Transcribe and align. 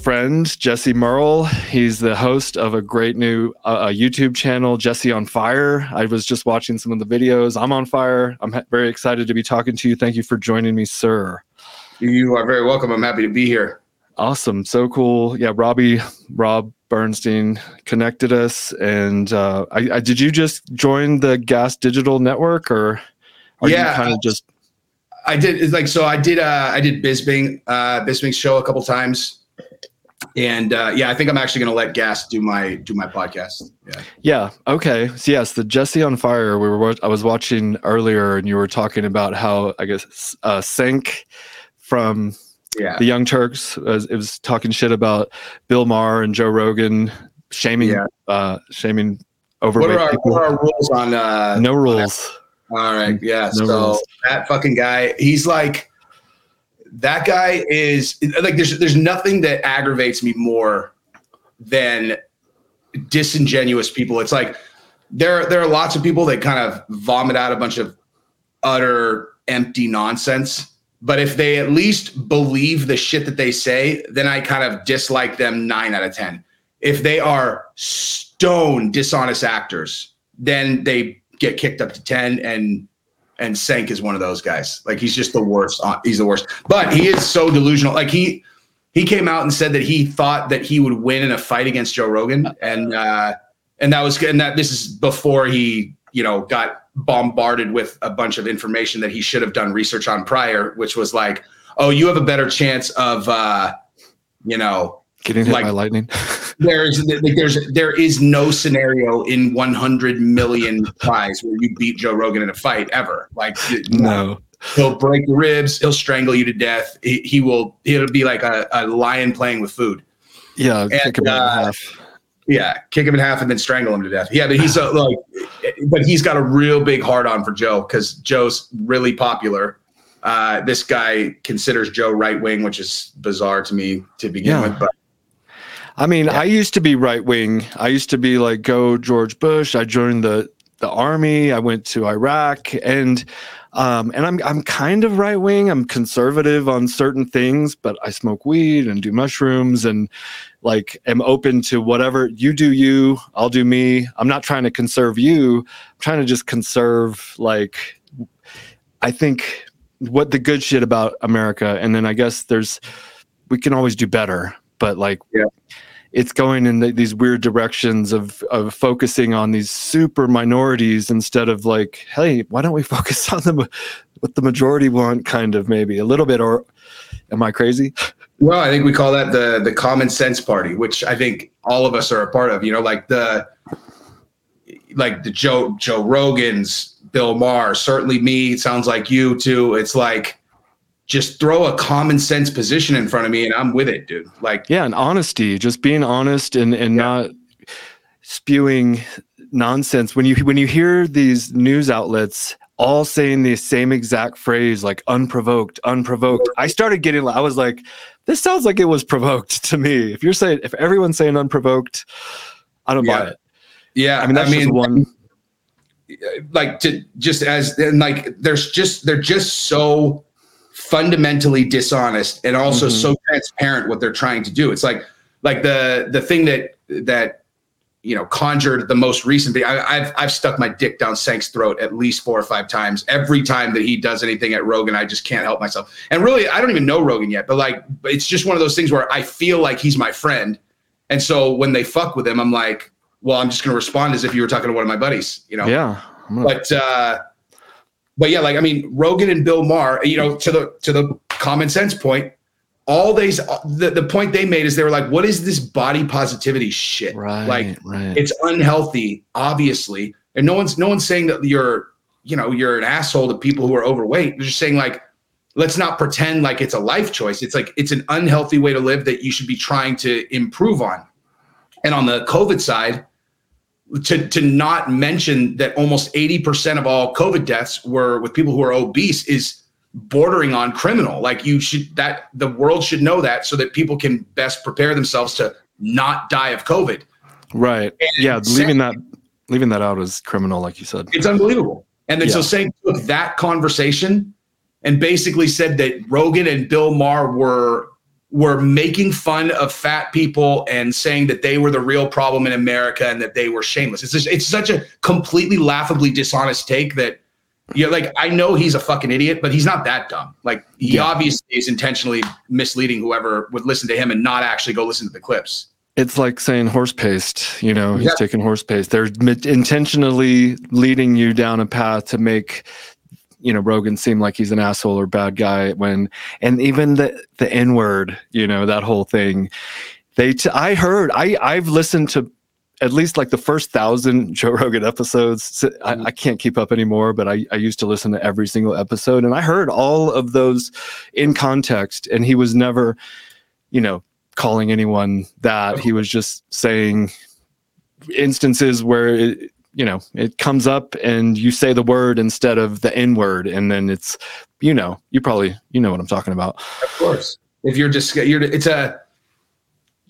friend, 0.00 0.58
Jesse 0.58 0.94
Merle. 0.94 1.44
He's 1.44 1.98
the 1.98 2.16
host 2.16 2.56
of 2.56 2.74
a 2.74 2.80
great 2.80 3.16
new 3.16 3.52
uh, 3.64 3.88
YouTube 3.88 4.34
channel, 4.34 4.76
Jesse 4.76 5.12
on 5.12 5.26
Fire. 5.26 5.88
I 5.92 6.06
was 6.06 6.24
just 6.24 6.46
watching 6.46 6.78
some 6.78 6.92
of 6.92 6.98
the 6.98 7.04
videos. 7.06 7.60
I'm 7.60 7.72
on 7.72 7.84
fire. 7.86 8.36
I'm 8.40 8.52
ha- 8.52 8.64
very 8.70 8.88
excited 8.88 9.26
to 9.26 9.34
be 9.34 9.42
talking 9.42 9.76
to 9.76 9.88
you. 9.88 9.96
Thank 9.96 10.16
you 10.16 10.22
for 10.22 10.36
joining 10.38 10.74
me, 10.74 10.84
sir. 10.84 11.42
You 11.98 12.34
are 12.36 12.46
very 12.46 12.64
welcome. 12.64 12.90
I'm 12.90 13.02
happy 13.02 13.22
to 13.22 13.28
be 13.32 13.46
here. 13.46 13.80
Awesome. 14.18 14.64
So 14.64 14.88
cool. 14.88 15.38
Yeah, 15.38 15.52
Robbie, 15.54 16.00
Rob 16.34 16.72
Bernstein 16.88 17.60
connected 17.84 18.32
us. 18.32 18.72
And 18.74 19.30
uh, 19.32 19.66
I, 19.72 19.90
I, 19.96 20.00
did 20.00 20.18
you 20.20 20.30
just 20.30 20.72
join 20.72 21.20
the 21.20 21.36
Gas 21.36 21.76
Digital 21.76 22.18
Network 22.18 22.70
or 22.70 23.00
are 23.60 23.68
Yeah. 23.68 23.90
you 23.90 23.96
kind 23.96 24.12
of 24.14 24.22
just, 24.22 24.44
I 25.26 25.36
did 25.36 25.60
it's 25.60 25.72
like 25.72 25.88
so. 25.88 26.04
I 26.04 26.16
did. 26.16 26.38
Uh, 26.38 26.70
I 26.72 26.80
did 26.80 27.02
Bisping, 27.02 27.60
uh, 27.66 28.04
Bisping's 28.04 28.36
show 28.36 28.58
a 28.58 28.62
couple 28.62 28.82
times, 28.82 29.40
and 30.36 30.72
uh, 30.72 30.92
yeah, 30.94 31.10
I 31.10 31.14
think 31.14 31.28
I'm 31.30 31.36
actually 31.38 31.60
going 31.60 31.70
to 31.70 31.74
let 31.76 31.94
Gas 31.94 32.26
do 32.28 32.40
my 32.40 32.76
do 32.76 32.94
my 32.94 33.06
podcast. 33.06 33.70
Yeah. 33.86 34.02
yeah. 34.22 34.50
Okay. 34.72 35.08
So 35.16 35.32
yes, 35.32 35.52
the 35.54 35.64
Jesse 35.64 36.02
on 36.02 36.16
Fire, 36.16 36.58
we 36.58 36.68
were, 36.68 36.94
I 37.02 37.08
was 37.08 37.24
watching 37.24 37.76
earlier 37.82 38.36
and 38.36 38.46
you 38.48 38.56
were 38.56 38.66
talking 38.68 39.04
about 39.04 39.34
how, 39.34 39.74
I 39.78 39.84
guess, 39.84 40.34
uh, 40.42 40.58
Cenk 40.60 41.24
from 41.78 42.34
Yeah. 42.78 42.96
the 42.98 43.04
Young 43.04 43.24
Turks, 43.24 43.76
was, 43.76 44.06
it 44.06 44.16
was 44.16 44.38
talking 44.40 44.70
shit 44.72 44.90
about 44.92 45.30
Bill 45.68 45.86
Maher 45.86 46.22
and 46.22 46.34
Joe 46.34 46.48
Rogan 46.48 47.10
shaming, 47.52 47.90
Yeah. 47.90 48.06
uh, 48.28 48.58
shaming 48.70 49.20
What 49.60 49.68
overweight 49.68 49.90
are 49.96 49.98
our 50.00 50.10
people. 50.10 50.32
what 50.32 50.42
are 50.42 50.46
our 50.46 50.58
rules 50.62 50.90
on? 50.90 51.14
Uh, 51.14 51.58
no 51.60 51.72
rules. 51.72 52.36
All 52.70 52.94
right. 52.94 53.14
Mm, 53.14 53.22
yeah. 53.22 53.50
No 53.54 53.66
so 53.66 53.98
that 54.24 54.48
fucking 54.48 54.74
guy, 54.74 55.14
he's 55.18 55.46
like, 55.46 55.90
that 56.92 57.26
guy 57.26 57.64
is 57.68 58.16
like, 58.40 58.56
there's 58.56 58.78
there's 58.78 58.96
nothing 58.96 59.40
that 59.42 59.64
aggravates 59.64 60.22
me 60.22 60.32
more 60.34 60.94
than 61.60 62.16
disingenuous 63.08 63.90
people. 63.90 64.20
It's 64.20 64.32
like 64.32 64.56
there 65.10 65.46
there 65.46 65.60
are 65.60 65.68
lots 65.68 65.96
of 65.96 66.02
people 66.02 66.24
that 66.26 66.40
kind 66.40 66.58
of 66.58 66.82
vomit 66.88 67.36
out 67.36 67.52
a 67.52 67.56
bunch 67.56 67.78
of 67.78 67.96
utter 68.62 69.28
empty 69.48 69.86
nonsense. 69.86 70.72
But 71.02 71.18
if 71.18 71.36
they 71.36 71.58
at 71.58 71.70
least 71.70 72.28
believe 72.28 72.86
the 72.86 72.96
shit 72.96 73.26
that 73.26 73.36
they 73.36 73.52
say, 73.52 74.04
then 74.08 74.26
I 74.26 74.40
kind 74.40 74.64
of 74.64 74.84
dislike 74.84 75.36
them 75.36 75.66
nine 75.66 75.94
out 75.94 76.02
of 76.02 76.14
ten. 76.14 76.42
If 76.80 77.02
they 77.02 77.20
are 77.20 77.66
stone 77.74 78.90
dishonest 78.90 79.44
actors, 79.44 80.14
then 80.38 80.84
they 80.84 81.20
get 81.38 81.56
kicked 81.56 81.80
up 81.80 81.92
to 81.92 82.02
10 82.02 82.40
and 82.40 82.88
and 83.38 83.54
Cenk 83.54 83.90
is 83.90 84.00
one 84.00 84.14
of 84.14 84.20
those 84.20 84.40
guys. 84.40 84.80
Like 84.86 84.98
he's 84.98 85.14
just 85.14 85.34
the 85.34 85.42
worst. 85.42 85.82
He's 86.04 86.16
the 86.18 86.24
worst. 86.24 86.46
But 86.68 86.94
he 86.94 87.06
is 87.08 87.24
so 87.24 87.50
delusional. 87.50 87.92
Like 87.92 88.08
he 88.08 88.42
he 88.92 89.04
came 89.04 89.28
out 89.28 89.42
and 89.42 89.52
said 89.52 89.72
that 89.74 89.82
he 89.82 90.06
thought 90.06 90.48
that 90.48 90.62
he 90.64 90.80
would 90.80 90.94
win 90.94 91.22
in 91.22 91.30
a 91.32 91.36
fight 91.38 91.66
against 91.66 91.94
Joe 91.94 92.06
Rogan 92.08 92.48
and 92.62 92.94
uh 92.94 93.34
and 93.78 93.92
that 93.92 94.00
was 94.00 94.16
good. 94.16 94.30
and 94.30 94.40
that 94.40 94.56
this 94.56 94.72
is 94.72 94.88
before 94.88 95.46
he, 95.46 95.94
you 96.12 96.22
know, 96.22 96.40
got 96.46 96.84
bombarded 96.94 97.72
with 97.72 97.98
a 98.00 98.08
bunch 98.08 98.38
of 98.38 98.46
information 98.48 99.02
that 99.02 99.10
he 99.10 99.20
should 99.20 99.42
have 99.42 99.52
done 99.52 99.70
research 99.74 100.08
on 100.08 100.24
prior, 100.24 100.72
which 100.76 100.96
was 100.96 101.12
like, 101.12 101.44
"Oh, 101.76 101.90
you 101.90 102.06
have 102.06 102.16
a 102.16 102.22
better 102.24 102.48
chance 102.48 102.88
of 102.90 103.28
uh 103.28 103.74
you 104.46 104.56
know, 104.56 105.02
Getting 105.24 105.44
hit 105.44 105.52
like- 105.52 105.64
by 105.64 105.70
lightning. 105.70 106.08
there's 106.58 107.04
like, 107.04 107.34
there's 107.36 107.70
there 107.72 107.92
is 107.92 108.20
no 108.20 108.50
scenario 108.50 109.22
in 109.24 109.52
100 109.52 110.20
million 110.20 110.84
tries 111.00 111.42
where 111.42 111.56
you 111.60 111.74
beat 111.76 111.98
Joe 111.98 112.12
Rogan 112.14 112.42
in 112.42 112.50
a 112.50 112.54
fight 112.54 112.88
ever. 112.90 113.28
Like 113.34 113.56
no. 113.90 114.38
he'll 114.74 114.96
break 114.96 115.26
your 115.26 115.36
ribs, 115.36 115.78
he'll 115.78 115.92
strangle 115.92 116.34
you 116.34 116.44
to 116.44 116.52
death. 116.52 116.96
He, 117.02 117.20
he 117.22 117.40
will 117.40 117.78
it'll 117.84 118.08
be 118.08 118.24
like 118.24 118.42
a, 118.42 118.66
a 118.72 118.86
lion 118.86 119.32
playing 119.32 119.60
with 119.60 119.70
food. 119.70 120.02
Yeah, 120.56 120.88
And, 120.90 121.18
about 121.18 121.40
uh, 121.42 121.64
half. 121.64 121.76
Yeah, 122.48 122.78
kick 122.90 123.06
him 123.06 123.14
in 123.14 123.20
half 123.20 123.42
and 123.42 123.50
then 123.50 123.58
strangle 123.58 123.92
him 123.92 124.02
to 124.02 124.08
death. 124.08 124.28
Yeah, 124.30 124.46
but 124.46 124.58
he's 124.58 124.76
a, 124.76 124.88
like, 124.90 125.18
but 125.88 126.04
he's 126.06 126.22
got 126.22 126.36
a 126.36 126.42
real 126.42 126.82
big 126.82 127.02
heart 127.02 127.26
on 127.26 127.44
for 127.44 127.50
Joe 127.50 127.82
because 127.82 128.14
Joe's 128.14 128.68
really 128.84 129.12
popular. 129.12 129.78
Uh, 130.22 130.60
this 130.62 130.82
guy 130.82 131.36
considers 131.44 131.90
Joe 131.90 132.10
right 132.10 132.40
wing, 132.40 132.62
which 132.62 132.78
is 132.80 133.12
bizarre 133.20 133.62
to 133.62 133.74
me 133.74 134.04
to 134.18 134.28
begin 134.28 134.52
Yeah. 134.52 134.62
with. 134.62 134.78
But 134.78 134.90
I 135.98 136.06
mean, 136.06 136.28
I 136.28 136.44
used 136.44 136.74
to 136.74 136.80
be 136.80 136.94
right 136.94 137.24
wing. 137.24 137.64
I 137.76 137.88
used 137.88 138.10
to 138.10 138.18
be 138.18 138.38
like 138.38 138.62
go 138.62 138.98
George 138.98 139.38
Bush. 139.38 139.74
I 139.74 139.84
joined 139.84 140.24
the 140.24 140.48
the 140.78 140.90
army. 140.90 141.52
I 141.52 141.58
went 141.58 141.86
to 141.86 142.06
Iraq, 142.06 142.74
and 142.84 143.24
um, 143.72 144.12
and 144.14 144.26
I'm 144.26 144.38
I'm 144.44 144.62
kind 144.62 145.04
of 145.04 145.18
right 145.18 145.36
wing. 145.36 145.70
I'm 145.70 145.86
conservative 145.86 146.68
on 146.68 146.86
certain 146.86 147.26
things, 147.26 147.74
but 147.74 147.96
I 148.02 148.10
smoke 148.10 148.44
weed 148.44 148.86
and 148.86 149.02
do 149.02 149.10
mushrooms 149.10 149.86
and 149.86 150.10
like 150.60 151.00
am 151.06 151.22
open 151.22 151.62
to 151.62 151.80
whatever 151.80 152.28
you 152.28 152.52
do. 152.52 152.72
You, 152.72 153.18
I'll 153.34 153.48
do 153.48 153.64
me. 153.64 154.06
I'm 154.16 154.28
not 154.28 154.42
trying 154.42 154.64
to 154.64 154.70
conserve 154.70 155.18
you. 155.18 155.60
I'm 155.60 156.00
trying 156.00 156.20
to 156.20 156.26
just 156.26 156.46
conserve 156.46 157.34
like 157.38 158.02
I 159.00 159.12
think 159.12 159.64
what 160.00 160.30
the 160.30 160.38
good 160.38 160.62
shit 160.62 160.82
about 160.82 161.14
America, 161.22 161.78
and 161.80 161.94
then 161.94 162.04
I 162.04 162.12
guess 162.12 162.42
there's 162.42 162.80
we 163.48 163.56
can 163.56 163.72
always 163.72 163.96
do 163.96 164.06
better, 164.06 164.54
but 164.78 164.98
like 164.98 165.20
it's 166.12 166.32
going 166.32 166.66
in 166.66 166.80
the, 166.80 166.92
these 166.92 167.14
weird 167.14 167.40
directions 167.40 168.12
of 168.12 168.42
of 168.44 168.74
focusing 168.74 169.34
on 169.34 169.50
these 169.50 169.70
super 169.70 170.28
minorities 170.28 171.10
instead 171.10 171.48
of 171.48 171.64
like, 171.64 172.06
hey, 172.14 172.42
why 172.48 172.62
don't 172.62 172.72
we 172.72 172.82
focus 172.96 173.32
on 173.32 173.42
the 173.42 173.68
what 174.20 174.34
the 174.34 174.42
majority 174.42 174.88
want? 174.88 175.24
Kind 175.24 175.54
of 175.54 175.68
maybe 175.68 175.98
a 175.98 176.04
little 176.04 176.26
bit, 176.26 176.40
or 176.40 176.64
am 177.30 177.42
I 177.42 177.52
crazy? 177.52 177.92
well, 178.38 178.60
I 178.60 178.70
think 178.70 178.84
we 178.84 178.92
call 178.92 179.12
that 179.12 179.32
the 179.32 179.60
the 179.62 179.72
common 179.72 180.10
sense 180.10 180.40
party, 180.40 180.74
which 180.74 181.04
I 181.04 181.14
think 181.14 181.50
all 181.64 181.86
of 181.86 181.94
us 181.94 182.12
are 182.12 182.22
a 182.22 182.30
part 182.30 182.50
of. 182.50 182.64
You 182.64 182.72
know, 182.72 182.80
like 182.80 183.08
the 183.08 183.46
like 184.94 185.22
the 185.22 185.30
Joe 185.30 185.76
Joe 185.78 186.02
Rogans, 186.02 186.94
Bill 187.12 187.34
Maher, 187.34 187.74
certainly 187.74 188.20
me. 188.20 188.52
It 188.52 188.60
sounds 188.60 188.86
like 188.86 189.10
you 189.10 189.38
too. 189.38 189.74
It's 189.74 189.94
like 189.94 190.38
just 191.06 191.38
throw 191.40 191.66
a 191.66 191.76
common 191.78 192.18
sense 192.18 192.50
position 192.50 192.96
in 192.96 193.06
front 193.08 193.26
of 193.26 193.32
me, 193.32 193.44
and 193.44 193.54
I'm 193.54 193.72
with 193.72 193.88
it, 193.88 194.06
dude. 194.08 194.26
Like 194.40 194.66
Yeah, 194.68 194.84
and 194.84 194.94
honesty, 194.94 195.58
just 195.58 195.80
being 195.82 196.02
honest 196.04 196.56
and 196.56 196.74
and 196.74 196.96
Yeah. 196.96 197.02
not 197.02 197.30
spewing 198.22 199.00
nonsense. 199.52 200.16
When 200.16 200.26
you 200.26 200.34
when 200.44 200.56
you 200.56 200.66
hear 200.66 201.06
these 201.06 201.52
news 201.54 201.90
outlets 201.90 202.56
all 202.78 203.04
saying 203.06 203.42
the 203.42 203.56
same 203.56 203.90
exact 203.92 204.36
phrase, 204.36 204.84
like 204.84 205.02
unprovoked, 205.06 205.80
unprovoked, 205.84 206.48
I 206.58 206.66
started 206.66 206.98
getting. 206.98 207.26
I 207.26 207.40
was 207.40 207.56
like, 207.56 207.80
this 208.26 208.40
sounds 208.40 208.64
like 208.66 208.78
it 208.80 208.84
was 208.86 209.04
provoked 209.04 209.64
to 209.70 209.78
me. 209.78 210.12
If 210.12 210.22
you're 210.22 210.32
saying, 210.34 210.60
if 210.62 210.74
everyone's 210.74 211.16
saying 211.16 211.36
unprovoked, 211.36 212.04
I 212.86 212.94
don't 212.94 213.06
buy 213.06 213.18
Yeah. 213.18 213.28
it. 213.30 213.36
yeah, 213.94 214.20
I 214.20 214.26
mean, 214.26 214.34
that's 214.34 214.50
just 214.50 214.70
one. 214.72 215.06
like 216.52 216.78
to 216.80 217.02
just 217.18 217.42
as 217.42 217.78
and 217.78 217.98
like 217.98 218.36
there's 218.38 218.70
just 218.72 219.06
they're 219.06 219.20
just 219.20 219.64
so 219.64 220.24
fundamentally 220.76 221.64
dishonest 221.64 222.44
and 222.44 222.54
also 222.54 222.86
Mhm. 222.88 223.00
so 223.02 223.16
transparent 223.26 223.88
what 223.88 223.98
they're 223.98 224.12
trying 224.12 224.42
to 224.42 224.50
do. 224.52 224.70
It's 224.72 224.82
like 224.82 225.02
like 225.42 225.62
the 225.62 226.08
the 226.10 226.20
thing 226.20 226.44
that 226.44 226.74
that 226.88 227.42
you 228.02 228.14
know 228.14 228.26
conjured 228.26 228.86
the 228.86 228.94
most 228.94 229.24
recent 229.24 229.54
thing 229.54 229.64
I, 229.64 229.78
i've 229.96 230.12
i've 230.18 230.30
stuck 230.30 230.58
my 230.58 230.68
dick 230.68 230.98
down 230.98 231.16
Cenk's 231.16 231.48
throat 231.48 231.80
at 231.80 231.94
least 231.96 232.22
four 232.22 232.38
or 232.38 232.42
five 232.42 232.68
times. 232.68 233.06
Every 233.08 233.42
time 233.42 233.72
that 233.72 233.82
he 233.82 233.96
does 233.96 234.22
anything 234.22 234.52
at 234.52 234.64
rogan 234.66 234.94
i 234.94 235.04
just 235.06 235.24
can't 235.24 235.44
help 235.44 235.60
myself. 235.60 235.92
And 236.10 236.22
really 236.22 236.46
i 236.48 236.60
don't 236.60 236.70
even 236.70 236.84
know 236.84 237.00
rogan 237.02 237.30
yet 237.30 237.46
but 237.46 237.56
like 237.56 237.82
it's 238.04 238.26
just 238.28 238.44
one 238.44 238.54
of 238.54 238.60
those 238.60 238.76
things 238.76 238.92
where 238.92 239.10
i 239.10 239.22
feel 239.22 239.58
like 239.60 239.78
he's 239.80 239.96
my 239.96 240.12
friend. 240.12 240.58
And 241.08 241.22
so 241.22 241.52
when 241.54 241.72
they 241.72 241.84
fuck 241.84 242.16
with 242.16 242.28
him 242.28 242.38
i'm 242.38 242.52
like 242.52 242.90
well 243.22 243.38
i'm 243.40 243.48
just 243.50 243.64
going 243.64 243.72
to 243.72 243.76
respond 243.76 244.14
as 244.14 244.24
if 244.24 244.34
you 244.34 244.42
were 244.42 244.48
talking 244.48 244.68
to 244.68 244.74
one 244.74 244.82
of 244.82 244.88
my 244.88 244.96
buddies 244.96 245.40
you 245.48 245.56
know? 245.56 245.66
Yeah, 245.66 246.00
gonna- 246.28 246.44
but 246.44 246.70
uh 246.70 247.18
but 248.16 248.30
yeah 248.30 248.40
like 248.40 248.56
i 248.56 248.60
mean 248.60 248.88
rogan 248.92 249.30
and 249.30 249.44
bill 249.44 249.62
maher 249.62 250.00
you 250.04 250.16
know 250.16 250.36
to 250.36 250.50
the 250.50 250.74
to 250.82 250.92
the 250.92 251.18
common 251.28 251.68
sense 251.68 251.94
point 251.94 252.32
all 252.86 253.12
these 253.12 253.38
the, 253.64 253.90
the 253.92 254.02
point 254.02 254.32
they 254.32 254.44
made 254.44 254.64
is 254.64 254.76
they 254.76 254.84
were 254.84 254.90
like 254.90 255.10
what 255.10 255.24
is 255.24 255.44
this 255.44 255.58
body 255.58 256.04
positivity 256.04 256.70
shit? 256.70 257.14
Right, 257.14 257.46
like 257.46 257.78
right. 257.84 258.16
it's 258.16 258.32
unhealthy 258.42 259.24
obviously. 259.34 260.14
And 260.36 260.46
no 260.46 260.54
one's 260.54 260.78
no 260.78 260.88
one's 260.88 261.06
saying 261.06 261.26
that 261.26 261.42
you're 261.44 261.88
you 262.22 262.36
know 262.36 262.52
you're 262.52 262.78
an 262.78 262.84
asshole 262.84 263.28
to 263.28 263.38
people 263.38 263.66
who 263.66 263.74
are 263.74 263.84
overweight. 263.84 264.38
They're 264.38 264.46
just 264.46 264.58
saying 264.58 264.76
like 264.76 265.02
let's 265.56 265.76
not 265.76 265.98
pretend 265.98 266.42
like 266.42 266.60
it's 266.60 266.74
a 266.74 266.78
life 266.78 267.10
choice. 267.12 267.42
It's 267.42 267.54
like 267.54 267.72
it's 267.76 267.90
an 267.90 268.04
unhealthy 268.08 268.58
way 268.58 268.72
to 268.72 268.80
live 268.80 269.04
that 269.06 269.24
you 269.24 269.32
should 269.32 269.46
be 269.48 269.56
trying 269.56 269.96
to 269.96 270.32
improve 270.34 270.80
on. 270.80 271.04
And 271.84 271.94
on 271.94 272.06
the 272.06 272.24
covid 272.26 272.60
side 272.60 273.04
to 274.04 274.28
to 274.28 274.40
not 274.40 274.90
mention 274.90 275.56
that 275.58 275.74
almost 275.76 276.12
80% 276.14 276.78
of 276.78 276.86
all 276.86 277.14
covid 277.14 277.44
deaths 277.44 277.84
were 277.84 278.20
with 278.20 278.34
people 278.34 278.52
who 278.52 278.62
are 278.62 278.72
obese 278.72 279.26
is 279.28 279.62
bordering 279.94 280.52
on 280.54 280.72
criminal 280.72 281.20
like 281.22 281.46
you 281.46 281.60
should 281.60 281.94
that 281.96 282.28
the 282.34 282.48
world 282.48 282.82
should 282.82 283.00
know 283.00 283.20
that 283.20 283.46
so 283.46 283.54
that 283.56 283.72
people 283.72 283.96
can 283.96 284.18
best 284.34 284.64
prepare 284.64 284.94
themselves 284.94 285.34
to 285.34 285.54
not 285.78 286.28
die 286.30 286.50
of 286.50 286.64
covid 286.64 287.02
right. 287.54 287.92
and 288.00 288.10
Yeah, 288.18 288.40
leaving 288.56 288.78
that 288.78 288.94
leaving 289.48 289.68
that 289.68 289.82
out 289.82 289.98
is 290.00 290.20
criminal, 290.20 290.60
like 290.60 290.80
you 290.80 290.86
said. 290.86 291.08
it's 291.12 291.26
unbelievable. 291.26 291.86
And 292.08 292.20
then 292.20 292.28
so 292.28 292.38
Yeah. 292.38 292.64
Cenk 292.66 292.72
took 292.84 293.02
that 293.04 293.36
conversation 293.36 294.34
and 294.82 295.00
basically 295.00 295.48
said 295.48 295.78
that 295.78 296.00
Rogan 296.08 296.46
and 296.46 296.68
Bill 296.68 296.94
Maher 296.94 297.30
were 297.32 297.88
were 298.30 298.60
making 298.60 299.12
fun 299.12 299.50
of 299.52 299.72
fat 299.72 300.12
people 300.12 300.66
and 300.68 300.94
saying 300.94 301.28
that 301.28 301.42
they 301.42 301.58
were 301.58 301.70
the 301.70 301.80
real 301.80 302.08
problem 302.08 302.46
in 302.46 302.52
America 302.52 303.06
and 303.08 303.22
that 303.22 303.34
they 303.34 303.48
were 303.48 303.62
shameless. 303.62 304.02
It's 304.02 304.12
just, 304.12 304.26
it's 304.26 304.46
such 304.46 304.68
a 304.68 304.84
completely 305.02 305.56
laughably 305.58 306.10
dishonest 306.10 306.66
take 306.66 306.96
that 306.96 307.20
you're 307.74 307.90
like, 307.90 308.12
I 308.16 308.28
know 308.28 308.54
he's 308.54 308.74
a 308.74 308.80
fucking 308.80 309.10
idiot, 309.10 309.40
but 309.42 309.52
he's 309.52 309.64
not 309.64 309.84
that 309.84 310.08
dumb. 310.08 310.34
Like 310.44 310.64
he 310.78 310.94
Yeah. 310.96 311.02
obviously 311.04 311.46
is 311.56 311.68
intentionally 311.68 312.22
misleading 312.48 313.00
whoever 313.00 313.48
would 313.52 313.64
listen 313.64 313.88
to 313.88 313.96
him 313.96 314.10
and 314.10 314.22
not 314.22 314.42
actually 314.42 314.74
go 314.74 314.84
listen 314.84 315.06
to 315.06 315.12
the 315.12 315.20
clips. 315.20 315.68
It's 315.96 316.18
like 316.18 316.38
saying 316.40 316.66
horse 316.66 316.92
paste, 316.92 317.62
you 317.62 317.72
know, 317.72 317.96
he's 317.96 318.06
Yeah. 318.06 318.12
taking 318.18 318.40
horse 318.40 318.62
paste. 318.62 318.90
They're 318.90 319.08
intentionally 319.86 320.56
leading 320.70 321.16
you 321.16 321.32
down 321.32 321.58
a 321.58 321.66
path 321.66 322.04
to 322.06 322.18
make, 322.18 322.64
you 323.46 323.52
know, 323.52 323.60
Rogan 323.60 323.96
seem 323.96 324.18
like 324.18 324.36
he's 324.36 324.50
an 324.50 324.58
asshole 324.58 324.98
or 324.98 325.06
bad 325.06 325.36
guy 325.36 325.70
when, 325.74 326.10
and 326.40 326.60
even 326.60 326.94
the, 326.94 327.24
the 327.36 327.50
N 327.52 327.76
word, 327.76 328.18
you 328.32 328.44
know, 328.44 328.66
that 328.66 328.82
whole 328.82 329.04
thing. 329.04 329.50
They, 330.16 330.32
t- 330.32 330.50
I 330.50 330.74
heard, 330.74 331.12
I, 331.14 331.36
I've 331.40 331.68
listened 331.68 332.08
to 332.10 332.28
at 332.80 332.92
least 332.92 333.16
like 333.16 333.30
the 333.30 333.38
first 333.38 333.70
thousand 333.70 334.34
Joe 334.34 334.50
Rogan 334.50 334.84
episodes. 334.84 335.44
So 335.44 335.70
I, 335.84 335.94
mm-hmm. 335.94 336.06
I 336.08 336.10
can't 336.10 336.40
keep 336.40 336.58
up 336.58 336.72
anymore, 336.72 337.12
but 337.12 337.28
I, 337.28 337.46
I 337.52 337.54
used 337.54 337.78
to 337.78 337.86
listen 337.86 338.10
to 338.12 338.24
every 338.24 338.48
single 338.48 338.74
episode 338.74 339.24
and 339.24 339.32
I 339.32 339.42
heard 339.42 339.70
all 339.70 340.10
of 340.10 340.32
those 340.32 340.72
in 341.12 341.32
context 341.32 342.08
and 342.08 342.26
he 342.26 342.34
was 342.34 342.52
never, 342.52 342.96
you 343.70 343.80
know, 343.80 344.02
calling 344.34 344.72
anyone 344.72 345.24
that. 345.42 345.78
He 345.78 345.92
was 345.92 346.08
just 346.08 346.42
saying 346.52 347.12
instances 348.12 348.82
where 348.82 349.14
it, 349.14 349.52
you 349.76 349.84
know 349.84 350.00
it 350.14 350.38
comes 350.38 350.66
up 350.66 350.94
and 351.04 351.38
you 351.38 351.50
say 351.52 351.72
the 351.72 351.82
word 351.82 352.18
instead 352.18 352.58
of 352.58 352.80
the 352.80 352.92
N 352.96 353.14
word, 353.14 353.46
and 353.46 353.70
then 353.70 353.88
it's 353.88 354.18
you 354.60 354.74
know 354.74 354.98
you 355.10 355.20
probably 355.20 355.54
you 355.70 355.80
know 355.80 355.90
what 355.92 356.00
I'm 356.00 356.06
talking 356.08 356.32
about. 356.32 356.56
Of 356.82 356.96
course. 356.98 357.38
If 357.62 357.76
you're 357.76 357.88
just 357.90 358.16
you're 358.16 358.42
it's 358.42 358.66
a 358.66 359.00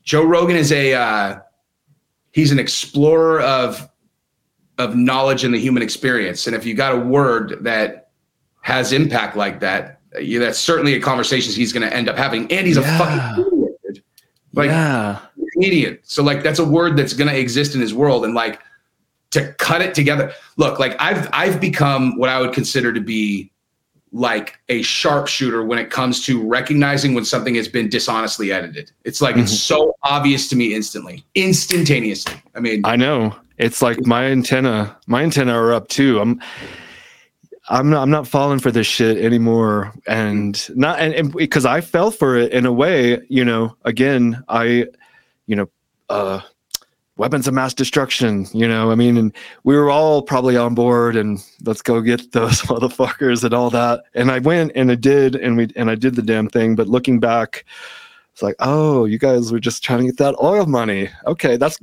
Joe 0.04 0.24
Rogan 0.24 0.56
is 0.56 0.72
a 0.72 0.94
uh 0.94 1.38
he's 2.32 2.52
an 2.52 2.58
explorer 2.58 3.40
of 3.40 3.88
of 4.78 4.94
knowledge 4.94 5.42
in 5.44 5.52
the 5.52 5.58
human 5.58 5.82
experience. 5.82 6.46
And 6.46 6.54
if 6.54 6.64
you 6.64 6.74
got 6.74 6.94
a 6.94 6.98
word 6.98 7.58
that 7.62 8.10
has 8.60 8.92
impact 8.92 9.36
like 9.36 9.58
that, 9.60 10.00
yeah, 10.20 10.38
that's 10.38 10.58
certainly 10.58 10.94
a 10.94 11.00
conversation 11.00 11.52
he's 11.54 11.72
going 11.72 11.88
to 11.88 11.94
end 11.96 12.08
up 12.08 12.16
having. 12.16 12.42
And 12.52 12.66
he's 12.66 12.76
Yeah. 12.76 12.94
a 12.94 12.98
fucking 12.98 13.44
idiot. 13.46 13.76
dude. 13.94 14.02
Like 14.52 14.68
yeah, 14.68 15.20
comedian. 15.54 15.98
So 16.02 16.22
like 16.22 16.42
that's 16.42 16.58
a 16.58 16.64
word 16.64 16.96
that's 16.96 17.14
going 17.14 17.28
to 17.30 17.38
exist 17.38 17.74
in 17.74 17.80
his 17.80 17.94
world 17.94 18.24
and 18.24 18.34
like 18.34 18.60
to 19.36 19.52
cut 19.54 19.82
it 19.82 19.94
together. 19.94 20.32
Look, 20.56 20.78
like 20.78 20.96
I've 20.98 21.28
I've 21.32 21.60
become 21.60 22.18
what 22.18 22.30
I 22.30 22.40
would 22.40 22.52
consider 22.52 22.92
to 22.92 23.00
be 23.00 23.50
like 24.12 24.58
a 24.68 24.82
sharpshooter 24.82 25.64
when 25.64 25.78
it 25.78 25.90
comes 25.90 26.24
to 26.24 26.42
recognizing 26.46 27.12
when 27.12 27.24
something 27.24 27.54
has 27.54 27.68
been 27.68 27.88
dishonestly 27.88 28.50
edited. 28.50 28.90
It's 29.04 29.20
like 29.20 29.36
it's 29.36 29.56
so 29.56 29.94
obvious 30.02 30.48
to 30.48 30.56
me 30.56 30.74
instantly, 30.74 31.24
instantaneously. 31.34 32.34
I 32.54 32.60
mean, 32.60 32.80
I 32.84 32.96
know. 32.96 33.36
It's 33.58 33.82
like 33.82 34.04
my 34.06 34.24
antenna. 34.24 34.96
My 35.06 35.22
antenna 35.22 35.52
are 35.54 35.72
up 35.72 35.88
too. 35.88 36.20
I'm. 36.20 36.40
I'm 37.68 37.90
not, 37.90 38.02
I'm 38.02 38.10
not 38.10 38.28
falling 38.28 38.60
for 38.60 38.70
this 38.70 38.86
shit 38.86 39.18
anymore, 39.18 39.92
and 40.06 40.56
not 40.76 41.00
and, 41.00 41.12
and 41.12 41.32
because 41.32 41.66
I 41.66 41.80
fell 41.80 42.12
for 42.12 42.36
it 42.36 42.52
in 42.52 42.64
a 42.64 42.70
way. 42.72 43.20
You 43.28 43.44
know, 43.44 43.76
again, 43.84 44.44
I, 44.48 44.86
you 45.48 45.56
know, 45.56 45.68
uh, 46.08 46.42
weapons 47.16 47.48
of 47.48 47.54
mass 47.54 47.74
destruction. 47.74 48.46
You 48.52 48.68
know, 48.68 48.90
I 48.90 48.94
mean, 48.94 49.16
and 49.16 49.34
we 49.64 49.76
were 49.76 49.90
all 49.90 50.22
probably 50.22 50.56
on 50.56 50.74
board, 50.74 51.16
and 51.16 51.42
let's 51.64 51.82
go 51.82 52.00
get 52.00 52.32
those 52.32 52.62
motherfuckers 52.62 53.44
and 53.44 53.54
all 53.54 53.70
that. 53.70 54.04
And 54.14 54.30
I 54.30 54.38
went 54.38 54.72
and 54.74 54.90
I 54.90 54.94
did, 54.94 55.36
and 55.36 55.56
we 55.56 55.68
and 55.76 55.90
I 55.90 55.94
did 55.94 56.14
the 56.14 56.22
damn 56.22 56.48
thing. 56.48 56.76
But 56.76 56.88
looking 56.88 57.20
back, 57.20 57.64
it's 58.32 58.42
like, 58.42 58.56
oh, 58.60 59.04
you 59.04 59.18
guys 59.18 59.52
were 59.52 59.60
just 59.60 59.82
trying 59.82 60.00
to 60.00 60.06
get 60.06 60.18
that 60.18 60.36
oil 60.42 60.66
money. 60.66 61.08
Okay, 61.26 61.56
that's 61.56 61.78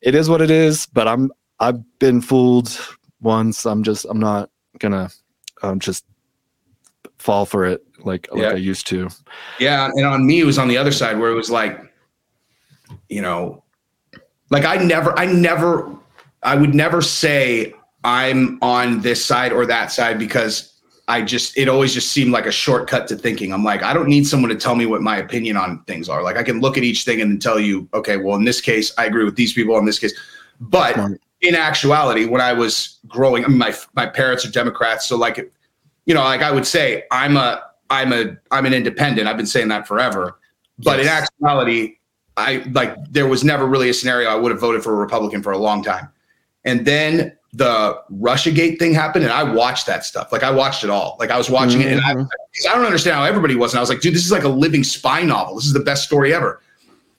it 0.00 0.14
is 0.14 0.28
what 0.28 0.42
it 0.42 0.50
is. 0.50 0.86
But 0.86 1.08
I'm 1.08 1.30
I've 1.58 1.82
been 1.98 2.20
fooled 2.20 2.78
once. 3.20 3.66
I'm 3.66 3.82
just 3.82 4.06
I'm 4.08 4.20
not 4.20 4.50
gonna 4.78 5.10
um, 5.62 5.78
just 5.78 6.04
fall 7.18 7.44
for 7.44 7.66
it 7.66 7.82
like 8.04 8.28
like 8.32 8.42
Yeah. 8.42 8.50
I 8.50 8.54
used 8.54 8.86
to. 8.88 9.08
Yeah, 9.58 9.90
and 9.94 10.06
on 10.06 10.26
me 10.26 10.40
it 10.40 10.44
was 10.44 10.58
on 10.58 10.68
the 10.68 10.76
other 10.78 10.92
side 10.92 11.18
where 11.18 11.30
it 11.30 11.34
was 11.34 11.50
like, 11.50 11.80
you 13.08 13.20
know, 13.20 13.62
like 14.50 14.64
I 14.64 14.76
never, 14.76 15.16
I 15.18 15.26
never, 15.26 15.90
I 16.42 16.56
would 16.56 16.74
never 16.74 17.00
say 17.00 17.74
I'm 18.04 18.58
on 18.62 19.00
this 19.00 19.24
side 19.24 19.52
or 19.52 19.66
that 19.66 19.92
side 19.92 20.18
because 20.18 20.80
I 21.08 21.22
just, 21.22 21.56
it 21.58 21.68
always 21.68 21.92
just 21.92 22.12
seemed 22.12 22.32
like 22.32 22.46
a 22.46 22.52
shortcut 22.52 23.08
to 23.08 23.16
thinking. 23.16 23.52
I'm 23.52 23.64
like, 23.64 23.82
I 23.82 23.92
don't 23.92 24.08
need 24.08 24.26
someone 24.26 24.50
to 24.50 24.56
tell 24.56 24.74
me 24.74 24.86
what 24.86 25.02
my 25.02 25.16
opinion 25.16 25.56
on 25.56 25.82
things 25.84 26.08
are. 26.08 26.22
Like 26.22 26.36
I 26.36 26.42
can 26.42 26.60
look 26.60 26.76
at 26.76 26.84
each 26.84 27.04
thing 27.04 27.20
and 27.20 27.30
then 27.30 27.38
tell 27.38 27.58
you, 27.58 27.88
okay, 27.94 28.16
well 28.16 28.36
in 28.36 28.44
this 28.44 28.60
case 28.60 28.92
I 28.96 29.06
agree 29.06 29.24
with 29.24 29.36
these 29.36 29.52
people. 29.52 29.76
In 29.78 29.84
this 29.84 29.98
case, 29.98 30.14
but 30.60 30.96
in 31.40 31.54
actuality, 31.54 32.26
when 32.26 32.40
I 32.40 32.52
was 32.52 32.98
growing, 33.08 33.44
I 33.44 33.48
mean, 33.48 33.58
my 33.58 33.74
my 33.94 34.06
parents 34.06 34.44
are 34.44 34.50
Democrats, 34.50 35.06
so 35.06 35.16
like, 35.16 35.38
you 36.04 36.14
know, 36.14 36.22
like 36.22 36.42
I 36.42 36.50
would 36.52 36.66
say, 36.66 37.04
I'm 37.10 37.36
a 37.36 37.62
I'm 37.88 38.12
a 38.12 38.36
I'm 38.50 38.66
an 38.66 38.74
independent. 38.74 39.26
I've 39.26 39.36
been 39.36 39.46
saying 39.46 39.68
that 39.68 39.86
forever. 39.86 40.38
But 40.78 41.00
in 41.00 41.08
actuality, 41.08 41.96
I 42.40 42.64
like 42.72 42.96
there 43.10 43.26
was 43.26 43.44
never 43.44 43.66
really 43.66 43.90
a 43.90 43.94
scenario 43.94 44.28
I 44.28 44.34
would 44.34 44.50
have 44.50 44.60
voted 44.60 44.82
for 44.82 44.92
a 44.94 44.96
Republican 44.96 45.42
for 45.42 45.52
a 45.52 45.58
long 45.58 45.82
time. 45.82 46.08
And 46.64 46.84
then 46.86 47.36
the 47.52 48.00
Russiagate 48.12 48.78
thing 48.78 48.94
happened, 48.94 49.24
and 49.24 49.32
I 49.32 49.42
watched 49.42 49.86
that 49.86 50.04
stuff. 50.04 50.30
Like 50.32 50.42
I 50.42 50.50
watched 50.50 50.84
it 50.84 50.90
all. 50.90 51.16
Like 51.18 51.30
I 51.30 51.38
was 51.38 51.50
watching 51.50 51.80
it, 51.80 51.92
and 51.92 52.00
I, 52.00 52.14
mm-hmm. 52.14 52.22
'cause 52.22 52.66
I 52.68 52.74
don't 52.74 52.84
understand 52.84 53.16
how 53.16 53.24
everybody 53.24 53.56
was. 53.56 53.72
And 53.72 53.78
I 53.78 53.82
was 53.82 53.88
like, 53.88 54.00
dude, 54.00 54.14
this 54.14 54.24
is 54.24 54.30
like 54.30 54.44
a 54.44 54.48
living 54.48 54.84
spy 54.84 55.22
novel. 55.22 55.56
This 55.56 55.66
is 55.66 55.72
the 55.72 55.80
best 55.80 56.04
story 56.04 56.32
ever. 56.32 56.60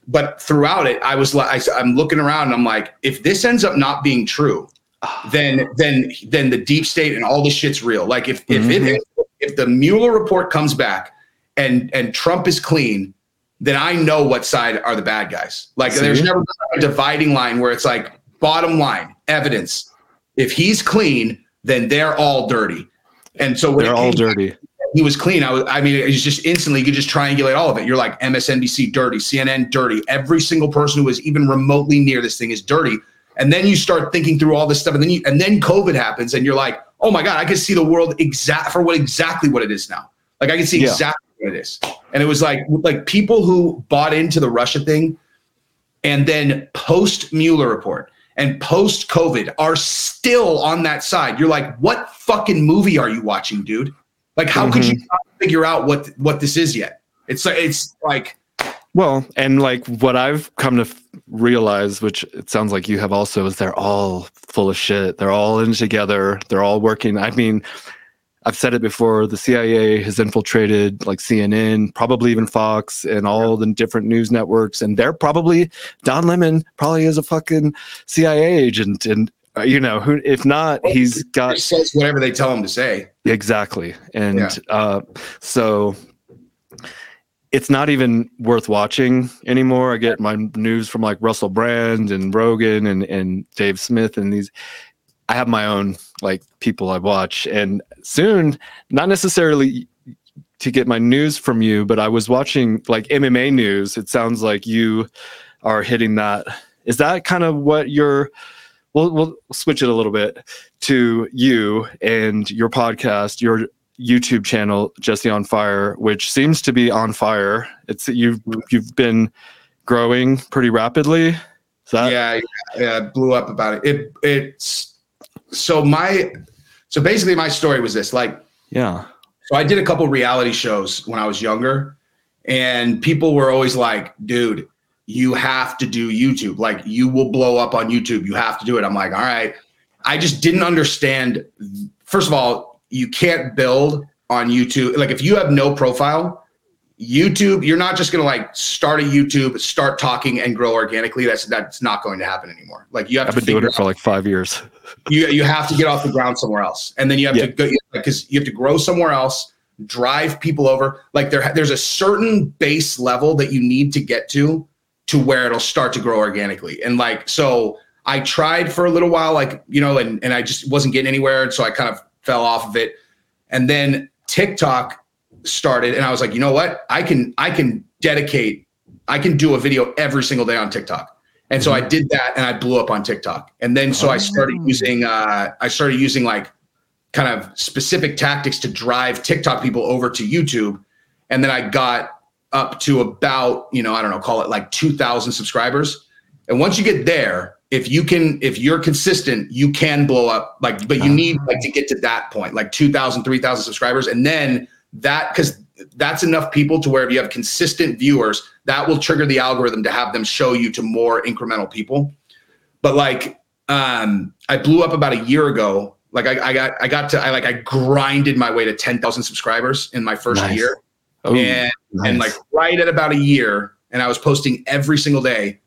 But 0.08 0.40
throughout 0.40 0.86
it, 0.86 1.00
I 1.02 1.14
was 1.14 1.34
like, 1.34 1.62
I'm 1.74 1.94
looking 1.94 2.18
around, 2.18 2.48
and 2.48 2.54
I'm 2.54 2.64
like, 2.64 2.94
if 3.02 3.22
this 3.22 3.44
ends 3.44 3.64
up 3.64 3.76
not 3.76 4.02
being 4.02 4.26
true, 4.26 4.68
ah. 5.02 5.28
then 5.32 5.68
then 5.76 6.12
then 6.28 6.50
the 6.50 6.58
deep 6.58 6.86
state 6.86 7.14
and 7.14 7.24
all 7.24 7.42
this 7.42 7.54
shit's 7.54 7.82
real. 7.82 8.06
Like 8.06 8.28
if 8.28 8.44
if 8.48 8.70
it 8.70 8.82
mm-hmm. 8.82 9.22
if 9.40 9.56
the 9.56 9.66
Mueller 9.66 10.12
report 10.12 10.50
comes 10.50 10.72
back 10.72 11.12
and 11.56 11.90
and 11.94 12.14
Trump 12.14 12.48
is 12.48 12.58
clean, 12.58 13.12
then 13.62 13.76
I 13.76 13.92
know 13.94 14.24
what 14.24 14.44
side 14.44 14.82
are 14.82 14.96
the 14.96 15.02
bad 15.02 15.30
guys. 15.30 15.68
Like 15.76 15.94
there's 15.94 16.20
never 16.22 16.40
been 16.40 16.78
a 16.78 16.80
dividing 16.80 17.32
line 17.32 17.60
where 17.60 17.70
it's 17.70 17.84
like 17.84 18.12
bottom 18.40 18.76
line 18.78 19.14
evidence. 19.28 19.90
If 20.36 20.50
he's 20.50 20.82
clean, 20.82 21.42
then 21.62 21.86
they're 21.86 22.16
all 22.16 22.48
dirty. 22.48 22.88
And 23.36 23.56
so 23.58 23.70
when 23.70 23.84
They're 23.86 23.94
all 23.94 24.12
came 24.12 24.26
back, 24.26 24.36
dirty. 24.36 24.56
he 24.94 25.02
was 25.02 25.16
clean. 25.16 25.44
I 25.44 25.52
was, 25.52 25.64
I 25.68 25.80
mean, 25.80 25.94
it's 25.94 26.22
just 26.22 26.44
instantly 26.44 26.80
you 26.80 26.84
could 26.84 26.94
just 26.94 27.08
triangulate 27.08 27.56
all 27.56 27.70
of 27.70 27.78
it. 27.78 27.86
You're 27.86 27.96
like 27.96 28.18
MSNBC 28.20 28.92
dirty, 28.92 29.18
CNN 29.18 29.70
dirty. 29.70 30.02
Every 30.08 30.40
single 30.40 30.68
person 30.68 30.98
who 31.00 31.04
was 31.06 31.20
even 31.22 31.46
remotely 31.48 32.00
near 32.00 32.20
this 32.20 32.36
thing 32.36 32.50
is 32.50 32.60
dirty. 32.62 32.96
And 33.38 33.52
then 33.52 33.66
you 33.66 33.76
start 33.76 34.12
thinking 34.12 34.38
through 34.40 34.56
all 34.56 34.66
this 34.66 34.80
stuff, 34.80 34.92
and 34.94 35.02
then 35.02 35.08
you 35.08 35.22
and 35.24 35.40
then 35.40 35.58
COVID 35.60 35.94
happens, 35.94 36.34
and 36.34 36.44
you're 36.44 36.54
like, 36.54 36.80
oh 37.00 37.10
my 37.10 37.22
god, 37.22 37.38
I 37.38 37.46
can 37.46 37.56
see 37.56 37.72
the 37.74 37.84
world 37.84 38.14
exact 38.18 38.72
for 38.72 38.82
what 38.82 38.94
exactly 38.96 39.48
what 39.48 39.62
it 39.62 39.70
is 39.70 39.88
now. 39.88 40.10
Like 40.40 40.50
I 40.50 40.56
can 40.58 40.66
see 40.66 40.80
Yeah. 40.80 40.88
exactly 40.90 41.31
what 41.42 41.54
it 41.54 41.60
is. 41.60 41.80
And 42.12 42.22
it 42.22 42.26
was 42.26 42.40
like 42.42 42.64
like 42.68 43.06
people 43.06 43.44
who 43.44 43.84
bought 43.88 44.14
into 44.14 44.40
the 44.40 44.50
Russia 44.50 44.80
thing, 44.80 45.18
and 46.04 46.26
then 46.26 46.68
post 46.72 47.32
Mueller 47.32 47.68
report 47.68 48.10
and 48.36 48.60
post 48.60 49.08
COVID 49.08 49.52
are 49.58 49.76
still 49.76 50.62
on 50.62 50.82
that 50.84 51.02
side. 51.04 51.38
You're 51.38 51.48
like, 51.48 51.76
what 51.78 52.08
fucking 52.10 52.64
movie 52.64 52.98
are 52.98 53.08
you 53.08 53.22
watching, 53.22 53.62
dude? 53.62 53.92
Like, 54.36 54.48
how 54.48 54.70
could 54.70 54.84
you 54.84 54.94
mm-hmm. 54.94 55.06
not 55.10 55.20
figure 55.38 55.64
out 55.64 55.86
what 55.86 56.08
what 56.16 56.40
this 56.40 56.56
is 56.56 56.76
yet? 56.76 57.00
It's 57.28 57.44
like 57.44 57.58
it's 57.58 57.96
like 58.02 58.36
Well, 58.94 59.26
and 59.36 59.60
like 59.60 59.86
what 59.86 60.16
I've 60.16 60.54
come 60.56 60.76
to 60.76 60.82
f- 60.82 61.02
realize, 61.28 62.00
which 62.02 62.24
it 62.34 62.50
sounds 62.50 62.72
like 62.72 62.88
you 62.88 62.98
have 62.98 63.12
also, 63.12 63.46
is 63.46 63.56
they're 63.56 63.78
all 63.78 64.28
full 64.34 64.70
of 64.70 64.76
shit. 64.76 65.18
They're 65.18 65.30
all 65.30 65.60
in 65.60 65.72
together. 65.72 66.40
They're 66.48 66.62
all 66.62 66.80
working. 66.80 67.18
I 67.18 67.30
mean, 67.32 67.62
I've 68.44 68.56
said 68.56 68.74
it 68.74 68.82
before. 68.82 69.26
The 69.26 69.36
CIA 69.36 70.02
has 70.02 70.18
infiltrated 70.18 71.06
like 71.06 71.18
CNN, 71.20 71.94
probably 71.94 72.30
even 72.30 72.46
Fox, 72.46 73.04
and 73.04 73.26
all 73.26 73.56
the 73.56 73.66
different 73.72 74.06
news 74.06 74.30
networks, 74.30 74.82
and 74.82 74.96
they're 74.98 75.12
probably 75.12 75.70
Don 76.04 76.26
Lemon 76.26 76.64
probably 76.76 77.04
is 77.04 77.18
a 77.18 77.22
fucking 77.22 77.74
CIA 78.06 78.58
agent, 78.58 79.06
and 79.06 79.30
uh, 79.56 79.62
you 79.62 79.78
know 79.78 80.00
who? 80.00 80.20
If 80.24 80.44
not, 80.44 80.84
he's 80.86 81.22
got 81.24 81.58
says 81.58 81.92
whatever 81.92 82.18
they 82.20 82.30
tell 82.30 82.52
him 82.54 82.62
to 82.62 82.68
say. 82.68 83.10
Exactly. 83.24 83.94
And 84.14 84.38
Yeah. 84.38 84.50
uh, 84.68 85.00
so 85.40 85.94
it's 87.52 87.68
not 87.68 87.90
even 87.90 88.30
worth 88.38 88.68
watching 88.68 89.28
anymore. 89.46 89.92
I 89.92 89.98
get 89.98 90.18
my 90.18 90.36
news 90.56 90.88
from 90.88 91.02
like 91.02 91.18
Russell 91.20 91.50
Brand 91.50 92.10
and 92.10 92.34
Rogan 92.34 92.86
and, 92.86 93.04
and 93.04 93.44
Dave 93.54 93.78
Smith 93.78 94.16
and 94.16 94.32
these. 94.32 94.50
I 95.28 95.34
have 95.34 95.48
my 95.48 95.66
own 95.66 95.96
like 96.20 96.42
people 96.60 96.90
I 96.90 96.98
watch, 96.98 97.46
and 97.46 97.82
soon, 98.02 98.58
not 98.90 99.08
necessarily 99.08 99.88
to 100.58 100.70
get 100.70 100.86
my 100.86 100.98
news 100.98 101.36
from 101.36 101.60
you, 101.60 101.84
but 101.84 101.98
I 101.98 102.08
was 102.08 102.28
watching 102.28 102.82
like 102.86 103.08
MMA 103.08 103.52
news. 103.52 103.96
It 103.96 104.08
sounds 104.08 104.42
like 104.42 104.66
you 104.66 105.08
are 105.62 105.82
hitting 105.82 106.14
that. 106.16 106.46
Is 106.84 106.96
that 106.98 107.24
kind 107.24 107.44
of 107.44 107.56
what 107.56 107.90
you're? 107.90 108.30
We'll 108.94 109.10
we'll 109.10 109.34
switch 109.52 109.82
it 109.82 109.88
a 109.88 109.94
little 109.94 110.12
bit 110.12 110.46
to 110.80 111.28
you 111.32 111.86
and 112.00 112.50
your 112.50 112.68
podcast, 112.68 113.40
your 113.40 113.66
YouTube 113.98 114.44
channel, 114.44 114.92
Jesse 115.00 115.30
on 115.30 115.44
Fire, 115.44 115.94
which 115.94 116.30
seems 116.30 116.60
to 116.62 116.72
be 116.72 116.90
on 116.90 117.12
fire. 117.12 117.68
It's 117.88 118.08
you've 118.08 118.40
you've 118.70 118.94
been 118.96 119.32
growing 119.86 120.38
pretty 120.50 120.70
rapidly. 120.70 121.28
Is 121.28 121.90
that 121.92 122.12
yeah, 122.12 122.34
yeah, 122.34 122.40
yeah, 122.76 123.00
blew 123.00 123.32
up 123.32 123.48
about 123.48 123.84
it. 123.84 123.84
It 123.84 124.12
it's 124.22 124.91
so 125.52 125.84
my 125.84 126.32
so 126.88 127.00
basically 127.00 127.34
my 127.34 127.48
story 127.48 127.80
was 127.80 127.94
this 127.94 128.12
like 128.12 128.42
yeah. 128.70 129.06
So 129.46 129.56
I 129.56 129.64
did 129.64 129.78
a 129.78 129.84
couple 129.84 130.06
reality 130.08 130.52
shows 130.52 131.06
when 131.06 131.18
I 131.18 131.26
was 131.26 131.42
younger, 131.42 131.96
and 132.46 133.02
people 133.02 133.34
were 133.34 133.50
always 133.50 133.76
like, 133.76 134.14
dude, 134.24 134.68
you 135.06 135.34
have 135.34 135.76
to 135.78 135.86
do 135.86 136.10
YouTube. 136.10 136.58
Like, 136.58 136.82
you 136.86 137.08
will 137.08 137.30
blow 137.30 137.58
up 137.58 137.74
on 137.74 137.90
YouTube. 137.90 138.24
You 138.24 138.34
have 138.34 138.58
to 138.60 138.64
do 138.64 138.78
it. 138.78 138.84
I'm 138.84 138.94
like, 138.94 139.12
all 139.12 139.20
right. 139.20 139.54
I 140.04 140.16
just 140.16 140.42
didn't 140.42 140.62
understand. 140.62 141.44
First 142.04 142.28
of 142.28 142.32
all, 142.32 142.80
you 142.90 143.08
can't 143.08 143.54
build 143.54 144.06
on 144.30 144.48
YouTube. 144.48 144.96
Like, 144.96 145.10
if 145.10 145.22
you 145.22 145.36
have 145.36 145.50
no 145.50 145.74
profile, 145.74 146.41
YouTube, 147.02 147.66
you're 147.66 147.76
not 147.76 147.96
just 147.96 148.12
gonna 148.12 148.24
like 148.24 148.54
start 148.54 149.00
a 149.00 149.02
YouTube, 149.02 149.58
start 149.58 149.98
talking 149.98 150.40
and 150.40 150.54
grow 150.54 150.72
organically. 150.72 151.24
That's 151.26 151.46
that's 151.46 151.82
not 151.82 152.02
going 152.02 152.18
to 152.20 152.24
happen 152.24 152.50
anymore. 152.50 152.86
Like 152.92 153.10
you 153.10 153.18
have 153.18 153.28
I've 153.28 153.34
to 153.34 153.40
been 153.40 153.54
doing 153.54 153.64
it 153.64 153.74
for 153.74 153.82
like 153.84 153.98
five 153.98 154.26
years. 154.26 154.62
you 155.08 155.26
you 155.28 155.42
have 155.42 155.68
to 155.68 155.74
get 155.74 155.86
off 155.86 156.04
the 156.04 156.12
ground 156.12 156.38
somewhere 156.38 156.62
else, 156.62 156.94
and 156.98 157.10
then 157.10 157.18
you 157.18 157.26
have 157.26 157.36
Yeah. 157.36 157.46
to 157.46 157.52
go 157.52 157.70
because 157.92 158.30
you 158.30 158.38
have 158.38 158.46
to 158.46 158.52
grow 158.52 158.76
somewhere 158.78 159.10
else, 159.10 159.52
drive 159.86 160.38
people 160.40 160.68
over. 160.68 161.04
Like 161.12 161.30
there, 161.30 161.50
there's 161.54 161.70
a 161.70 161.76
certain 161.76 162.46
base 162.58 162.98
level 162.98 163.34
that 163.36 163.52
you 163.52 163.60
need 163.60 163.92
to 163.94 164.00
get 164.00 164.28
to 164.30 164.66
to 165.08 165.18
where 165.18 165.46
it'll 165.46 165.58
start 165.58 165.92
to 165.94 166.00
grow 166.00 166.18
organically. 166.18 166.80
And 166.84 166.98
like 166.98 167.28
so, 167.28 167.78
I 168.06 168.20
tried 168.20 168.72
for 168.72 168.84
a 168.86 168.90
little 168.90 169.08
while, 169.08 169.32
like 169.32 169.64
you 169.68 169.80
know, 169.80 169.98
and 169.98 170.22
and 170.22 170.32
I 170.32 170.42
just 170.42 170.70
wasn't 170.70 170.92
getting 170.92 171.08
anywhere, 171.08 171.42
and 171.42 171.52
so 171.52 171.64
I 171.64 171.70
kind 171.70 171.90
of 171.90 171.98
fell 172.20 172.44
off 172.44 172.68
of 172.68 172.76
it. 172.76 172.94
And 173.50 173.68
then 173.68 174.08
TikTok 174.28 175.01
started, 175.44 175.94
and 175.94 176.04
I 176.04 176.10
was 176.10 176.20
like, 176.20 176.34
you 176.34 176.40
know 176.40 176.52
what, 176.52 176.84
I 176.90 177.02
can 177.02 177.34
I 177.38 177.50
can 177.50 177.84
dedicate, 178.00 178.66
I 179.08 179.18
can 179.18 179.36
do 179.36 179.54
a 179.54 179.58
video 179.58 179.92
every 179.96 180.22
single 180.22 180.46
day 180.46 180.56
on 180.56 180.70
TikTok. 180.70 181.16
And 181.52 181.62
so 181.62 181.72
I 181.72 181.82
did 181.82 182.08
that 182.08 182.32
and 182.34 182.46
I 182.46 182.54
blew 182.58 182.80
up 182.80 182.90
on 182.90 183.02
TikTok. 183.02 183.52
And 183.60 183.76
then 183.76 183.92
so 183.92 184.08
I 184.08 184.16
started 184.16 184.58
using 184.64 185.04
uh 185.04 185.50
I 185.60 185.68
started 185.68 186.00
using 186.00 186.24
like 186.24 186.50
kind 187.12 187.28
of 187.28 187.50
specific 187.58 188.16
tactics 188.16 188.58
to 188.60 188.68
drive 188.68 189.22
TikTok 189.22 189.62
people 189.62 189.82
over 189.82 190.08
to 190.08 190.26
YouTube. 190.26 190.82
And 191.28 191.44
then 191.44 191.50
I 191.50 191.68
got 191.68 192.20
up 192.52 192.80
to 192.80 193.02
about, 193.02 193.68
you 193.70 193.82
know, 193.82 193.94
I 193.94 194.00
don't 194.00 194.10
know, 194.10 194.18
call 194.18 194.40
it 194.40 194.48
like 194.48 194.70
2000 194.70 195.30
subscribers. 195.30 196.08
And 196.48 196.58
once 196.58 196.78
you 196.78 196.84
get 196.84 197.04
there, 197.04 197.56
if 197.70 197.90
you 197.90 198.02
can 198.02 198.38
if 198.40 198.58
you're 198.58 198.78
consistent, 198.78 199.52
you 199.52 199.72
can 199.72 200.06
blow 200.06 200.28
up 200.28 200.56
like 200.62 200.88
but 200.88 201.04
you 201.04 201.10
need 201.10 201.36
like 201.46 201.60
to 201.60 201.70
get 201.70 201.86
to 201.88 201.96
that 201.96 202.30
point, 202.30 202.54
like 202.54 202.72
2000 202.72 203.24
3000 203.24 203.62
subscribers 203.62 204.06
and 204.06 204.24
then 204.24 204.66
that 204.94 205.34
cuz 205.34 205.58
that's 205.96 206.22
enough 206.22 206.52
people 206.52 206.80
to 206.80 206.88
where 206.90 207.04
if 207.04 207.12
you 207.12 207.18
have 207.18 207.30
consistent 207.30 207.98
viewers, 207.98 208.48
that 208.64 208.86
will 208.86 208.98
trigger 208.98 209.26
the 209.26 209.38
algorithm 209.38 209.82
to 209.82 209.90
have 209.90 210.12
them 210.12 210.24
show 210.24 210.52
you 210.52 210.70
to 210.70 210.82
more 210.82 211.22
incremental 211.22 211.70
people. 211.70 212.12
But 212.82 212.94
like, 212.94 213.40
um, 213.68 214.34
I 214.48 214.58
blew 214.58 214.82
up 214.82 214.92
about 214.92 215.12
a 215.12 215.24
year 215.24 215.48
ago. 215.48 215.96
Like 216.12 216.26
I, 216.26 216.48
I 216.48 216.52
got, 216.52 216.72
I 216.80 216.88
got 216.88 217.08
to, 217.10 217.20
I 217.20 217.30
like, 217.30 217.44
I 217.44 217.52
grinded 217.52 218.36
my 218.36 218.50
way 218.50 218.64
to 218.64 218.74
10,000 218.74 219.22
subscribers 219.22 219.90
in 219.92 220.04
my 220.04 220.14
first 220.14 220.42
Nice. 220.42 220.56
year. 220.56 220.78
Oh, 221.24 221.34
and, 221.34 221.72
and 222.04 222.18
like 222.18 222.32
right 222.52 222.78
at 222.78 222.88
about 222.88 223.12
a 223.12 223.16
year 223.16 223.74
and 223.92 224.02
I 224.02 224.08
was 224.08 224.18
posting 224.18 224.64
every 224.66 224.98
single 224.98 225.22
day. 225.22 225.60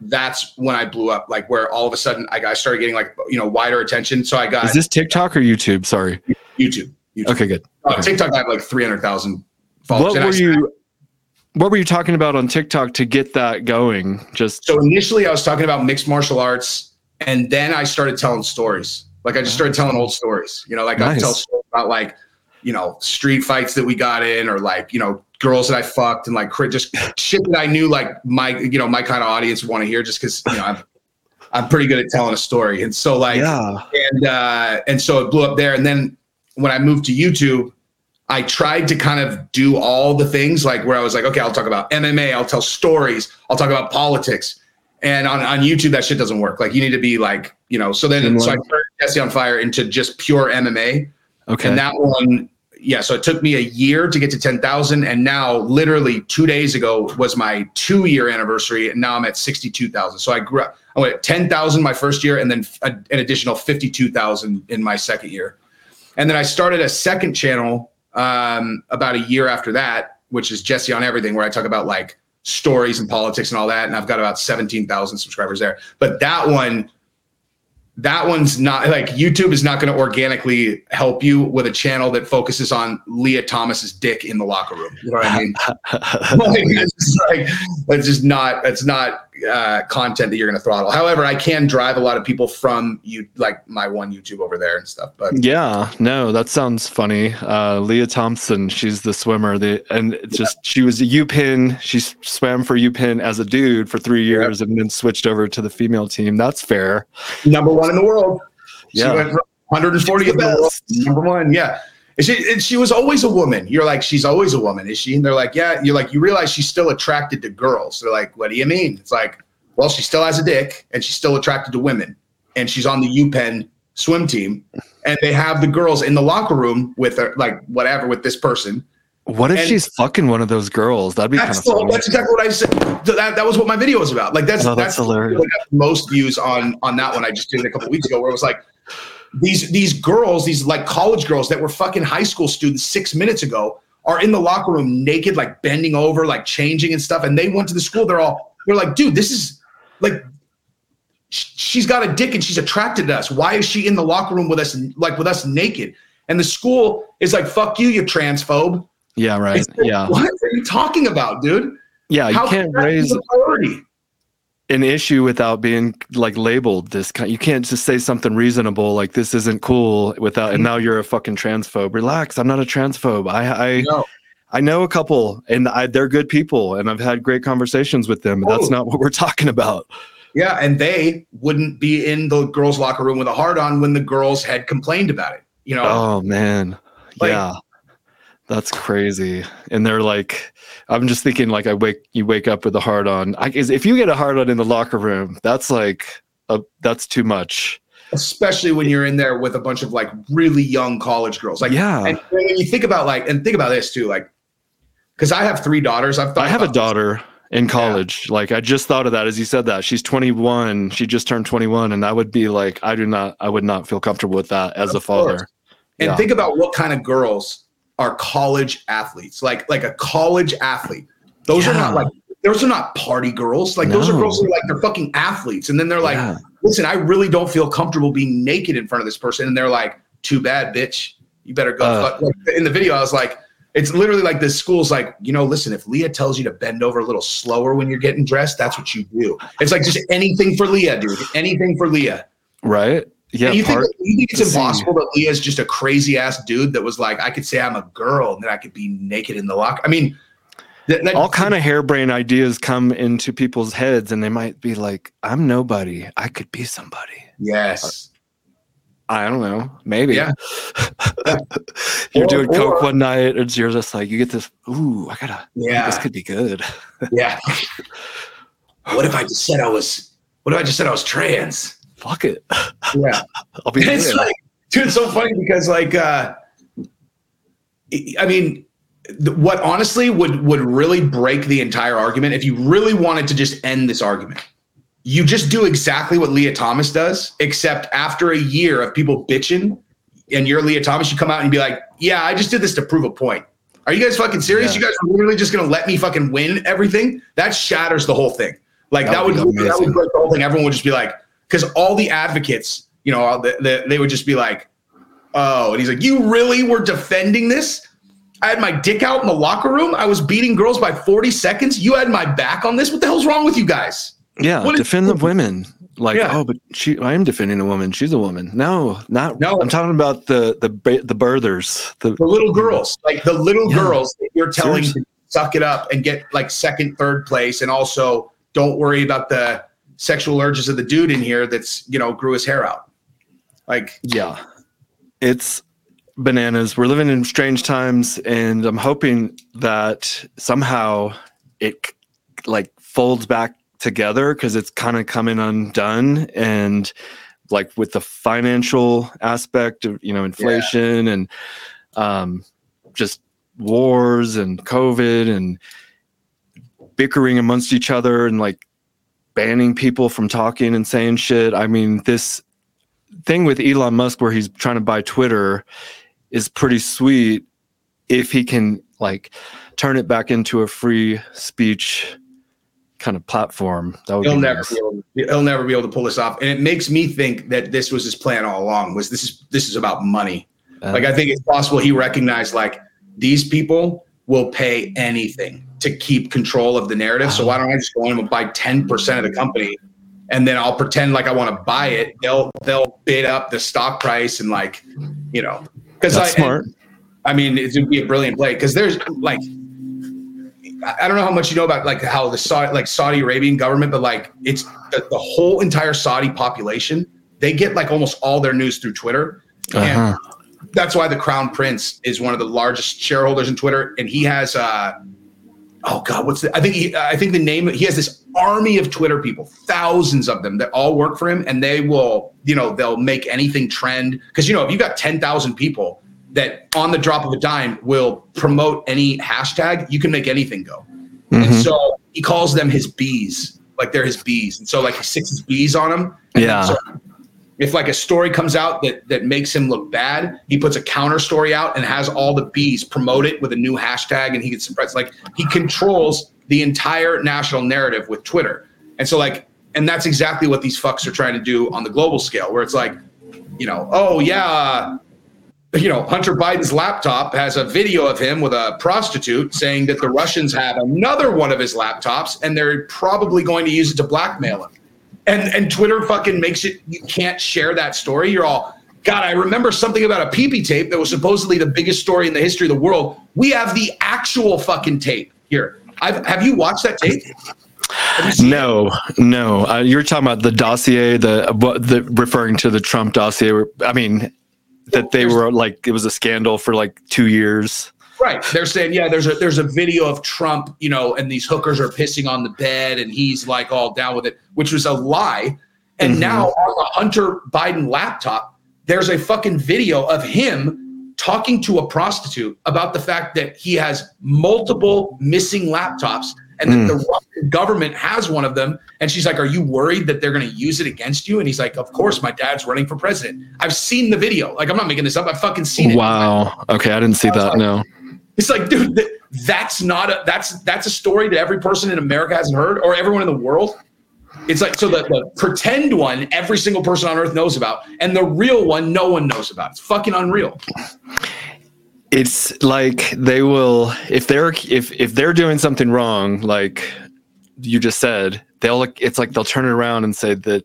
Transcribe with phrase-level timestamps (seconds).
[0.00, 2.78] That's when I blew up, like where all of a sudden I, got, I started
[2.78, 4.24] getting like, you know, wider attention.
[4.24, 5.86] So I got is this TikTok or YouTube?
[5.86, 6.20] Sorry.
[6.58, 6.92] YouTube.
[7.18, 7.30] YouTube.
[7.30, 7.64] Okay, good.
[7.84, 8.02] Uh, okay.
[8.02, 9.44] TikTok, I have like 300,000
[9.84, 10.14] followers.
[10.14, 10.72] What were you?
[11.54, 14.24] What were you talking about on TikTok to get that going?
[14.32, 18.42] Just So initially, I was talking about mixed martial arts, and then I started telling
[18.42, 19.06] stories.
[19.24, 20.64] Like I just started telling old stories.
[20.68, 22.16] You know, like I tell stories about like,
[22.62, 25.82] you know, street fights that we got in, or like you know, girls that I
[25.82, 29.28] fucked, and like just shit that I knew like my you know my kind of
[29.28, 30.84] audience want to hear, just because you know I'm
[31.52, 35.24] I'm pretty good at telling a story, and so like yeah, and uh, and so
[35.24, 35.74] it blew up there.
[35.74, 36.16] And then
[36.58, 37.72] when I moved to YouTube,
[38.28, 41.40] I tried to kind of do all the things like where I was like, okay,
[41.40, 44.60] I'll talk about MMA, I'll tell stories, I'll talk about politics.
[45.02, 46.60] And on, on YouTube, that shit doesn't work.
[46.60, 47.92] Like you need to be like, you know.
[47.92, 51.10] So then, so I turned Jesse on Fire into just pure MMA,
[51.48, 51.68] okay.
[51.68, 52.48] and that one,
[52.80, 53.00] yeah.
[53.00, 56.46] So it took me a year to get to ten thousand, and now literally two
[56.46, 60.18] days ago was my two year anniversary, and now I'm at sixty two thousand.
[60.18, 60.76] So I grew up.
[60.96, 64.64] I went ten thousand my first year, and then uh, an additional fifty two thousand
[64.68, 65.58] in my second year,
[66.18, 70.62] and then I started a second channel um, about a year after that, which is
[70.62, 73.96] Jesse on Everything, where I talk about like stories and politics and all that, and
[73.96, 75.78] I've got about seventeen thousand subscribers there.
[75.98, 76.90] But that one
[77.98, 82.12] that one's not like YouTube is not going to organically help you with a channel
[82.12, 84.96] that focuses on Lia Thomas's dick in the locker room.
[85.02, 85.54] You know what I mean?
[85.92, 87.48] like, it's like
[87.88, 90.90] it's just not it's not uh, content that you're going to throttle.
[90.90, 94.56] However, I can drive a lot of people from you like my one YouTube over
[94.58, 95.12] there and stuff.
[95.16, 97.34] But Yeah, no, that sounds funny.
[97.42, 99.58] Uh, Lia Thompson, she's the swimmer.
[99.58, 101.80] The and just she was a UPenn.
[101.80, 105.62] She swam for UPenn as a dude for three years, and then switched over to
[105.62, 106.36] the female team.
[106.36, 107.06] That's fair.
[107.44, 108.40] number one in the world.
[108.94, 109.14] She Yeah.
[109.14, 109.40] went from
[109.70, 111.52] 140th She's in the the world, number one.
[111.52, 111.78] Yeah.
[112.18, 113.68] And she, and she was always a woman.
[113.68, 115.14] You're like, she's always a woman, is she?
[115.14, 115.80] And they're like, yeah.
[115.82, 118.00] You're like, you realize she's still attracted to girls.
[118.00, 118.98] They're like, what do you mean?
[118.98, 119.38] It's like,
[119.76, 122.16] well, she still has a dick and she's still attracted to women.
[122.56, 124.64] And she's on the UPenn swim team.
[125.06, 128.34] And they have the girls in the locker room with her, like, whatever, with this
[128.36, 128.84] person.
[129.24, 131.14] What if And- she's fucking one of those girls?
[131.14, 132.70] That'd be kind That's, of the, that's exactly what I said.
[133.04, 134.34] That, that was what my video was about.
[134.34, 135.40] Like that's Oh, that's that's, hilarious.
[135.70, 138.32] most views on on that one I just did a couple weeks ago, where it
[138.32, 138.64] was like
[139.40, 143.42] these these girls, these like college girls that were fucking high school students six minutes
[143.42, 147.24] ago are in the locker room naked, like bending over, like changing and stuff.
[147.24, 148.06] And they went to the school.
[148.06, 149.60] They're all they're like, dude, this is
[150.00, 150.24] like
[151.30, 153.30] she's got a dick and she's attracted to us.
[153.30, 155.94] Why is she in the locker room with us, like with us naked?
[156.28, 158.86] And the school is like, fuck you, you transphobe.
[159.16, 159.56] Yeah, right.
[159.56, 161.74] Like, Yeah, What are you talking about, dude?
[162.08, 162.28] yeah.
[162.28, 163.82] You How can't can raise a priority?
[164.70, 167.30] An issue without being like labeled this kind.
[167.30, 170.50] You can't just say something reasonable like this isn't cool without.
[170.50, 170.64] And mm-hmm.
[170.64, 171.94] now you're a fucking transphobe.
[171.94, 172.38] Relax.
[172.38, 173.30] I'm not a transphobe.
[173.30, 174.04] I I No.
[174.50, 178.22] I know a couple, and I, they're good people, and I've had great conversations with
[178.22, 178.42] them.
[178.48, 178.70] That's Oh.
[178.70, 179.86] not what we're talking about.
[180.34, 183.92] Yeah, and they wouldn't be in the girls' locker room with a hard on when
[183.92, 185.42] the girls had complained about it.
[185.64, 186.78] You know, Oh man,
[187.20, 187.54] Like- yeah,
[188.48, 189.44] that's crazy.
[189.70, 190.52] And they're like,
[190.88, 193.34] I'm just thinking, like, I wake you wake up with a hard on.
[193.36, 196.06] I, if you get a hard on in the locker room, that's like,
[196.48, 197.80] a, that's too much.
[198.12, 201.60] especially when you're in there with a bunch of like really young college girls.
[201.60, 202.06] Like, Yeah.
[202.06, 204.30] and when you think about like, and think about this too, like,
[205.14, 206.18] because I have three daughters.
[206.18, 206.80] I've thought I have a about this.
[206.80, 208.30] daughter in college.
[208.30, 209.84] Like, I just thought of that as you said that.
[209.84, 210.90] She's 21.
[210.90, 213.86] She just turned 21, and I would be like, I do not, I would not
[213.88, 215.26] feel comfortable with that as a Of course.
[215.32, 215.48] father.
[215.98, 216.16] And Yeah.
[216.16, 217.64] think about what kind of girls
[217.98, 219.42] are college athletes.
[219.42, 221.06] Like, like a college athlete.
[221.44, 222.08] Those are not like
[222.44, 223.76] those are not party girls.
[223.76, 225.68] Like those are girls who are like they're fucking athletes.
[225.70, 226.36] And then they're like, Yeah.
[226.62, 229.46] listen, I really don't feel comfortable being naked in front of this person.
[229.48, 231.14] And they're like, too bad, bitch.
[231.44, 231.84] You better go.
[231.84, 232.10] Uh.
[232.10, 232.22] fuck.
[232.22, 233.38] Like, in the video, I was like,
[233.74, 236.82] it's literally like this school's like, you know, listen, if Lia tells you to bend
[236.82, 239.38] over a little slower when you're getting dressed, that's what you do.
[239.60, 241.18] It's like just anything for Lia, dude.
[241.34, 242.26] Anything for Lia.
[242.62, 243.04] right?
[243.32, 246.82] Yeah, you, think, you think it's impossible that Lia's just a crazy ass dude that
[246.82, 249.46] was like, I could say I'm a girl and then I could be naked in
[249.46, 249.82] the locker.
[249.84, 250.18] I mean,
[250.86, 254.74] that, that- all kind of harebrained ideas come into people's heads and they might be
[254.74, 258.08] like i'm nobody i could be somebody yes.
[259.10, 260.32] Uh, i don't know maybe Yeah.
[262.14, 265.16] you're Or- doing coke one night and you're just like you get this ooh i
[265.20, 265.84] gotta Yeah.
[265.84, 266.62] this could be good
[267.12, 267.38] Yeah.
[268.94, 270.12] what if I just said I was?
[270.44, 271.76] What if I just said I was trans?
[271.98, 272.44] Fuck it
[272.94, 273.20] Yeah.
[273.66, 274.14] i'll be it's there.
[274.16, 274.34] like,
[274.70, 276.34] dude, it's so funny because like, uh,
[278.18, 278.64] I mean,
[279.36, 283.64] what honestly would would really break the entire argument if you really wanted to just
[283.64, 284.46] end this argument.
[285.04, 289.78] You just do exactly what Lia Thomas does, except after a year of people bitching,
[290.30, 292.74] and you're Lia Thomas, you come out and be like, "Yeah, I just did this
[292.74, 293.44] to prove a point."
[293.86, 294.74] Are you guys fucking serious?
[294.74, 294.80] Yeah.
[294.80, 297.22] You guys are literally just gonna let me fucking win everything?
[297.36, 298.52] That shatters the whole thing.
[298.90, 300.42] Like That that, would would that would break the whole thing.
[300.42, 301.14] Everyone would just be like,
[301.48, 304.68] because all the advocates, you know, all the, the, they would just be like,
[305.34, 307.86] "Oh," and he's like, "You really were defending this?"
[308.40, 309.94] I had my dick out in the locker room.
[309.96, 311.80] I was beating girls by 40 seconds.
[311.80, 312.92] You had my back on this.
[312.92, 314.12] What the hell's wrong with you guys?
[314.40, 315.66] Yeah, What is- defend the women.
[315.96, 316.30] Like, Yeah.
[316.32, 317.90] oh, but she, I am defending a woman.
[317.90, 318.52] She's a woman.
[318.54, 319.40] No, not.
[319.40, 319.60] No.
[319.60, 320.68] I'm talking about the the
[321.02, 321.92] the birthers.
[321.98, 323.78] The The little girls, like the little Yeah.
[323.78, 325.00] girls that you're telling Seriously.
[325.02, 329.28] to suck it up and get like second, third place, and also don't worry about
[329.28, 329.64] the
[329.98, 332.90] sexual urges of the dude in here that's you know grew his hair out.
[333.66, 334.42] Like, yeah,
[335.20, 335.62] it's
[336.16, 336.76] bananas.
[336.76, 341.12] We're living in strange times, and I'm hoping that somehow
[341.60, 341.88] it
[342.46, 346.92] like folds back together because it's kind of coming undone and
[347.50, 351.28] like with the financial aspect of you know inflation and
[351.96, 352.44] um
[352.94, 353.20] just
[353.58, 355.58] wars and covid and
[356.96, 358.67] bickering amongst each other and like
[359.38, 362.42] banning people from talking and saying shit i mean this
[363.24, 365.64] thing with elon musk where he's trying to buy twitter
[366.32, 367.44] is pretty sweet
[368.08, 369.30] if he can like
[369.76, 372.16] turn it back into a free speech
[372.98, 374.70] kind of platform that would he'll be never nice.
[374.70, 377.06] be able to, he'll never be able to pull this off, and it makes me
[377.06, 378.96] think that this was his plan all along.
[378.96, 380.48] Was this is this is about money?
[380.82, 382.80] Uh, Like I think it's possible he recognized like
[383.16, 387.32] these people will pay anything to keep control of the narrative.
[387.32, 389.76] So why don't I just go in and buy 10% of the company
[390.30, 392.14] and then I'll pretend like I want to buy it.
[392.22, 394.82] They'll they'll bid up the stock price and like,
[395.32, 395.64] you know,
[395.94, 396.66] because I that's smart
[397.24, 399.40] I mean, it would be a brilliant play because there's like,
[400.98, 403.56] I don't know how much you know about like how the Saudi, like Saudi Arabian
[403.56, 407.06] government, but like it's the, the whole entire Saudi population.
[407.38, 410.16] They get like almost all their news through Twitter, and Uh-huh.
[410.72, 414.24] that's why the Crown Prince is one of the largest shareholders in Twitter, and he
[414.24, 414.94] has uh,
[415.88, 416.54] oh god, what's the?
[416.56, 420.28] I think he, I think the name he has this army of Twitter people, thousands
[420.28, 423.68] of them that all work for him, and they will, you know, they'll make anything
[423.68, 427.32] trend because you know if you got ten thousand people that on the drop of
[427.32, 430.84] a dime will promote any hashtag, you can make anything go.
[431.32, 431.64] And Mhm.
[431.64, 435.30] so he calls them his bees, like they're his bees, and so like he sticks
[435.30, 436.14] his bees on them.
[436.36, 436.64] Yeah.
[436.64, 436.76] so
[437.58, 440.82] if like a story comes out that that makes him look bad, he puts a
[440.82, 444.42] counter story out and has all the bees promote it with a new hashtag, and
[444.42, 444.94] he gets some press.
[444.94, 448.68] Like he controls the entire national narrative with Twitter,
[448.98, 451.90] and so like, and that's exactly what these fucks are trying to do on the
[451.90, 452.94] global scale, where it's like,
[453.58, 454.96] you know, oh yeah.
[455.74, 460.00] You know, Hunter Biden's laptop has a video of him with a prostitute saying that
[460.00, 463.98] the Russians have another one of his laptops and they're probably going to use it
[463.98, 464.70] to blackmail him
[465.28, 468.30] and and Twitter fucking makes it you can't share that story.
[468.30, 469.24] You're all God.
[469.24, 472.40] I remember something about a PP tape that was supposedly the biggest story in the
[472.40, 473.20] history of the world.
[473.34, 475.80] We have the actual fucking tape here.
[476.00, 477.22] I've, have you watched that tape?
[478.42, 479.66] No, no.
[479.66, 483.64] Uh, you're talking about the dossier, the what the referring to the Trump dossier.
[483.80, 484.32] I mean,
[484.92, 487.92] that they were like it was a scandal for like two years.
[488.20, 488.44] Right.
[488.52, 491.78] They're saying, yeah, there's a there's a video of Trump, you know, and these hookers
[491.80, 494.92] are pissing on the bed and he's like all down with it, which was a
[494.92, 495.56] lie.
[496.00, 496.18] And Mhm.
[496.20, 501.86] now on the Hunter Biden laptop, there's a fucking video of him talking to a
[501.86, 506.26] prostitute about the fact that he has multiple missing laptops
[506.60, 508.78] and that the Russian government has one of them.
[509.00, 511.38] And she's like, Are you worried that they're going to use it against you?
[511.38, 513.44] And he's like, Of course, my dad's running for president.
[513.60, 514.54] I've seen the video.
[514.54, 515.26] Like, I'm not making this up.
[515.26, 515.96] I've fucking seen it.
[515.96, 516.64] Wow.
[516.68, 517.56] Okay, I didn't see that.
[517.58, 517.82] No.
[518.38, 519.10] It's like, dude, th-
[519.46, 522.94] that's not a that's that's a story that every person in America hasn't heard, or
[522.94, 523.76] everyone in the world.
[524.46, 528.16] It's like so the, the pretend one every single person on earth knows about, and
[528.16, 529.72] the real one no one knows about.
[529.72, 530.60] It's fucking unreal.
[532.10, 536.90] It's like they will if they're if if they're doing something wrong, like
[537.60, 539.00] you just said, they'll look.
[539.02, 540.64] it's like they'll turn it around and say that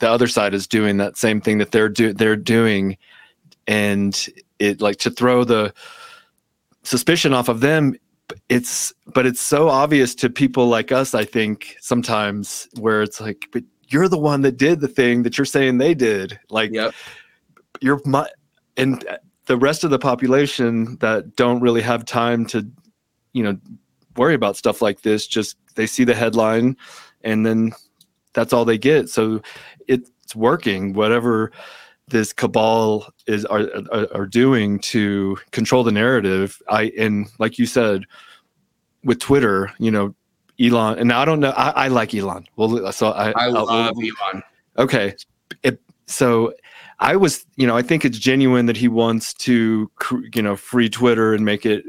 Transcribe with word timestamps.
the 0.00 0.10
other 0.10 0.26
side 0.26 0.54
is 0.54 0.66
doing 0.66 0.96
that 0.96 1.16
same 1.16 1.40
thing 1.40 1.58
that 1.58 1.70
they're 1.70 1.88
do 1.88 2.12
they're 2.12 2.36
doing, 2.36 2.98
and 3.68 4.28
it 4.58 4.80
like 4.80 4.96
to 4.96 5.10
throw 5.10 5.44
the 5.44 5.72
suspicion 6.82 7.32
off 7.32 7.48
of 7.48 7.60
them. 7.60 7.94
It's 8.48 8.92
but 9.14 9.26
it's 9.26 9.40
so 9.40 9.68
obvious 9.68 10.14
to 10.16 10.30
people 10.30 10.68
like 10.68 10.92
us. 10.92 11.14
I 11.14 11.24
think 11.24 11.76
sometimes 11.80 12.68
where 12.78 13.02
it's 13.02 13.20
like, 13.20 13.48
but 13.52 13.62
you're 13.88 14.08
the 14.08 14.18
one 14.18 14.40
that 14.42 14.56
did 14.56 14.80
the 14.80 14.88
thing 14.88 15.22
that 15.24 15.36
you're 15.36 15.44
saying 15.44 15.78
they 15.78 15.94
did. 15.94 16.38
Like 16.48 16.72
Yep. 16.72 16.94
you're 17.80 18.00
my 18.06 18.28
and 18.76 19.06
uh, 19.06 19.18
the 19.46 19.56
rest 19.56 19.84
of 19.84 19.90
the 19.90 19.98
population 19.98 20.96
that 21.00 21.36
don't 21.36 21.60
really 21.60 21.82
have 21.82 22.04
time 22.04 22.46
to 22.46 22.66
you 23.32 23.42
know 23.42 23.58
worry 24.16 24.34
about 24.34 24.56
stuff 24.56 24.80
like 24.80 25.02
this 25.02 25.26
just 25.26 25.56
they 25.74 25.86
see 25.86 26.04
the 26.04 26.14
headline 26.14 26.76
and 27.22 27.44
then 27.44 27.72
that's 28.34 28.52
all 28.52 28.64
they 28.64 28.78
get 28.78 29.08
so 29.08 29.40
it's 29.88 30.10
working 30.36 30.92
whatever 30.92 31.50
this 32.12 32.32
cabal 32.32 33.06
is 33.26 33.44
are, 33.46 33.66
are, 33.92 34.06
are 34.14 34.26
doing 34.26 34.78
to 34.78 35.36
control 35.50 35.82
the 35.82 35.90
narrative 35.92 36.62
i 36.68 36.92
and 36.96 37.26
like 37.38 37.58
you 37.58 37.66
said 37.66 38.04
with 39.04 39.18
twitter 39.18 39.72
you 39.78 39.90
know 39.90 40.14
elon 40.60 40.98
and 40.98 41.12
i 41.12 41.24
don't 41.24 41.40
know 41.40 41.50
i, 41.56 41.70
I 41.84 41.88
like 41.88 42.14
elon 42.14 42.46
well 42.56 42.92
so 42.92 43.08
i 43.10 43.30
I 43.32 43.46
I'll- 43.46 43.66
love 43.66 43.96
Elon. 43.96 44.42
Okay. 44.78 45.14
It, 45.62 45.80
so 46.06 46.54
I 46.98 47.16
was, 47.16 47.44
you 47.56 47.66
know, 47.66 47.76
I 47.76 47.82
think 47.82 48.04
it's 48.06 48.18
genuine 48.18 48.64
that 48.66 48.76
he 48.76 48.88
wants 48.88 49.34
to, 49.34 49.90
you 50.34 50.42
know, 50.42 50.56
free 50.56 50.88
Twitter 50.88 51.34
and 51.34 51.44
make 51.44 51.66
it, 51.66 51.84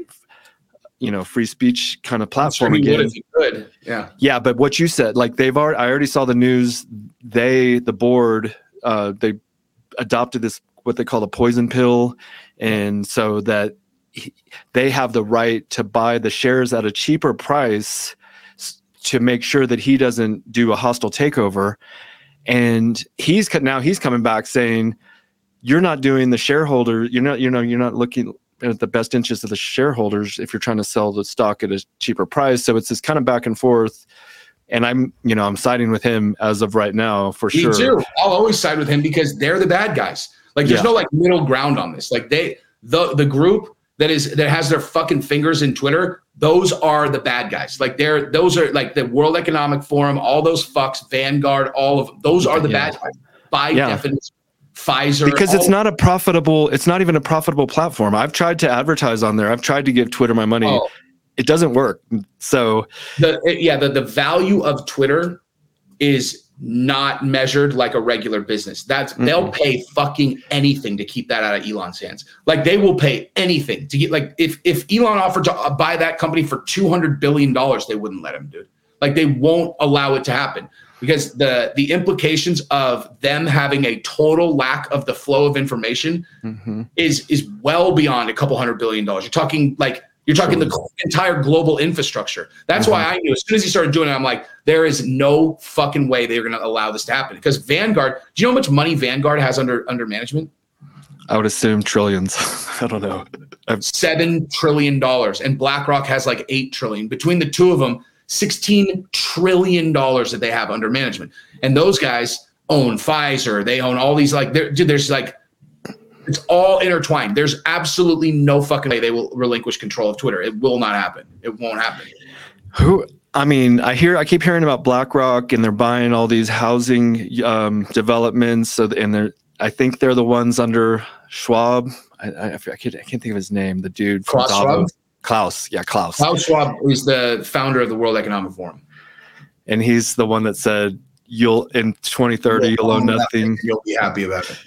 you 0.98 1.10
know, 1.10 1.24
free 1.24 1.46
speech 1.46 1.98
kind 2.02 2.22
of 2.22 2.28
platform 2.30 2.74
again. 2.74 3.08
could. 3.34 3.70
Yeah. 3.82 4.10
Yeah, 4.18 4.38
but 4.38 4.56
what 4.56 4.78
you 4.78 4.86
said, 4.88 5.16
like 5.16 5.36
they've 5.36 5.56
already, 5.56 5.78
I 5.78 5.88
already 5.88 6.06
saw 6.06 6.24
the 6.26 6.34
news. 6.34 6.84
They, 7.22 7.78
the 7.78 7.92
board, 7.94 8.54
uh, 8.82 9.12
they 9.18 9.34
adopted 9.98 10.42
this 10.42 10.60
what 10.84 10.96
they 10.96 11.04
call 11.04 11.22
a 11.22 11.28
poison 11.28 11.68
pill, 11.68 12.14
and 12.58 13.06
so 13.06 13.40
that 13.42 13.76
he, 14.12 14.32
they 14.74 14.90
have 14.90 15.12
the 15.12 15.24
right 15.24 15.68
to 15.70 15.82
buy 15.82 16.18
the 16.18 16.30
shares 16.30 16.72
at 16.72 16.84
a 16.84 16.92
cheaper 16.92 17.34
price 17.34 18.14
to 19.02 19.20
make 19.20 19.42
sure 19.42 19.66
that 19.66 19.80
he 19.80 19.96
doesn't 19.96 20.50
do 20.50 20.72
a 20.72 20.76
hostile 20.76 21.10
takeover. 21.10 21.74
And 22.46 23.02
he's 23.18 23.52
now 23.60 23.80
he's 23.80 23.98
coming 23.98 24.22
back 24.22 24.46
saying, 24.46 24.94
"You're 25.62 25.80
not 25.80 26.00
doing 26.00 26.30
the 26.30 26.38
shareholder. 26.38 27.04
You're 27.04 27.22
not. 27.22 27.40
You 27.40 27.50
know. 27.50 27.60
You're 27.60 27.78
not 27.78 27.94
looking." 27.94 28.34
at 28.62 28.78
the 28.78 28.86
best 28.86 29.14
interest 29.14 29.42
of 29.44 29.50
the 29.50 29.56
shareholders 29.56 30.38
if 30.38 30.52
you're 30.52 30.60
trying 30.60 30.76
to 30.76 30.84
sell 30.84 31.12
the 31.12 31.24
stock 31.24 31.62
at 31.62 31.72
a 31.72 31.84
cheaper 31.98 32.24
price 32.24 32.64
so 32.64 32.76
it's 32.76 32.88
this 32.88 33.00
kind 33.00 33.18
of 33.18 33.24
back 33.24 33.46
and 33.46 33.58
forth 33.58 34.06
and 34.68 34.86
i'm 34.86 35.12
you 35.22 35.34
know 35.34 35.46
i'm 35.46 35.56
siding 35.56 35.90
with 35.90 36.02
him 36.02 36.34
as 36.40 36.62
of 36.62 36.74
right 36.74 36.94
now 36.94 37.30
for 37.32 37.50
Me 37.54 37.60
sure 37.60 37.72
too. 37.74 38.02
I'll 38.18 38.30
always 38.32 38.58
side 38.58 38.78
with 38.78 38.88
him 38.88 39.02
because 39.02 39.36
they're 39.38 39.58
the 39.58 39.66
bad 39.66 39.94
guys. 39.94 40.28
Like 40.56 40.66
there's 40.66 40.80
Yeah. 40.80 40.84
no 40.84 40.92
like 40.92 41.12
middle 41.12 41.44
ground 41.44 41.78
on 41.78 41.92
this. 41.92 42.10
Like 42.12 42.28
they 42.30 42.58
the 42.82 43.14
the 43.14 43.26
group 43.26 43.76
that 43.98 44.10
is 44.10 44.34
that 44.34 44.48
has 44.48 44.68
their 44.68 44.80
fucking 44.80 45.22
fingers 45.22 45.62
in 45.62 45.74
Twitter, 45.74 46.22
those 46.36 46.72
are 46.72 47.08
the 47.08 47.18
bad 47.18 47.50
guys. 47.50 47.78
Like 47.80 47.96
they're 47.96 48.30
those 48.30 48.56
are 48.56 48.72
like 48.72 48.94
the 48.94 49.06
World 49.06 49.36
Economic 49.36 49.82
Forum, 49.82 50.18
all 50.18 50.42
those 50.42 50.64
fucks, 50.66 51.08
Vanguard, 51.10 51.68
all 51.74 52.00
of 52.00 52.22
those 52.22 52.46
are 52.46 52.58
the 52.60 52.68
Yeah. 52.70 52.90
bad 52.90 53.00
guys 53.02 53.12
by 53.50 53.68
Yeah. 53.70 53.88
definition. 53.88 54.34
Pfizer 54.74 55.26
because 55.26 55.54
it's 55.54 55.68
not 55.68 55.86
a 55.86 55.92
profitable 55.92 56.68
it's 56.70 56.86
not 56.86 57.00
even 57.00 57.14
a 57.14 57.20
profitable 57.20 57.68
platform 57.68 58.12
i've 58.12 58.32
tried 58.32 58.58
to 58.58 58.68
advertise 58.68 59.22
on 59.22 59.36
there 59.36 59.48
i've 59.52 59.62
tried 59.62 59.84
to 59.84 59.92
give 59.92 60.10
twitter 60.10 60.34
my 60.34 60.44
money 60.44 60.66
Oh. 60.68 60.88
It 61.36 61.46
doesn't 61.46 61.74
work. 61.74 62.02
So 62.38 62.86
the 63.18 63.40
yeah 63.44 63.76
the, 63.76 63.88
the 63.88 64.02
value 64.02 64.62
of 64.62 64.86
twitter 64.86 65.42
is 66.00 66.44
not 66.60 67.24
measured 67.24 67.74
like 67.74 67.94
a 67.94 68.00
regular 68.00 68.40
business. 68.40 68.84
That's 68.84 69.12
they'll 69.14 69.50
pay 69.50 69.82
fucking 69.94 70.40
anything 70.50 70.96
to 70.96 71.04
keep 71.04 71.28
that 71.28 71.42
out 71.42 71.56
of 71.56 71.66
elon's 71.66 72.00
hands 72.00 72.24
like 72.46 72.64
they 72.64 72.78
will 72.78 72.94
pay 72.94 73.30
anything 73.36 73.88
to 73.88 73.98
get 73.98 74.10
like 74.10 74.34
if 74.38 74.60
if 74.64 74.84
elon 74.92 75.18
offered 75.18 75.44
to 75.44 75.52
uh, 75.52 75.70
buy 75.70 75.96
that 75.96 76.18
company 76.18 76.44
for 76.44 76.62
200 76.62 77.18
billion 77.20 77.52
dollars 77.52 77.86
they 77.86 77.96
wouldn't 77.96 78.22
let 78.22 78.34
him 78.34 78.46
dude. 78.46 78.68
Like 79.00 79.14
they 79.14 79.26
won't 79.26 79.74
allow 79.80 80.14
it 80.14 80.24
to 80.24 80.32
happen 80.32 80.68
because 81.00 81.34
the 81.34 81.72
the 81.76 81.90
implications 81.92 82.60
of 82.70 83.20
them 83.20 83.46
having 83.46 83.84
a 83.84 84.00
total 84.00 84.56
lack 84.56 84.90
of 84.90 85.04
the 85.04 85.14
flow 85.14 85.46
of 85.46 85.56
information 85.56 86.26
mhm. 86.42 86.88
is 86.96 87.28
is 87.28 87.48
well 87.62 87.92
beyond 87.92 88.30
a 88.30 88.32
couple 88.32 88.56
hundred 88.56 88.78
billion 88.78 89.04
dollars. 89.04 89.24
You're 89.24 89.30
talking 89.30 89.76
like 89.78 90.02
you're 90.26 90.36
talking 90.36 90.58
the 90.58 90.88
entire 91.04 91.42
global 91.42 91.78
infrastructure. 91.78 92.48
That's 92.66 92.86
why 92.86 93.02
mm-hmm. 93.04 93.14
I 93.14 93.18
knew 93.18 93.32
as 93.32 93.42
soon 93.46 93.56
as 93.56 93.64
he 93.64 93.70
started 93.70 93.92
doing 93.92 94.08
it, 94.08 94.12
I'm 94.12 94.22
like, 94.22 94.46
there 94.64 94.86
is 94.86 95.06
no 95.06 95.56
fucking 95.60 96.08
way 96.08 96.26
they're 96.26 96.42
going 96.42 96.52
to 96.52 96.64
allow 96.64 96.90
this 96.90 97.04
to 97.06 97.12
happen. 97.12 97.36
Because 97.36 97.58
Vanguard, 97.58 98.20
do 98.34 98.42
you 98.42 98.46
know 98.46 98.52
how 98.52 98.58
much 98.58 98.70
money 98.70 98.94
Vanguard 98.94 99.40
has 99.40 99.58
under 99.58 99.88
under 99.90 100.06
management? 100.06 100.50
i 101.30 101.38
would 101.38 101.46
assume 101.46 101.82
trillions 101.82 102.36
i 102.82 102.86
don't 102.86 103.00
know 103.00 103.24
Seven 103.80 104.46
trillion 104.48 104.98
dollars, 105.00 105.40
and 105.40 105.58
BlackRock 105.58 106.06
has 106.06 106.26
like 106.26 106.44
eight 106.48 106.72
trillion. 106.72 107.08
Between 107.08 107.38
the 107.38 107.48
two 107.48 107.72
of 107.72 107.78
them, 107.78 108.04
sixteen 108.26 109.08
trillion 109.12 109.92
dollars 109.92 110.30
that 110.32 110.38
they 110.38 110.50
have 110.50 110.70
under 110.70 110.90
management. 110.90 111.32
And 111.62 111.76
those 111.76 111.98
guys 111.98 112.46
own 112.68 112.96
Pfizer. 112.96 113.64
They 113.64 113.80
own 113.80 113.96
all 113.96 114.14
these 114.14 114.34
like, 114.34 114.52
dude. 114.52 114.76
There's 114.76 115.10
like 115.10 115.34
It's 116.26 116.44
all 116.48 116.78
intertwined. 116.80 117.36
There's 117.36 117.60
absolutely 117.66 118.32
no 118.32 118.62
fucking 118.62 118.90
way 118.90 119.00
they 119.00 119.10
will 119.10 119.30
relinquish 119.34 119.76
control 119.76 120.10
of 120.10 120.16
Twitter. 120.18 120.40
It 120.42 120.58
will 120.60 120.78
not 120.78 120.94
happen. 120.94 121.26
It 121.42 121.58
won't 121.60 121.80
happen. 121.80 122.06
who 122.74 123.06
i 123.34 123.44
mean 123.44 123.80
i 123.80 123.94
hear 123.94 124.16
i 124.16 124.24
keep 124.24 124.42
hearing 124.42 124.62
about 124.62 124.82
blackrock 124.84 125.52
and 125.52 125.62
they're 125.64 125.70
buying 125.72 126.12
all 126.12 126.26
these 126.28 126.48
housing 126.48 127.28
um, 127.44 127.84
developments 127.92 128.70
so 128.70 128.84
and 128.96 129.12
they're 129.14 129.32
i 129.60 129.68
think 129.70 129.98
they're 129.98 130.14
the 130.14 130.24
ones 130.24 130.58
under 130.60 131.04
schwab 131.28 131.88
i, 132.20 132.30
I, 132.30 132.54
I, 132.54 132.58
can't, 132.58 132.94
I 132.96 133.02
can't 133.02 133.20
think 133.22 133.26
of 133.26 133.36
his 133.36 133.50
name 133.52 133.80
the 133.80 133.88
dude 133.90 134.24
from 134.24 134.40
Klaus 134.40 134.50
Schwab? 134.50 134.66
Davos. 134.66 134.92
klaus 135.22 135.72
yeah 135.72 135.82
klaus 135.84 136.16
Klaus 136.16 136.44
Schwab 136.44 136.76
is 136.88 137.04
the 137.04 137.42
founder 137.44 137.80
of 137.80 137.88
the 137.88 137.96
World 137.96 138.16
Economic 138.16 138.52
Forum. 138.52 138.82
and 139.66 139.82
he's 139.82 140.14
the 140.16 140.26
one 140.26 140.42
that 140.44 140.56
said 140.56 140.98
you'll 141.26 141.66
in 141.74 141.92
2030 142.02 142.76
you'll 142.78 142.90
own 142.90 143.06
nothing 143.06 143.58
You'll 143.64 143.82
be 143.84 143.94
happy 143.94 144.24
about 144.24 144.48
it. 144.50 144.58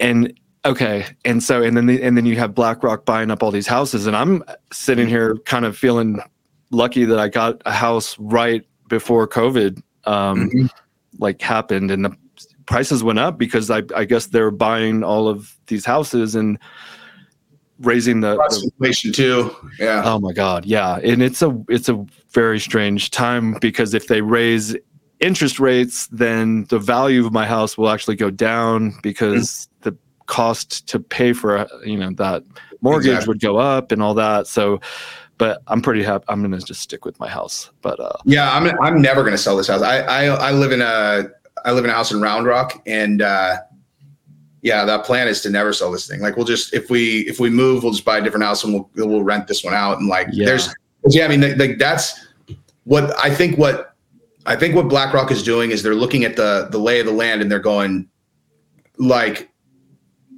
and 0.00 0.38
okay 0.64 1.04
and 1.24 1.42
so 1.42 1.62
and 1.62 1.76
then 1.76 1.86
the, 1.86 2.02
and 2.02 2.16
then 2.16 2.24
you 2.26 2.36
have 2.36 2.54
blackrock 2.54 3.04
buying 3.04 3.30
up 3.30 3.42
all 3.42 3.50
these 3.50 3.66
houses 3.66 4.06
and 4.06 4.16
i'm 4.16 4.42
sitting 4.72 5.08
here 5.08 5.36
kind 5.44 5.64
of 5.64 5.76
feeling 5.76 6.20
lucky 6.70 7.04
that 7.04 7.18
i 7.18 7.28
got 7.28 7.60
a 7.66 7.72
house 7.72 8.16
right 8.18 8.62
before 8.88 9.26
covid 9.26 9.82
um 10.04 10.50
Mhm. 10.50 10.70
like 11.18 11.40
happened 11.42 11.90
and 11.90 12.04
the 12.04 12.16
prices 12.66 13.02
went 13.02 13.18
up 13.18 13.38
because 13.38 13.70
i 13.70 13.82
i 13.96 14.04
guess 14.04 14.26
they're 14.26 14.50
buying 14.52 15.02
all 15.02 15.28
of 15.28 15.56
these 15.66 15.84
houses 15.84 16.34
and 16.34 16.58
raising 17.80 18.20
the, 18.20 18.36
the 18.36 18.70
inflation 18.72 19.12
too. 19.12 19.50
Yeah. 19.80 20.02
Oh 20.04 20.20
my 20.20 20.32
God, 20.32 20.64
yeah, 20.64 20.98
and 21.02 21.20
it's 21.20 21.42
a 21.42 21.58
it's 21.68 21.88
a 21.88 22.04
very 22.30 22.60
strange 22.60 23.10
time 23.10 23.56
because 23.60 23.92
if 23.92 24.06
they 24.06 24.20
raise 24.20 24.76
interest 25.18 25.58
rates, 25.58 26.06
then 26.08 26.64
the 26.68 26.78
value 26.78 27.26
of 27.26 27.32
my 27.32 27.44
house 27.44 27.76
will 27.76 27.88
actually 27.88 28.14
go 28.14 28.30
down 28.30 28.94
because 29.02 29.68
the 29.80 29.96
cost 30.32 30.88
to 30.88 30.98
pay 30.98 31.34
for 31.34 31.68
you 31.84 31.98
know 31.98 32.10
that 32.12 32.42
mortgage 32.80 33.08
Exactly. 33.10 33.28
would 33.28 33.40
go 33.40 33.58
up 33.58 33.92
and 33.92 34.02
all 34.02 34.14
that. 34.14 34.46
So, 34.46 34.80
but 35.36 35.62
I'm 35.66 35.82
pretty 35.82 36.02
happy. 36.02 36.24
I'm 36.28 36.40
gonna 36.40 36.58
just 36.58 36.80
stick 36.80 37.04
with 37.04 37.20
my 37.20 37.28
house. 37.28 37.70
But 37.82 38.00
uh, 38.00 38.16
Yeah, 38.24 38.50
I'm 38.56 38.64
I'm 38.80 39.02
never 39.02 39.22
gonna 39.24 39.36
sell 39.36 39.56
this 39.58 39.68
house. 39.68 39.82
I 39.82 39.98
I, 39.98 40.24
I 40.48 40.52
live 40.52 40.72
in 40.72 40.80
a 40.80 41.24
I 41.66 41.72
live 41.72 41.84
in 41.84 41.90
a 41.90 41.92
house 41.92 42.12
in 42.12 42.20
Round 42.20 42.46
Rock, 42.46 42.80
and 42.86 43.20
uh, 43.20 43.58
yeah, 44.62 44.84
that 44.86 45.04
plan 45.04 45.28
is 45.28 45.42
to 45.42 45.50
never 45.50 45.72
sell 45.74 45.90
this 45.92 46.06
thing. 46.08 46.20
Like 46.20 46.36
we'll 46.36 46.46
just 46.46 46.72
if 46.72 46.88
we 46.88 47.20
if 47.28 47.38
we 47.38 47.50
move, 47.50 47.82
we'll 47.82 47.92
just 47.92 48.04
buy 48.06 48.16
a 48.18 48.22
different 48.22 48.44
house 48.44 48.64
and 48.64 48.72
we'll 48.72 48.88
we'll 48.96 49.22
rent 49.24 49.46
this 49.48 49.62
one 49.62 49.74
out. 49.74 49.98
And 49.98 50.08
like 50.08 50.28
Yeah. 50.32 50.46
there's 50.46 50.74
yeah, 51.08 51.26
I 51.26 51.28
mean 51.28 51.42
like, 51.42 51.58
like 51.58 51.78
that's 51.78 52.26
what 52.84 53.12
I 53.22 53.28
think 53.34 53.58
what 53.58 53.94
I 54.46 54.56
think 54.56 54.74
what 54.74 54.88
BlackRock 54.88 55.30
is 55.30 55.42
doing 55.42 55.72
is 55.72 55.82
they're 55.82 55.94
looking 55.94 56.24
at 56.24 56.36
the 56.36 56.68
the 56.70 56.78
lay 56.78 57.00
of 57.00 57.06
the 57.06 57.12
land 57.12 57.42
and 57.42 57.50
they're 57.50 57.58
going 57.74 58.08
like 58.96 59.50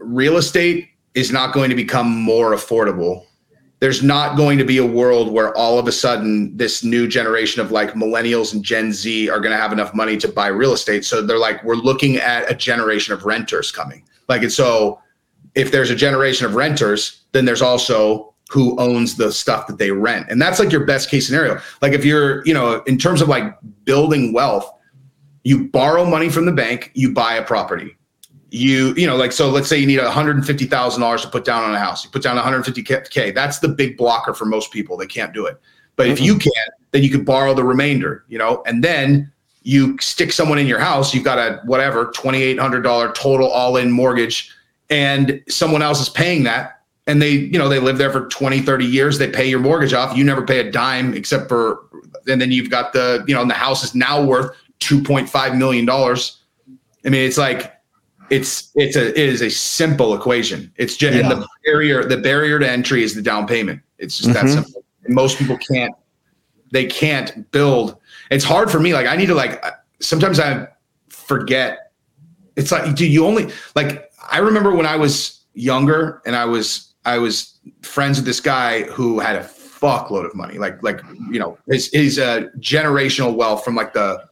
real 0.07 0.37
estate 0.37 0.89
is 1.15 1.31
not 1.31 1.53
going 1.53 1.71
to 1.71 1.77
become 1.77 2.09
more 2.09 2.53
affordable 2.53 3.25
there's 3.85 4.03
not 4.03 4.35
going 4.35 4.57
to 4.57 4.65
be 4.65 4.79
a 4.79 4.87
world 4.87 5.31
where 5.31 5.55
all 5.59 5.79
of 5.79 5.87
a 5.87 5.93
sudden 5.93 6.57
this 6.57 6.83
new 6.83 7.07
generation 7.07 7.61
of 7.61 7.71
like 7.71 7.93
millennials 7.93 8.55
and 8.55 8.65
Gen 8.65 8.95
Z 8.95 9.29
are 9.29 9.41
going 9.41 9.51
to 9.51 9.59
have 9.59 9.73
enough 9.73 9.93
money 9.93 10.17
to 10.17 10.27
buy 10.27 10.47
real 10.47 10.73
estate. 10.73 11.05
So 11.05 11.21
they're 11.21 11.39
like, 11.39 11.63
we're 11.65 11.75
looking 11.75 12.17
at 12.17 12.51
a 12.51 12.55
generation 12.55 13.13
of 13.13 13.27
renters 13.27 13.71
coming. 13.71 14.03
Like, 14.27 14.41
and 14.41 14.51
so 14.51 15.01
if 15.55 15.71
there's 15.71 15.91
a 15.91 15.95
generation 15.95 16.47
of 16.47 16.55
renters, 16.55 17.25
then 17.33 17.45
there's 17.45 17.61
also 17.61 18.35
who 18.49 18.75
owns 18.81 19.17
the 19.17 19.31
stuff 19.31 19.67
that 19.67 19.77
they 19.77 19.91
rent. 19.91 20.29
And 20.31 20.41
that's 20.41 20.59
like 20.59 20.73
your 20.73 20.87
best 20.87 21.11
case 21.11 21.27
scenario. 21.27 21.61
Like, 21.83 21.93
if 21.93 22.07
you're, 22.07 22.43
you 22.47 22.55
know, 22.55 22.83
in 22.85 22.97
terms 22.97 23.21
of 23.21 23.29
like 23.29 23.55
building 23.85 24.33
wealth, 24.33 24.73
you 25.43 25.69
borrow 25.69 26.07
money 26.07 26.31
from 26.31 26.47
the 26.47 26.53
bank, 26.53 26.91
you 26.95 27.13
buy 27.13 27.35
a 27.35 27.45
property 27.45 27.99
you 28.55 28.95
you 28.95 29.07
know 29.07 29.17
like 29.17 29.33
so 29.33 29.51
let's 29.51 29.69
say 29.69 29.79
you 29.79 29.87
need 29.87 29.99
$150000 29.99 31.23
to 31.23 31.29
put 31.29 31.45
down 31.45 31.65
on 31.65 31.75
a 31.75 31.79
house. 31.79 32.05
You 32.05 32.11
put 32.11 32.23
down 32.23 32.37
150k 32.37 33.35
that's 33.35 33.59
the 33.59 33.69
big 33.69 33.97
blocker 33.97 34.35
for 34.35 34.45
most 34.45 34.73
people. 34.73 34.97
They 34.97 35.07
can't 35.07 35.33
do 35.33 35.47
it. 35.47 35.61
But 35.97 36.09
if 36.09 36.21
you 36.21 36.39
can't 36.39 36.71
then 36.93 37.03
you 37.03 37.11
could 37.11 37.25
borrow 37.25 37.55
the 37.55 37.65
remainder 37.65 38.25
you 38.29 38.39
know 38.39 38.63
and 38.67 38.83
then 38.83 39.31
you 39.63 39.99
stick 39.99 40.33
someone 40.33 40.59
in 40.59 40.67
your 40.67 40.79
house 40.79 41.15
you've 41.15 41.25
got 41.25 41.39
a 41.39 41.61
whatever 41.65 42.07
$2800 42.07 43.15
total 43.15 43.49
all-in 43.49 43.91
mortgage 43.91 44.51
and 44.91 45.43
someone 45.49 45.83
else 45.83 46.01
is 46.01 46.09
paying 46.09 46.45
that 46.45 46.83
and 47.07 47.21
they 47.21 47.31
you 47.31 47.59
know 47.59 47.69
they 47.69 47.81
live 47.81 47.99
there 47.99 48.11
for 48.11 48.29
20 48.29 48.61
30 48.61 48.85
years 48.85 49.19
they 49.19 49.29
pay 49.29 49.47
your 49.49 49.61
mortgage 49.61 49.93
off 49.93 50.17
you 50.17 50.23
never 50.23 50.43
pay 50.43 50.61
a 50.61 50.71
dime 50.71 51.15
except 51.15 51.49
for 51.49 51.87
and 52.29 52.41
then 52.41 52.53
you've 52.53 52.71
got 52.71 52.93
the 52.93 53.25
you 53.27 53.35
know 53.35 53.43
and 53.43 53.51
the 53.51 53.55
house 53.55 53.83
is 53.83 53.95
now 53.95 54.23
worth 54.23 54.55
2.5 54.81 55.57
million 55.57 55.85
dollars. 55.85 56.39
I 57.05 57.09
mean 57.09 57.27
it's 57.27 57.39
like 57.39 57.74
it's 58.31 58.71
it's 58.75 58.97
a 58.97 59.09
it 59.11 59.29
is 59.29 59.43
a 59.43 59.51
simple 59.51 60.15
equation. 60.15 60.73
It's 60.77 60.97
just 60.97 61.17
and 61.17 61.31
the 61.31 61.47
barrier 61.65 62.05
the 62.05 62.17
barrier 62.17 62.59
to 62.59 62.69
entry 62.69 63.03
is 63.03 63.15
the 63.15 63.23
down 63.23 63.47
payment. 63.47 63.81
It's 63.99 64.19
just 64.19 64.33
that 64.33 64.45
Mhm. 64.47 64.55
simple. 64.55 64.85
And 65.05 65.15
most 65.15 65.39
people 65.39 65.59
can't 65.59 65.95
they 66.73 66.87
can't 66.87 67.51
build. 67.53 67.97
It's 68.31 68.45
hard 68.45 68.71
for 68.71 68.81
me. 68.81 68.93
Like 68.95 69.07
I 69.07 69.17
need 69.17 69.27
to 69.27 69.35
like 69.35 69.63
sometimes 70.01 70.41
I 70.41 70.67
forget. 71.09 71.93
It's 72.57 72.73
like 72.73 72.95
dude, 72.95 73.11
you 73.13 73.27
only 73.27 73.51
like 73.77 74.11
I 74.31 74.39
remember 74.39 74.75
when 74.75 74.87
I 74.87 74.97
was 74.97 75.41
younger 75.55 76.23
and 76.27 76.35
I 76.35 76.45
was 76.45 76.95
I 77.05 77.19
was 77.19 77.59
friends 77.83 78.19
with 78.19 78.25
this 78.27 78.41
guy 78.41 78.83
who 78.85 79.21
had 79.21 79.37
a 79.37 79.45
fuckload 79.45 80.25
of 80.25 80.35
money. 80.35 80.57
Like 80.59 80.83
like 80.83 81.01
you 81.31 81.39
know 81.39 81.59
his 81.69 81.91
his 81.93 82.19
uh, 82.19 82.47
generational 82.59 83.35
wealth 83.35 83.65
from 83.65 83.75
like 83.75 83.93
the 83.93 84.25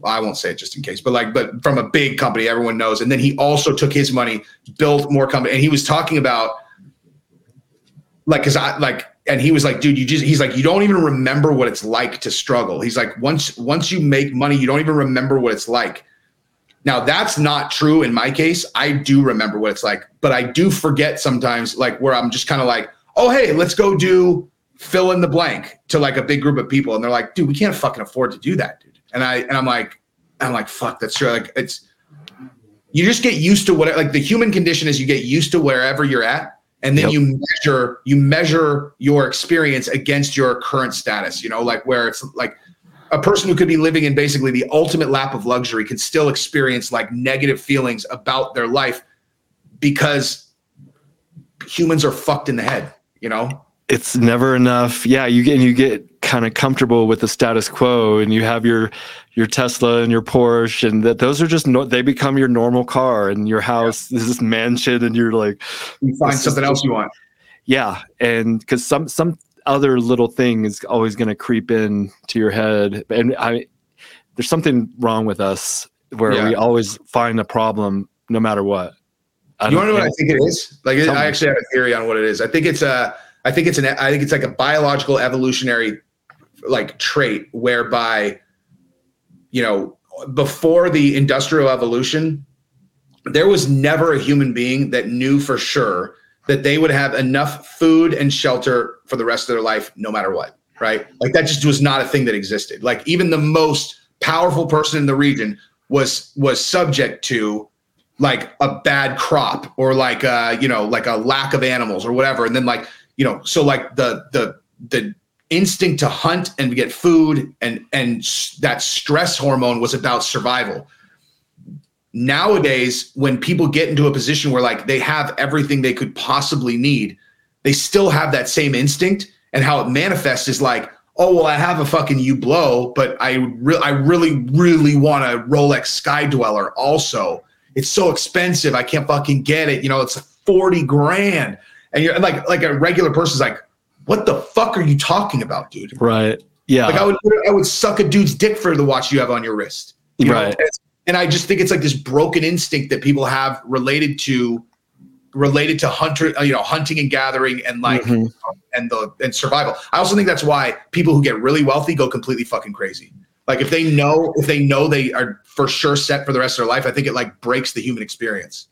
well, 0.00 0.12
I 0.12 0.20
won't 0.20 0.36
say 0.36 0.50
it 0.50 0.58
just 0.58 0.76
in 0.76 0.82
case, 0.82 1.00
but 1.00 1.12
like, 1.12 1.32
but 1.32 1.62
from 1.62 1.78
a 1.78 1.88
big 1.88 2.18
company, 2.18 2.48
everyone 2.48 2.76
knows. 2.76 3.00
And 3.00 3.12
then 3.12 3.18
he 3.18 3.36
also 3.36 3.74
took 3.74 3.92
his 3.92 4.12
money, 4.12 4.42
built 4.78 5.10
more 5.10 5.26
company, 5.26 5.54
and 5.54 5.62
he 5.62 5.68
was 5.68 5.84
talking 5.84 6.18
about 6.18 6.56
like, 8.26 8.42
cause 8.42 8.56
I 8.56 8.78
like, 8.78 9.06
and 9.26 9.40
he 9.40 9.52
was 9.52 9.64
like, 9.64 9.80
dude, 9.80 9.98
you 9.98 10.06
just, 10.06 10.24
he's 10.24 10.40
like, 10.40 10.56
you 10.56 10.62
don't 10.62 10.82
even 10.82 10.96
remember 10.96 11.52
what 11.52 11.68
it's 11.68 11.84
like 11.84 12.20
to 12.22 12.30
struggle. 12.30 12.80
He's 12.80 12.96
like, 12.96 13.20
once, 13.20 13.56
once 13.58 13.92
you 13.92 14.00
make 14.00 14.34
money, 14.34 14.56
you 14.56 14.66
don't 14.66 14.80
even 14.80 14.94
remember 14.96 15.38
what 15.38 15.52
it's 15.52 15.68
like. 15.68 16.04
Now 16.84 17.00
that's 17.00 17.38
not 17.38 17.70
true 17.70 18.02
in 18.02 18.14
my 18.14 18.30
case. 18.30 18.64
I 18.74 18.92
do 18.92 19.22
remember 19.22 19.58
what 19.58 19.70
it's 19.70 19.84
like, 19.84 20.04
but 20.22 20.32
I 20.32 20.42
do 20.42 20.70
forget 20.70 21.20
sometimes, 21.20 21.76
like 21.76 22.00
where 22.00 22.14
I'm 22.14 22.30
just 22.30 22.46
kind 22.46 22.62
of 22.62 22.66
like, 22.66 22.90
oh 23.16 23.30
hey, 23.30 23.52
let's 23.52 23.74
go 23.74 23.96
do 23.96 24.50
fill 24.76 25.12
in 25.12 25.20
the 25.20 25.28
blank 25.28 25.76
to 25.88 25.98
like 25.98 26.16
a 26.16 26.22
big 26.22 26.40
group 26.40 26.56
of 26.56 26.68
people, 26.68 26.94
and 26.94 27.04
they're 27.04 27.10
like, 27.10 27.34
dude, 27.34 27.46
we 27.46 27.54
can't 27.54 27.74
fucking 27.74 28.00
afford 28.00 28.32
to 28.32 28.38
do 28.38 28.56
that, 28.56 28.80
dude. 28.80 28.89
And 29.12 29.24
I 29.24 29.36
and 29.36 29.52
I'm 29.52 29.66
like, 29.66 30.00
I'm 30.40 30.52
like, 30.52 30.68
fuck, 30.68 31.00
that's 31.00 31.16
true. 31.16 31.30
Like 31.30 31.52
it's 31.56 31.88
you 32.92 33.04
just 33.04 33.22
get 33.22 33.34
used 33.34 33.66
to 33.66 33.74
what 33.74 33.94
like 33.96 34.12
the 34.12 34.20
human 34.20 34.52
condition 34.52 34.88
is 34.88 35.00
you 35.00 35.06
get 35.06 35.24
used 35.24 35.52
to 35.52 35.60
wherever 35.60 36.04
you're 36.04 36.22
at 36.22 36.58
and 36.82 36.96
then 36.96 37.04
Yep. 37.04 37.12
you 37.12 37.40
measure 37.64 38.00
you 38.04 38.16
measure 38.16 38.94
your 38.98 39.28
experience 39.28 39.86
against 39.86 40.36
your 40.36 40.60
current 40.60 40.92
status 40.92 41.40
you 41.40 41.48
know 41.48 41.62
like 41.62 41.86
where 41.86 42.08
it's 42.08 42.24
like 42.34 42.56
a 43.12 43.20
person 43.20 43.48
who 43.48 43.54
could 43.54 43.68
be 43.68 43.76
living 43.76 44.04
in 44.04 44.14
basically 44.16 44.50
the 44.50 44.64
ultimate 44.72 45.08
lap 45.08 45.34
of 45.34 45.46
luxury 45.46 45.84
can 45.84 45.98
still 45.98 46.28
experience 46.28 46.90
like 46.90 47.12
negative 47.12 47.60
feelings 47.60 48.04
about 48.10 48.54
their 48.54 48.66
life 48.66 49.04
because 49.78 50.48
humans 51.66 52.04
are 52.04 52.12
fucked 52.12 52.48
in 52.48 52.56
the 52.56 52.62
head 52.62 52.92
you 53.20 53.28
know 53.28 53.64
it's 53.90 54.16
never 54.16 54.54
enough. 54.54 55.04
Yeah, 55.04 55.26
you 55.26 55.42
get 55.42 55.58
you 55.58 55.74
get 55.74 56.08
kind 56.30 56.46
of 56.46 56.54
comfortable 56.54 57.06
with 57.06 57.20
the 57.20 57.28
status 57.28 57.68
quo, 57.68 58.18
and 58.18 58.32
you 58.32 58.42
have 58.44 58.64
your 58.64 58.90
your 59.34 59.46
Tesla 59.46 60.02
and 60.02 60.12
your 60.12 60.22
Porsche, 60.22 60.88
and 60.88 61.02
that 61.02 61.18
those 61.18 61.42
are 61.42 61.46
just 61.46 61.66
no, 61.66 61.84
they 61.84 62.02
become 62.02 62.38
your 62.38 62.48
normal 62.48 62.84
car, 62.84 63.30
and 63.30 63.48
your 63.48 63.60
house 63.60 64.12
is 64.12 64.28
this 64.28 64.40
mansion, 64.40 65.02
and 65.04 65.16
you're 65.16 65.32
like, 65.32 65.60
you 66.00 66.16
find 66.16 66.36
something 66.38 66.64
else 66.64 66.84
you 66.84 66.92
want 66.92 67.10
yeah, 67.70 68.02
and 68.18 68.60
because 68.60 68.86
some 68.86 69.08
some 69.08 69.38
other 69.66 70.00
little 70.00 70.28
thing 70.28 70.64
is 70.64 70.82
always 70.84 71.14
going 71.14 71.28
to 71.28 71.34
creep 71.34 71.70
in 71.70 72.10
to 72.28 72.38
your 72.38 72.50
head, 72.50 73.04
and 73.10 73.36
I 73.38 73.66
there's 74.34 74.48
something 74.48 74.92
wrong 74.98 75.26
with 75.26 75.40
us 75.40 75.86
where 76.16 76.32
Yeah. 76.32 76.48
we 76.48 76.54
always 76.54 76.98
find 77.06 77.38
a 77.38 77.44
problem 77.44 78.08
no 78.28 78.40
matter 78.40 78.64
what. 78.64 78.94
I 79.60 79.68
you 79.68 79.76
want 79.76 79.88
to 79.88 79.92
know 79.92 79.98
what 80.00 80.08
I 80.08 80.10
think 80.18 80.30
it 80.30 80.42
is? 80.42 80.80
Like, 80.84 80.96
it, 80.96 81.08
I 81.08 81.26
actually 81.26 81.48
have 81.48 81.58
a 81.58 81.74
theory 81.74 81.92
on 81.92 82.08
what 82.08 82.16
it 82.16 82.24
is. 82.24 82.40
I 82.40 82.46
think 82.46 82.64
it's 82.64 82.82
a, 82.82 83.14
I 83.44 83.52
think 83.52 83.66
it's 83.66 83.76
an, 83.78 83.84
I 83.84 84.10
think 84.10 84.22
it's 84.22 84.32
like 84.32 84.42
a 84.42 84.48
biological 84.48 85.18
evolutionary, 85.18 86.00
like 86.68 86.98
trait 86.98 87.48
whereby, 87.52 88.40
you 89.50 89.62
know, 89.62 89.98
before 90.34 90.90
the 90.90 91.16
industrial 91.16 91.68
evolution, 91.68 92.44
there 93.24 93.48
was 93.48 93.68
never 93.68 94.12
a 94.12 94.18
human 94.18 94.52
being 94.52 94.90
that 94.90 95.08
knew 95.08 95.40
for 95.40 95.58
sure 95.58 96.14
that 96.46 96.62
they 96.62 96.78
would 96.78 96.90
have 96.90 97.14
enough 97.14 97.66
food 97.68 98.14
and 98.14 98.32
shelter 98.32 98.98
for 99.06 99.16
the 99.16 99.24
rest 99.24 99.48
of 99.48 99.54
their 99.54 99.62
life, 99.62 99.92
no 99.96 100.10
matter 100.10 100.34
what. 100.34 100.56
Right? 100.80 101.06
Like 101.20 101.34
that 101.34 101.42
just 101.42 101.64
was 101.64 101.82
not 101.82 102.00
a 102.00 102.06
thing 102.06 102.24
that 102.24 102.34
existed. 102.34 102.82
Like 102.82 103.06
even 103.06 103.28
the 103.28 103.38
most 103.38 104.00
powerful 104.20 104.66
person 104.66 104.98
in 104.98 105.06
the 105.06 105.14
region 105.14 105.58
was 105.90 106.32
was 106.36 106.64
subject 106.64 107.24
to 107.26 107.68
like 108.18 108.52
a 108.60 108.80
bad 108.80 109.18
crop 109.18 109.72
or 109.76 109.92
like 109.94 110.24
uh 110.24 110.56
you 110.60 110.68
know 110.68 110.84
like 110.84 111.06
a 111.06 111.16
lack 111.16 111.52
of 111.52 111.62
animals 111.62 112.04
or 112.04 112.12
whatever 112.12 112.46
and 112.46 112.54
then 112.54 112.64
like 112.64 112.86
you 113.16 113.24
know 113.24 113.42
so 113.44 113.64
like 113.64 113.96
the 113.96 114.24
the 114.32 114.58
the 114.88 115.14
instinct 115.50 115.98
to 116.00 116.08
hunt 116.08 116.50
and 116.58 116.74
get 116.74 116.92
food 116.92 117.54
and 117.60 117.84
and 117.92 118.22
that 118.60 118.80
stress 118.80 119.36
hormone 119.36 119.80
was 119.80 119.94
about 119.94 120.22
survival. 120.22 120.86
Nowadays 122.12 123.10
when 123.14 123.38
people 123.38 123.68
get 123.68 123.88
into 123.88 124.06
a 124.06 124.12
position 124.12 124.52
where 124.52 124.62
like 124.62 124.86
they 124.86 124.98
have 125.00 125.34
everything 125.38 125.82
they 125.82 125.92
could 125.92 126.14
possibly 126.14 126.76
need 126.76 127.18
they 127.62 127.72
still 127.72 128.08
have 128.08 128.32
that 128.32 128.48
same 128.48 128.74
instinct. 128.74 129.30
And 129.52 129.64
how 129.64 129.80
it 129.80 129.88
manifests 129.88 130.46
is 130.46 130.62
like 130.62 130.90
oh 131.16 131.34
well 131.34 131.46
i 131.46 131.56
have 131.56 131.80
a 131.80 131.84
fucking 131.84 132.18
Hublot 132.18 132.94
but 132.94 133.20
i 133.20 133.34
re- 133.34 133.80
i 133.82 133.90
really 133.90 134.44
really 134.52 134.96
want 134.96 135.24
a 135.24 135.42
rolex 135.48 135.86
sky 135.86 136.24
dweller 136.26 136.72
also. 136.78 137.42
It's 137.74 137.88
so 137.88 138.12
expensive 138.12 138.76
i 138.76 138.84
can't 138.84 139.08
fucking 139.08 139.42
get 139.42 139.68
it. 139.68 139.82
You 139.82 139.88
know 139.88 140.00
it's 140.00 140.20
40 140.46 140.84
grand. 140.84 141.58
And 141.92 142.04
you're 142.04 142.16
like 142.20 142.48
like 142.48 142.62
a 142.62 142.74
regular 142.74 143.12
person's 143.12 143.40
like 143.40 143.58
what 144.10 144.26
the 144.26 144.34
fuck 144.42 144.76
are 144.76 144.82
you 144.82 144.98
talking 144.98 145.40
about 145.40 145.70
dude 145.70 145.92
right. 146.00 146.42
Yeah. 146.66 146.86
like 146.86 146.96
I 146.96 147.04
would, 147.04 147.16
I 147.46 147.50
would 147.52 147.64
suck 147.66 148.00
a 148.00 148.08
dude's 148.08 148.34
dick 148.34 148.56
for 148.56 148.76
the 148.76 148.84
watch 148.84 149.12
you 149.12 149.20
have 149.20 149.30
on 149.30 149.44
your 149.44 149.54
wrist. 149.54 149.94
You? 150.18 150.32
Right. 150.32 150.48
It's- 150.52 150.78
And 151.06 151.16
I 151.16 151.26
just 151.28 151.46
think 151.46 151.60
it's 151.60 151.70
like 151.70 151.80
this 151.80 151.94
broken 151.94 152.42
instinct 152.44 152.90
that 152.90 153.02
people 153.02 153.24
have 153.24 153.60
related 153.64 154.18
to, 154.20 154.64
related 155.34 155.78
to 155.80 155.88
hunter, 155.88 156.32
uh, 156.38 156.42
you 156.42 156.52
know, 156.52 156.62
hunting 156.62 156.98
and 156.98 157.08
gathering 157.10 157.62
and 157.66 157.82
like, 157.82 158.02
Mhm. 158.02 158.32
and 158.74 158.90
the 158.90 159.12
and 159.20 159.32
survival. 159.34 159.74
I 159.92 159.98
also 159.98 160.14
think 160.16 160.26
that's 160.26 160.42
why 160.44 160.76
people 160.90 161.14
who 161.14 161.22
get 161.22 161.40
really 161.40 161.62
wealthy 161.62 161.94
go 161.94 162.08
completely 162.08 162.44
fucking 162.44 162.72
crazy. 162.72 163.12
Like 163.48 163.60
if 163.60 163.70
they 163.70 163.90
know, 163.90 164.32
if 164.36 164.46
they 164.46 164.60
know 164.60 164.86
they 164.88 165.12
are 165.12 165.40
for 165.44 165.66
sure 165.68 165.96
set 165.96 166.26
for 166.26 166.32
the 166.32 166.38
rest 166.40 166.58
of 166.58 166.62
their 166.64 166.68
life, 166.74 166.84
I 166.86 166.90
think 166.92 167.06
it 167.06 167.14
like 167.14 167.40
breaks 167.40 167.72
the 167.72 167.80
human 167.80 168.02
experience. 168.02 168.68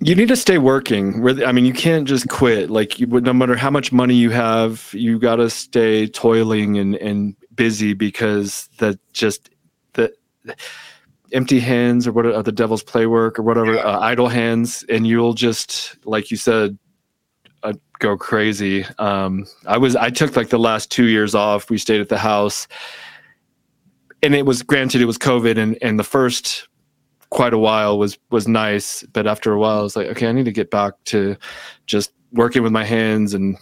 You 0.00 0.14
need 0.14 0.28
to 0.28 0.36
stay 0.36 0.58
working. 0.58 1.26
I 1.44 1.52
mean, 1.52 1.64
you 1.64 1.72
can't 1.72 2.08
just 2.08 2.28
quit. 2.28 2.70
Like, 2.70 2.98
you, 2.98 3.06
no 3.06 3.32
matter 3.32 3.56
how 3.56 3.70
much 3.70 3.92
money 3.92 4.14
you 4.14 4.30
have, 4.30 4.90
you 4.92 5.18
got 5.18 5.36
to 5.36 5.48
stay 5.48 6.08
toiling 6.08 6.78
and 6.78 6.96
and 6.96 7.36
busy 7.54 7.92
because 7.92 8.68
that 8.78 8.98
just 9.12 9.50
the 9.92 10.12
empty 11.32 11.60
hands 11.60 12.06
or 12.06 12.12
what 12.12 12.26
are 12.26 12.42
the 12.42 12.52
devil's 12.52 12.82
play 12.82 13.06
work 13.06 13.38
or 13.38 13.42
whatever 13.42 13.78
uh, 13.78 14.00
idle 14.00 14.28
hands, 14.28 14.84
and 14.88 15.06
you'll 15.06 15.34
just 15.34 15.96
like 16.04 16.30
you 16.30 16.36
said. 16.36 16.78
Uh, 17.64 17.72
go 18.00 18.16
crazy. 18.16 18.84
Um, 18.98 19.46
I 19.68 19.78
was 19.78 19.94
I 19.94 20.10
took 20.10 20.34
like 20.34 20.48
the 20.48 20.58
last 20.58 20.90
two 20.90 21.06
years 21.06 21.32
off. 21.32 21.70
We 21.70 21.78
stayed 21.78 22.00
at 22.00 22.08
the 22.08 22.18
house, 22.18 22.66
and 24.20 24.34
it 24.34 24.44
was 24.44 24.62
granted 24.62 25.00
it 25.00 25.04
was 25.04 25.16
COVID, 25.18 25.56
and 25.58 25.78
and 25.80 25.96
the 25.96 26.04
first 26.04 26.66
quite 27.32 27.52
a 27.52 27.58
while 27.58 27.98
was 27.98 28.18
was 28.30 28.46
nice 28.46 29.02
but 29.14 29.26
after 29.26 29.52
a 29.52 29.58
while 29.58 29.78
i 29.78 29.82
was 29.82 29.96
like 29.96 30.06
okay 30.06 30.28
i 30.28 30.32
need 30.32 30.44
to 30.44 30.52
get 30.52 30.70
back 30.70 30.92
to 31.04 31.34
just 31.86 32.12
working 32.32 32.62
with 32.62 32.72
my 32.72 32.84
hands 32.84 33.34
and 33.34 33.56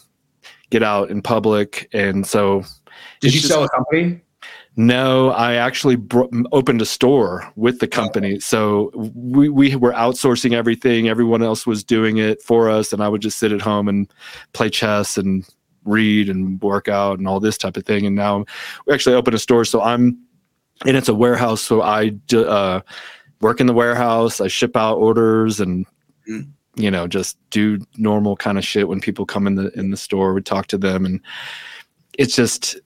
get 0.70 0.83
out 0.83 1.11
in 1.11 1.20
public. 1.20 1.88
And 1.92 2.26
so 2.26 2.62
Did 3.20 3.35
you 3.35 3.40
just- 3.40 3.52
sell 3.52 3.64
a 3.64 3.68
company? 3.68 4.22
no 4.76 5.30
i 5.30 5.54
actually 5.54 5.96
bro- 5.96 6.30
opened 6.52 6.80
a 6.80 6.87
store 6.87 7.50
with 7.56 7.80
the 7.80 7.88
company. 7.88 8.38
So 8.38 8.90
we, 8.94 9.48
we 9.48 9.74
were 9.74 9.92
outsourcing 9.92 10.52
everything. 10.52 11.09
Everyone 11.09 11.42
else 11.42 11.66
was 11.66 11.83
doing 11.83 12.18
it 12.18 12.40
for 12.40 12.70
us 12.70 12.92
and 12.92 13.02
i 13.02 13.09
would 13.09 13.20
just 13.20 13.38
sit 13.38 13.52
at 13.52 13.61
home 13.61 13.88
and 13.88 14.11
play 14.52 14.70
chess 14.70 15.18
and 15.18 15.44
read 15.85 16.28
and 16.28 16.62
work 16.62 16.88
out 16.88 17.18
and 17.18 17.26
all 17.26 17.40
this 17.40 17.59
type 17.59 17.76
of 17.76 17.85
thing. 17.85 18.06
And 18.06 18.14
now 18.14 18.44
we 18.87 18.94
actually 18.94 19.16
opened 19.16 19.35
a 19.35 19.40
store 19.40 19.64
so 19.64 19.83
i'm 19.83 20.18
and 20.87 20.96
it's 20.96 21.09
a 21.09 21.14
warehouse 21.14 21.61
so 21.61 21.83
I, 21.83 22.12
uh, 22.33 22.80
work 23.40 23.61
in 23.61 23.66
the 23.66 23.72
warehouse 23.72 24.40
i 24.40 24.48
ship 24.48 24.76
out 24.76 24.96
orders 24.96 25.61
and 25.61 25.87
Mm. 26.29 26.48
you 26.76 26.90
know 26.90 27.07
just 27.07 27.38
do 27.50 27.79
normal 27.96 28.37
kind 28.37 28.59
of 28.59 28.64
shit 28.64 28.88
when 28.88 29.00
people 29.00 29.26
come 29.26 29.46
in 29.46 29.55
the 29.57 29.70
in 29.79 29.90
the 29.90 29.96
store. 29.96 30.35
We 30.35 30.42
talk 30.42 30.66
to 30.68 30.79
them 30.79 31.05
and 31.05 31.20
it's 32.18 32.37
just 32.37 32.79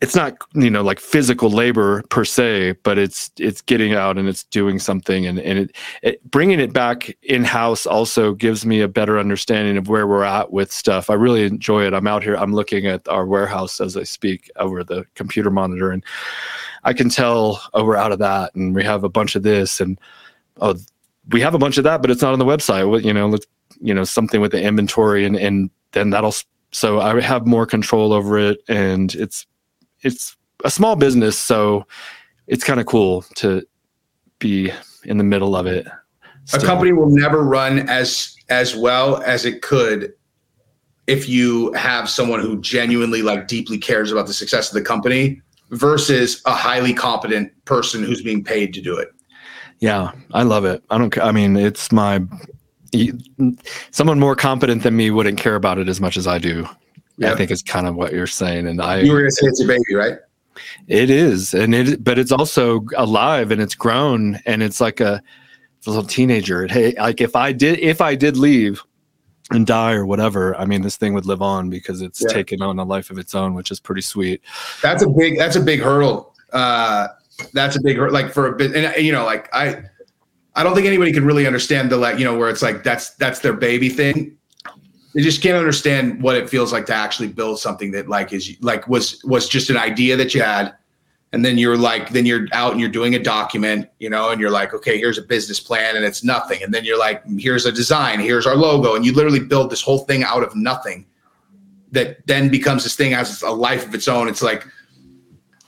it's 0.00 0.14
not 0.14 0.36
you 0.54 0.70
know 0.70 0.82
like 0.82 1.00
physical 1.00 1.50
labor 1.50 2.02
per 2.10 2.24
se 2.24 2.72
but 2.82 2.98
it's 2.98 3.30
it's 3.38 3.60
getting 3.60 3.94
out 3.94 4.18
and 4.18 4.28
it's 4.28 4.44
doing 4.44 4.78
something 4.78 5.26
and, 5.26 5.38
and 5.40 5.58
it, 5.58 5.76
it 6.02 6.30
bringing 6.30 6.60
it 6.60 6.72
back 6.72 7.16
in 7.22 7.44
house 7.44 7.86
also 7.86 8.34
gives 8.34 8.64
me 8.64 8.80
a 8.80 8.88
better 8.88 9.18
understanding 9.18 9.76
of 9.76 9.88
where 9.88 10.06
we're 10.06 10.24
at 10.24 10.52
with 10.52 10.72
stuff. 10.72 11.10
I 11.10 11.14
really 11.14 11.44
enjoy 11.44 11.86
it. 11.86 11.92
I'm 11.94 12.06
out 12.06 12.22
here 12.22 12.36
i'm 12.36 12.52
looking 12.54 12.86
at 12.86 13.06
our 13.08 13.26
warehouse 13.26 13.80
as 13.80 13.96
i 13.96 14.04
speak 14.04 14.50
over 14.56 14.84
the 14.84 15.04
computer 15.14 15.50
monitor 15.50 15.90
and 15.90 16.04
i 16.84 16.92
can 16.92 17.08
tell 17.08 17.62
oh 17.74 17.84
we're 17.84 17.96
out 17.96 18.12
of 18.12 18.18
that 18.18 18.54
and 18.54 18.74
we 18.74 18.82
have 18.84 19.04
a 19.04 19.08
bunch 19.08 19.34
of 19.34 19.42
this 19.42 19.80
and 19.80 19.98
oh 20.60 20.74
we 21.30 21.40
have 21.40 21.54
a 21.54 21.58
bunch 21.58 21.78
of 21.78 21.84
that 21.84 22.02
but 22.02 22.10
it's 22.10 22.22
not 22.22 22.32
on 22.32 22.38
the 22.38 22.44
website. 22.44 22.88
What 22.88 23.04
you 23.04 23.12
know 23.12 23.28
let's 23.28 23.46
you 23.80 23.94
know 23.94 24.04
something 24.04 24.40
with 24.40 24.52
the 24.52 24.62
inventory 24.62 25.24
and 25.24 25.36
and 25.36 25.70
then 25.92 26.10
that'll 26.10 26.34
so 26.72 27.00
i 27.00 27.20
have 27.20 27.46
more 27.46 27.66
control 27.66 28.12
over 28.12 28.38
it 28.38 28.58
and 28.68 29.14
it's 29.14 29.46
it's 30.02 30.36
a 30.64 30.70
small 30.70 30.96
business 30.96 31.38
so 31.38 31.86
it's 32.46 32.64
kind 32.64 32.80
of 32.80 32.86
cool 32.86 33.22
to 33.36 33.66
be 34.38 34.72
in 35.04 35.18
the 35.18 35.24
middle 35.24 35.56
of 35.56 35.66
it. 35.66 35.86
A 36.52 36.58
company 36.58 36.92
will 36.92 37.08
never 37.08 37.42
run 37.42 37.88
as 37.88 38.36
as 38.50 38.76
well 38.76 39.22
as 39.22 39.46
it 39.46 39.62
could 39.62 40.12
if 41.06 41.28
you 41.28 41.72
have 41.72 42.10
someone 42.10 42.40
who 42.40 42.60
genuinely 42.60 43.22
like 43.22 43.48
deeply 43.48 43.78
cares 43.78 44.12
about 44.12 44.26
the 44.26 44.34
success 44.34 44.68
of 44.68 44.74
the 44.74 44.82
company 44.82 45.40
versus 45.70 46.42
a 46.46 46.52
highly 46.52 46.94
competent 46.94 47.52
person 47.64 48.02
who's 48.02 48.22
being 48.22 48.44
paid 48.44 48.72
to 48.74 48.80
do 48.80 48.96
it. 48.96 49.08
Yeah 49.80 50.12
i 50.32 50.42
love 50.42 50.64
it. 50.64 50.82
I 50.90 50.98
don't 50.98 51.16
i 51.18 51.32
mean 51.32 51.56
it's 51.56 51.90
my 51.90 52.22
someone 53.90 54.20
more 54.20 54.36
competent 54.36 54.84
than 54.84 54.96
me 54.96 55.10
wouldn't 55.10 55.38
care 55.38 55.56
about 55.56 55.78
it 55.78 55.88
as 55.88 56.00
much 56.00 56.16
as 56.16 56.28
i 56.28 56.38
do 56.38 56.64
i 57.24 57.34
think 57.34 57.50
it's 57.50 57.60
kind 57.60 57.88
of 57.88 57.96
what 57.96 58.12
you're 58.12 58.28
saying 58.28 58.68
and 58.68 58.80
i 58.80 59.00
you 59.00 59.10
were 59.12 59.18
gonna 59.18 59.32
say 59.32 59.46
it's 59.46 59.60
a 59.60 59.66
baby 59.66 59.94
right? 59.94 60.18
It 60.88 61.10
is, 61.10 61.54
and 61.54 61.74
it, 61.74 62.04
but 62.04 62.18
it's 62.18 62.32
also 62.32 62.84
alive 62.96 63.50
and 63.50 63.60
it's 63.60 63.74
grown 63.74 64.40
and 64.46 64.62
it's 64.62 64.80
like 64.80 65.00
a, 65.00 65.22
a 65.86 65.90
little 65.90 66.04
teenager. 66.04 66.66
Hey, 66.66 66.94
like 66.96 67.20
if 67.20 67.36
I 67.36 67.52
did, 67.52 67.78
if 67.80 68.00
I 68.00 68.14
did 68.14 68.36
leave 68.36 68.82
and 69.50 69.66
die 69.66 69.92
or 69.92 70.06
whatever, 70.06 70.56
I 70.56 70.64
mean, 70.64 70.82
this 70.82 70.96
thing 70.96 71.12
would 71.14 71.26
live 71.26 71.42
on 71.42 71.68
because 71.70 72.00
it's 72.00 72.22
Yeah. 72.22 72.32
taken 72.32 72.62
on 72.62 72.78
a 72.78 72.84
life 72.84 73.10
of 73.10 73.18
its 73.18 73.34
own, 73.34 73.54
which 73.54 73.70
is 73.70 73.78
pretty 73.80 74.00
sweet. 74.02 74.40
that's 74.82 75.02
a 75.02 75.08
big 75.08 75.36
that's 75.38 75.56
a 75.56 75.60
big 75.60 75.80
hurdle 75.80 76.34
uh 76.52 77.08
that's 77.52 77.74
a 77.76 77.80
big 77.80 77.96
hurdle 77.96 78.12
like 78.14 78.32
for 78.32 78.46
a 78.46 78.56
bit 78.56 78.74
and 78.76 79.04
you 79.04 79.10
know 79.10 79.24
like 79.24 79.48
i 79.52 79.82
i 80.54 80.62
don't 80.62 80.74
think 80.74 80.86
anybody 80.86 81.12
can 81.12 81.24
really 81.24 81.46
understand 81.48 81.90
the 81.90 81.96
like 81.96 82.16
you 82.18 82.24
know 82.24 82.36
where 82.38 82.48
it's 82.48 82.62
like 82.62 82.84
that's 82.84 83.10
that's 83.16 83.40
their 83.40 83.52
baby 83.52 83.88
thing 83.88 84.36
they 85.14 85.20
just 85.22 85.42
can't 85.42 85.56
understand 85.56 86.22
what 86.22 86.36
it 86.36 86.48
feels 86.48 86.72
like 86.72 86.86
to 86.86 86.94
actually 86.94 87.26
build 87.28 87.58
something 87.58 87.90
that 87.90 88.08
like 88.08 88.32
is 88.32 88.56
like 88.60 88.86
was 88.86 89.20
was 89.24 89.48
just 89.48 89.68
an 89.68 89.76
idea 89.76 90.16
that 90.16 90.32
you 90.32 90.42
had 90.42 90.74
and 91.34 91.44
then 91.44 91.58
you're 91.58 91.76
like 91.76 92.10
then 92.10 92.24
you're 92.24 92.46
out 92.52 92.70
and 92.70 92.80
you're 92.80 92.88
doing 92.88 93.16
a 93.16 93.18
document 93.18 93.88
you 93.98 94.08
know 94.08 94.30
and 94.30 94.40
you're 94.40 94.50
like 94.50 94.72
okay 94.72 94.96
here's 94.98 95.18
a 95.18 95.22
business 95.22 95.58
plan 95.58 95.96
and 95.96 96.04
it's 96.04 96.22
nothing. 96.22 96.62
And 96.62 96.72
then 96.72 96.84
you're 96.84 96.98
like 96.98 97.22
here's 97.38 97.66
a 97.66 97.72
design 97.72 98.20
here's 98.20 98.46
our 98.46 98.54
logo. 98.54 98.94
And 98.94 99.04
you 99.04 99.12
literally 99.12 99.40
build 99.40 99.70
this 99.70 99.82
whole 99.82 99.98
thing 99.98 100.22
out 100.22 100.44
of 100.44 100.54
nothing 100.54 101.06
that 101.90 102.24
then 102.26 102.48
becomes 102.48 102.84
this 102.84 102.94
thing 102.94 103.14
as 103.14 103.42
a 103.42 103.50
life 103.50 103.86
of 103.86 103.94
its 103.94 104.08
own. 104.08 104.28
It's 104.28 104.42
like 104.42 104.66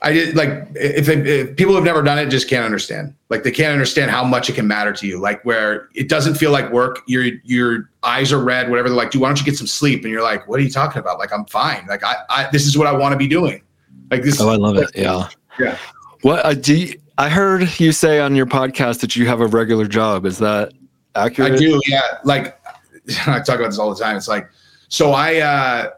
i 0.03 0.13
did 0.13 0.35
like 0.35 0.51
if, 0.75 1.09
if 1.09 1.55
people 1.55 1.73
have 1.73 1.83
never 1.83 2.03
done 2.03 2.19
it 2.19 2.27
just 2.27 2.47
can't 2.47 2.63
understand. 2.63 3.13
Like 3.29 3.43
they 3.43 3.51
can't 3.51 3.73
understand 3.73 4.09
how 4.09 4.23
much 4.23 4.49
it 4.49 4.53
can 4.53 4.67
matter 4.67 4.93
to 4.93 5.05
you. 5.05 5.19
Like 5.19 5.43
where 5.43 5.89
it 5.95 6.07
doesn't 6.07 6.35
feel 6.35 6.51
like 6.51 6.71
work. 6.71 7.01
Your 7.07 7.25
your 7.43 7.89
eyes 8.03 8.31
are 8.31 8.41
red 8.41 8.69
whatever. 8.69 8.87
They're 8.87 8.97
like 8.97 9.11
dude 9.11 9.21
why 9.21 9.27
don't 9.27 9.39
you 9.39 9.45
get 9.45 9.57
some 9.57 9.67
sleep? 9.67 10.03
And 10.05 10.13
you're 10.13 10.23
like 10.23 10.47
what 10.47 10.61
are 10.61 10.63
you 10.63 10.71
talking 10.71 10.99
about? 10.99 11.19
Like 11.19 11.33
i'm 11.33 11.45
fine. 11.45 11.85
Like 11.87 12.05
i, 12.05 12.15
I 12.29 12.49
this 12.51 12.65
is 12.65 12.77
what 12.77 12.87
i 12.87 12.93
want 12.93 13.11
to 13.11 13.17
be 13.17 13.27
doing. 13.27 13.63
Like 14.11 14.23
this 14.23 14.39
Oh, 14.39 14.49
I 14.49 14.55
love 14.55 14.77
it. 14.77 14.89
Yeah. 14.95 15.27
Yeah. 15.59 15.77
What 16.21 16.45
uh, 16.45 16.53
do 16.53 16.75
you, 16.75 16.99
I 17.17 17.29
heard 17.29 17.79
you 17.79 17.91
say 17.91 18.19
on 18.19 18.35
your 18.35 18.45
podcast 18.45 18.99
that 19.01 19.15
you 19.15 19.27
have 19.27 19.41
a 19.41 19.47
regular 19.47 19.87
job? 19.87 20.25
Is 20.25 20.37
that 20.39 20.73
accurate? 21.15 21.53
I 21.53 21.55
do, 21.55 21.79
yeah. 21.87 22.19
Like 22.23 22.59
I 23.27 23.39
talk 23.39 23.59
about 23.59 23.69
this 23.69 23.79
all 23.79 23.93
the 23.93 24.01
time. 24.01 24.17
It's 24.17 24.27
like, 24.27 24.49
so 24.89 25.11
I, 25.11 25.37
uh, 25.37 25.89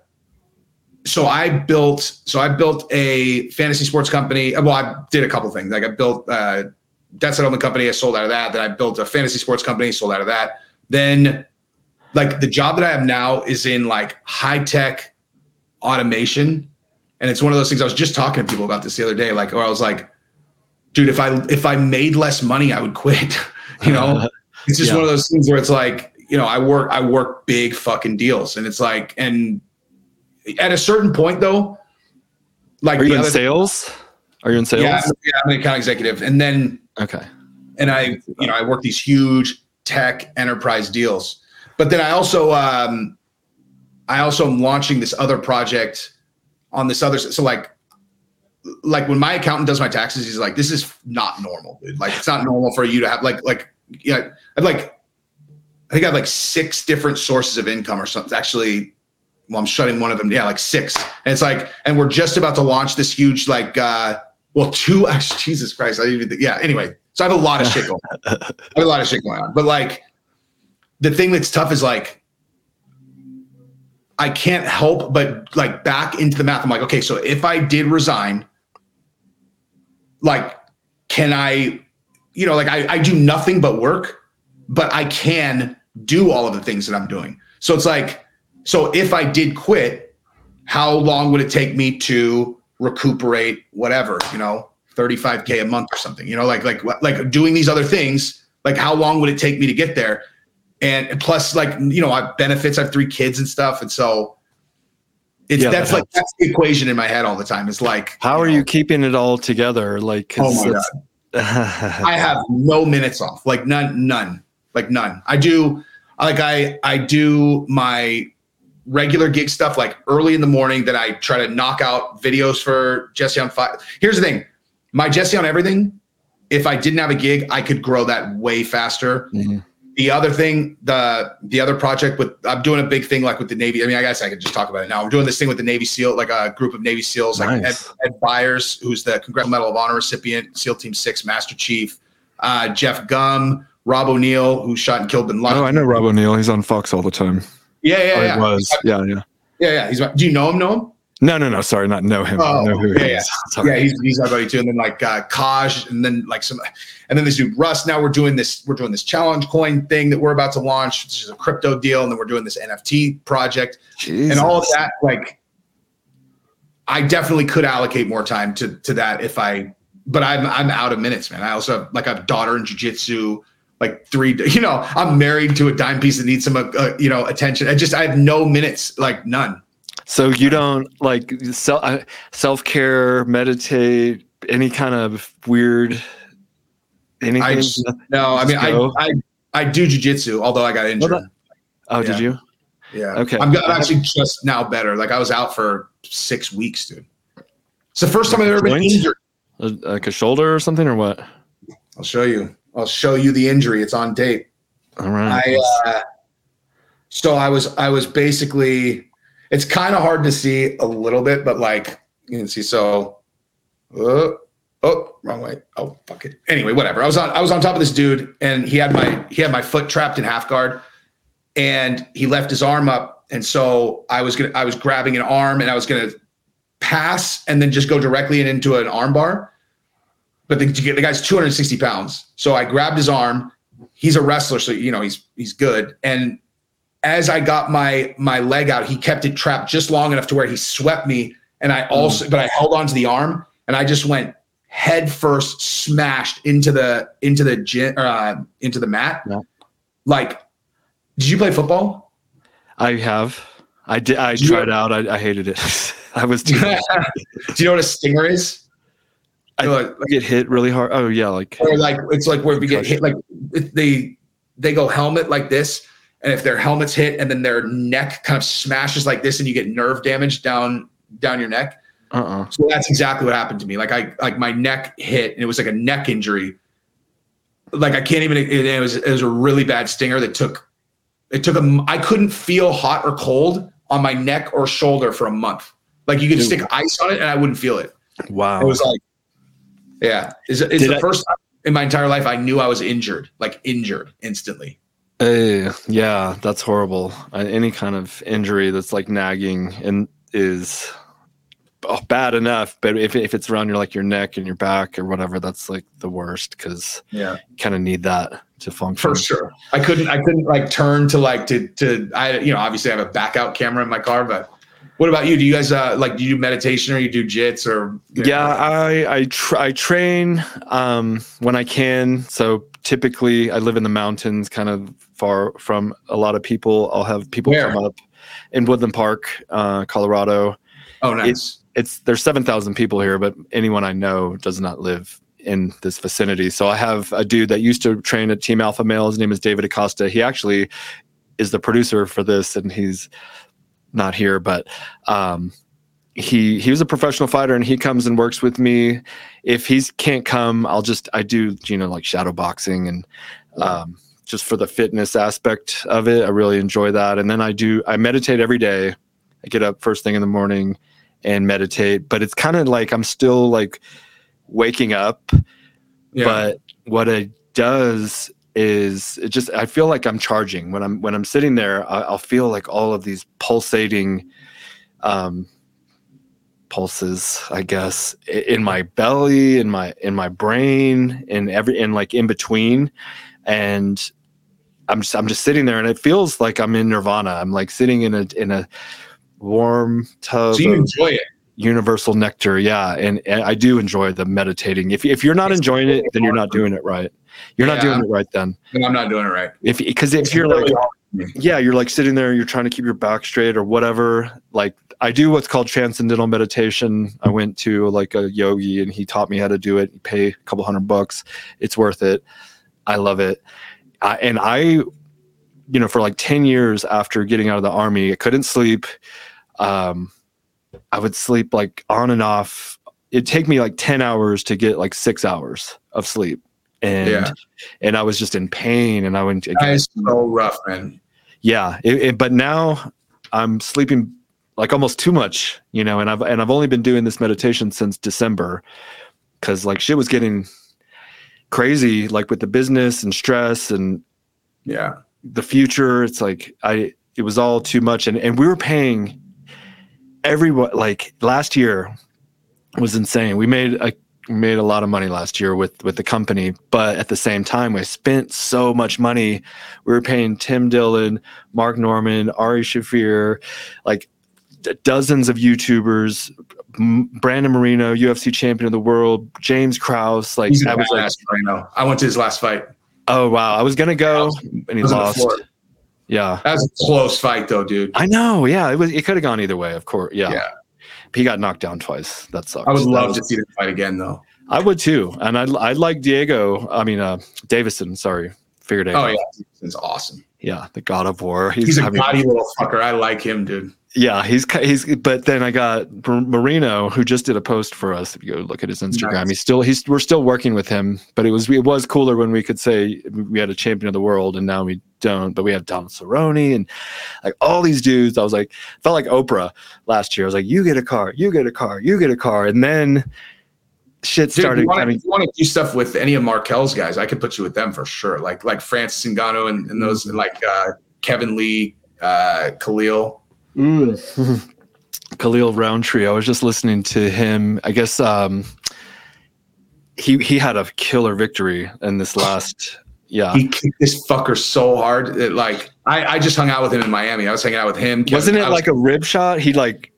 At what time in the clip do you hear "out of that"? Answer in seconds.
8.15-8.53, 10.11-10.59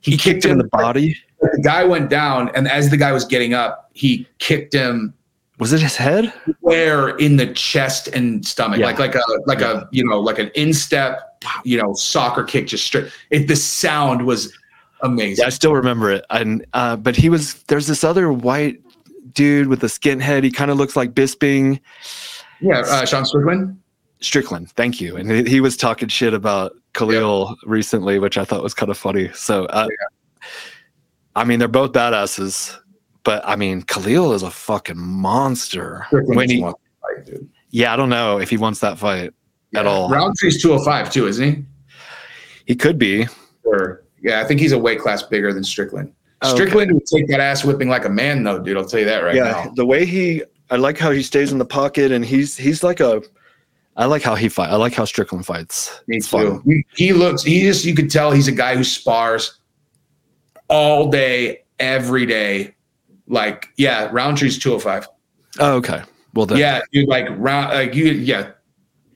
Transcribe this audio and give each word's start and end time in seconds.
he, 0.00 0.16
kicked 0.16 0.44
him 0.44 0.52
in 0.52 0.58
the 0.58 0.64
body. 0.64 1.16
The 1.40 1.60
guy 1.62 1.84
went 1.84 2.10
down, 2.10 2.50
and 2.56 2.66
as 2.66 2.90
the 2.90 2.96
guy 2.96 3.12
was 3.12 3.24
getting 3.24 3.54
up, 3.54 3.90
he 3.94 4.26
kicked 4.38 4.74
him 4.74 5.14
Was 5.60 5.72
it 5.72 5.80
his 5.80 5.94
head? 5.96 6.32
Where 6.60 7.10
in 7.18 7.36
the 7.36 7.52
chest 7.52 8.08
and 8.08 8.44
stomach, 8.44 8.80
Yeah. 8.80 8.86
like 8.86 8.98
like 8.98 9.14
a 9.14 9.22
like 9.46 9.60
a 9.60 9.88
you 9.92 10.04
know 10.04 10.18
like 10.18 10.38
an 10.38 10.50
instep, 10.54 11.42
you 11.64 11.76
know, 11.80 11.94
soccer 11.94 12.42
kick 12.42 12.66
just 12.66 12.84
straight. 12.84 13.12
It 13.30 13.46
the 13.46 13.56
sound 13.56 14.26
was 14.26 14.52
amazing. 15.02 15.42
Yeah, 15.42 15.46
I 15.46 15.50
still 15.50 15.74
remember 15.74 16.10
it. 16.10 16.24
And 16.30 16.64
uh, 16.72 16.96
but 16.96 17.14
he 17.14 17.28
was 17.28 17.62
there's 17.64 17.86
this 17.86 18.02
other 18.04 18.32
white 18.32 18.80
dude 19.34 19.68
with 19.68 19.84
a 19.84 19.86
skinhead. 19.86 20.42
He 20.44 20.50
kind 20.50 20.70
of 20.70 20.76
looks 20.78 20.96
like 20.96 21.12
Bisping 21.12 21.80
Yeah, 22.60 22.80
uh, 22.80 23.04
Sean 23.06 23.24
Strickland. 23.24 23.78
Strickland. 24.20 24.70
Thank 24.72 25.00
you. 25.00 25.16
And 25.16 25.30
he, 25.30 25.44
he 25.44 25.60
was 25.60 25.76
talking 25.76 26.08
shit 26.08 26.34
about 26.34 26.72
Khalil 26.94 27.56
recently, 27.64 28.18
which 28.18 28.36
I 28.36 28.44
thought 28.44 28.62
was 28.62 28.74
kind 28.74 28.90
of 28.90 28.98
funny. 28.98 29.30
So 29.34 29.64
uh, 29.66 29.86
I 31.36 31.44
mean, 31.44 31.58
they're 31.58 31.68
both 31.68 31.92
badasses, 31.92 32.76
but 33.24 33.42
I 33.46 33.56
mean, 33.56 33.82
Khalil 33.82 34.32
is 34.32 34.42
a 34.42 34.50
fucking 34.50 34.98
monster. 34.98 36.06
When 36.10 36.48
he, 36.48 36.60
fight, 36.60 36.74
dude. 37.26 37.48
yeah, 37.70 37.92
I 37.92 37.96
don't 37.96 38.08
know 38.08 38.38
if 38.38 38.50
he 38.50 38.56
wants 38.56 38.80
that 38.80 38.98
fight 38.98 39.32
at 39.74 39.86
all. 39.86 40.08
Rountree's 40.10 40.60
205 40.62 41.12
too, 41.12 41.26
isn't 41.26 41.54
he? 41.54 41.64
He 42.66 42.74
could 42.74 42.98
be. 42.98 43.26
Or 43.64 44.04
yeah, 44.22 44.40
I 44.40 44.44
think 44.44 44.60
he's 44.60 44.72
a 44.72 44.78
weight 44.78 45.00
class 45.00 45.22
bigger 45.22 45.52
than 45.52 45.64
Strickland. 45.64 46.12
Oh, 46.42 46.48
okay. 46.48 46.56
Strickland 46.56 46.92
would 46.92 47.06
take 47.06 47.28
that 47.28 47.40
ass 47.40 47.64
whipping 47.64 47.88
like 47.88 48.04
a 48.04 48.08
man, 48.08 48.42
though, 48.42 48.58
dude. 48.58 48.76
I'll 48.76 48.84
tell 48.84 49.00
you 49.00 49.06
that 49.06 49.20
right 49.22 49.34
yeah, 49.34 49.64
now. 49.66 49.72
the 49.74 49.84
way 49.84 50.06
he, 50.06 50.42
I 50.70 50.76
like 50.76 50.96
how 50.96 51.10
he 51.10 51.22
stays 51.22 51.52
in 51.52 51.58
the 51.58 51.64
pocket, 51.66 52.12
and 52.12 52.24
he's 52.24 52.56
he's 52.56 52.82
like 52.82 53.00
a. 53.00 53.22
I 53.96 54.06
like 54.06 54.22
how 54.22 54.34
he 54.34 54.48
fight. 54.48 54.70
I 54.70 54.76
like 54.76 54.94
how 54.94 55.04
Strickland 55.04 55.44
fights. 55.44 56.00
Me 56.06 56.16
It's 56.16 56.30
too. 56.30 56.62
fun. 56.62 56.84
He 56.94 57.12
looks. 57.12 57.42
He 57.42 57.60
just. 57.60 57.84
You 57.84 57.94
could 57.94 58.10
tell 58.10 58.30
he's 58.30 58.48
a 58.48 58.52
guy 58.52 58.74
who 58.76 58.84
spars 58.84 59.58
all 60.68 61.10
day, 61.10 61.64
every 61.78 62.24
day. 62.24 62.74
Like 63.30 63.68
yeah, 63.76 64.08
Rountree's 64.12 64.58
205. 64.58 65.08
Oh, 65.60 65.74
okay. 65.76 66.02
Well, 66.34 66.46
then, 66.46 66.58
Yeah, 66.58 66.80
dude. 66.92 67.08
Like 67.08 67.28
round. 67.30 67.72
Like 67.72 67.94
you. 67.94 68.06
Yeah. 68.06 68.50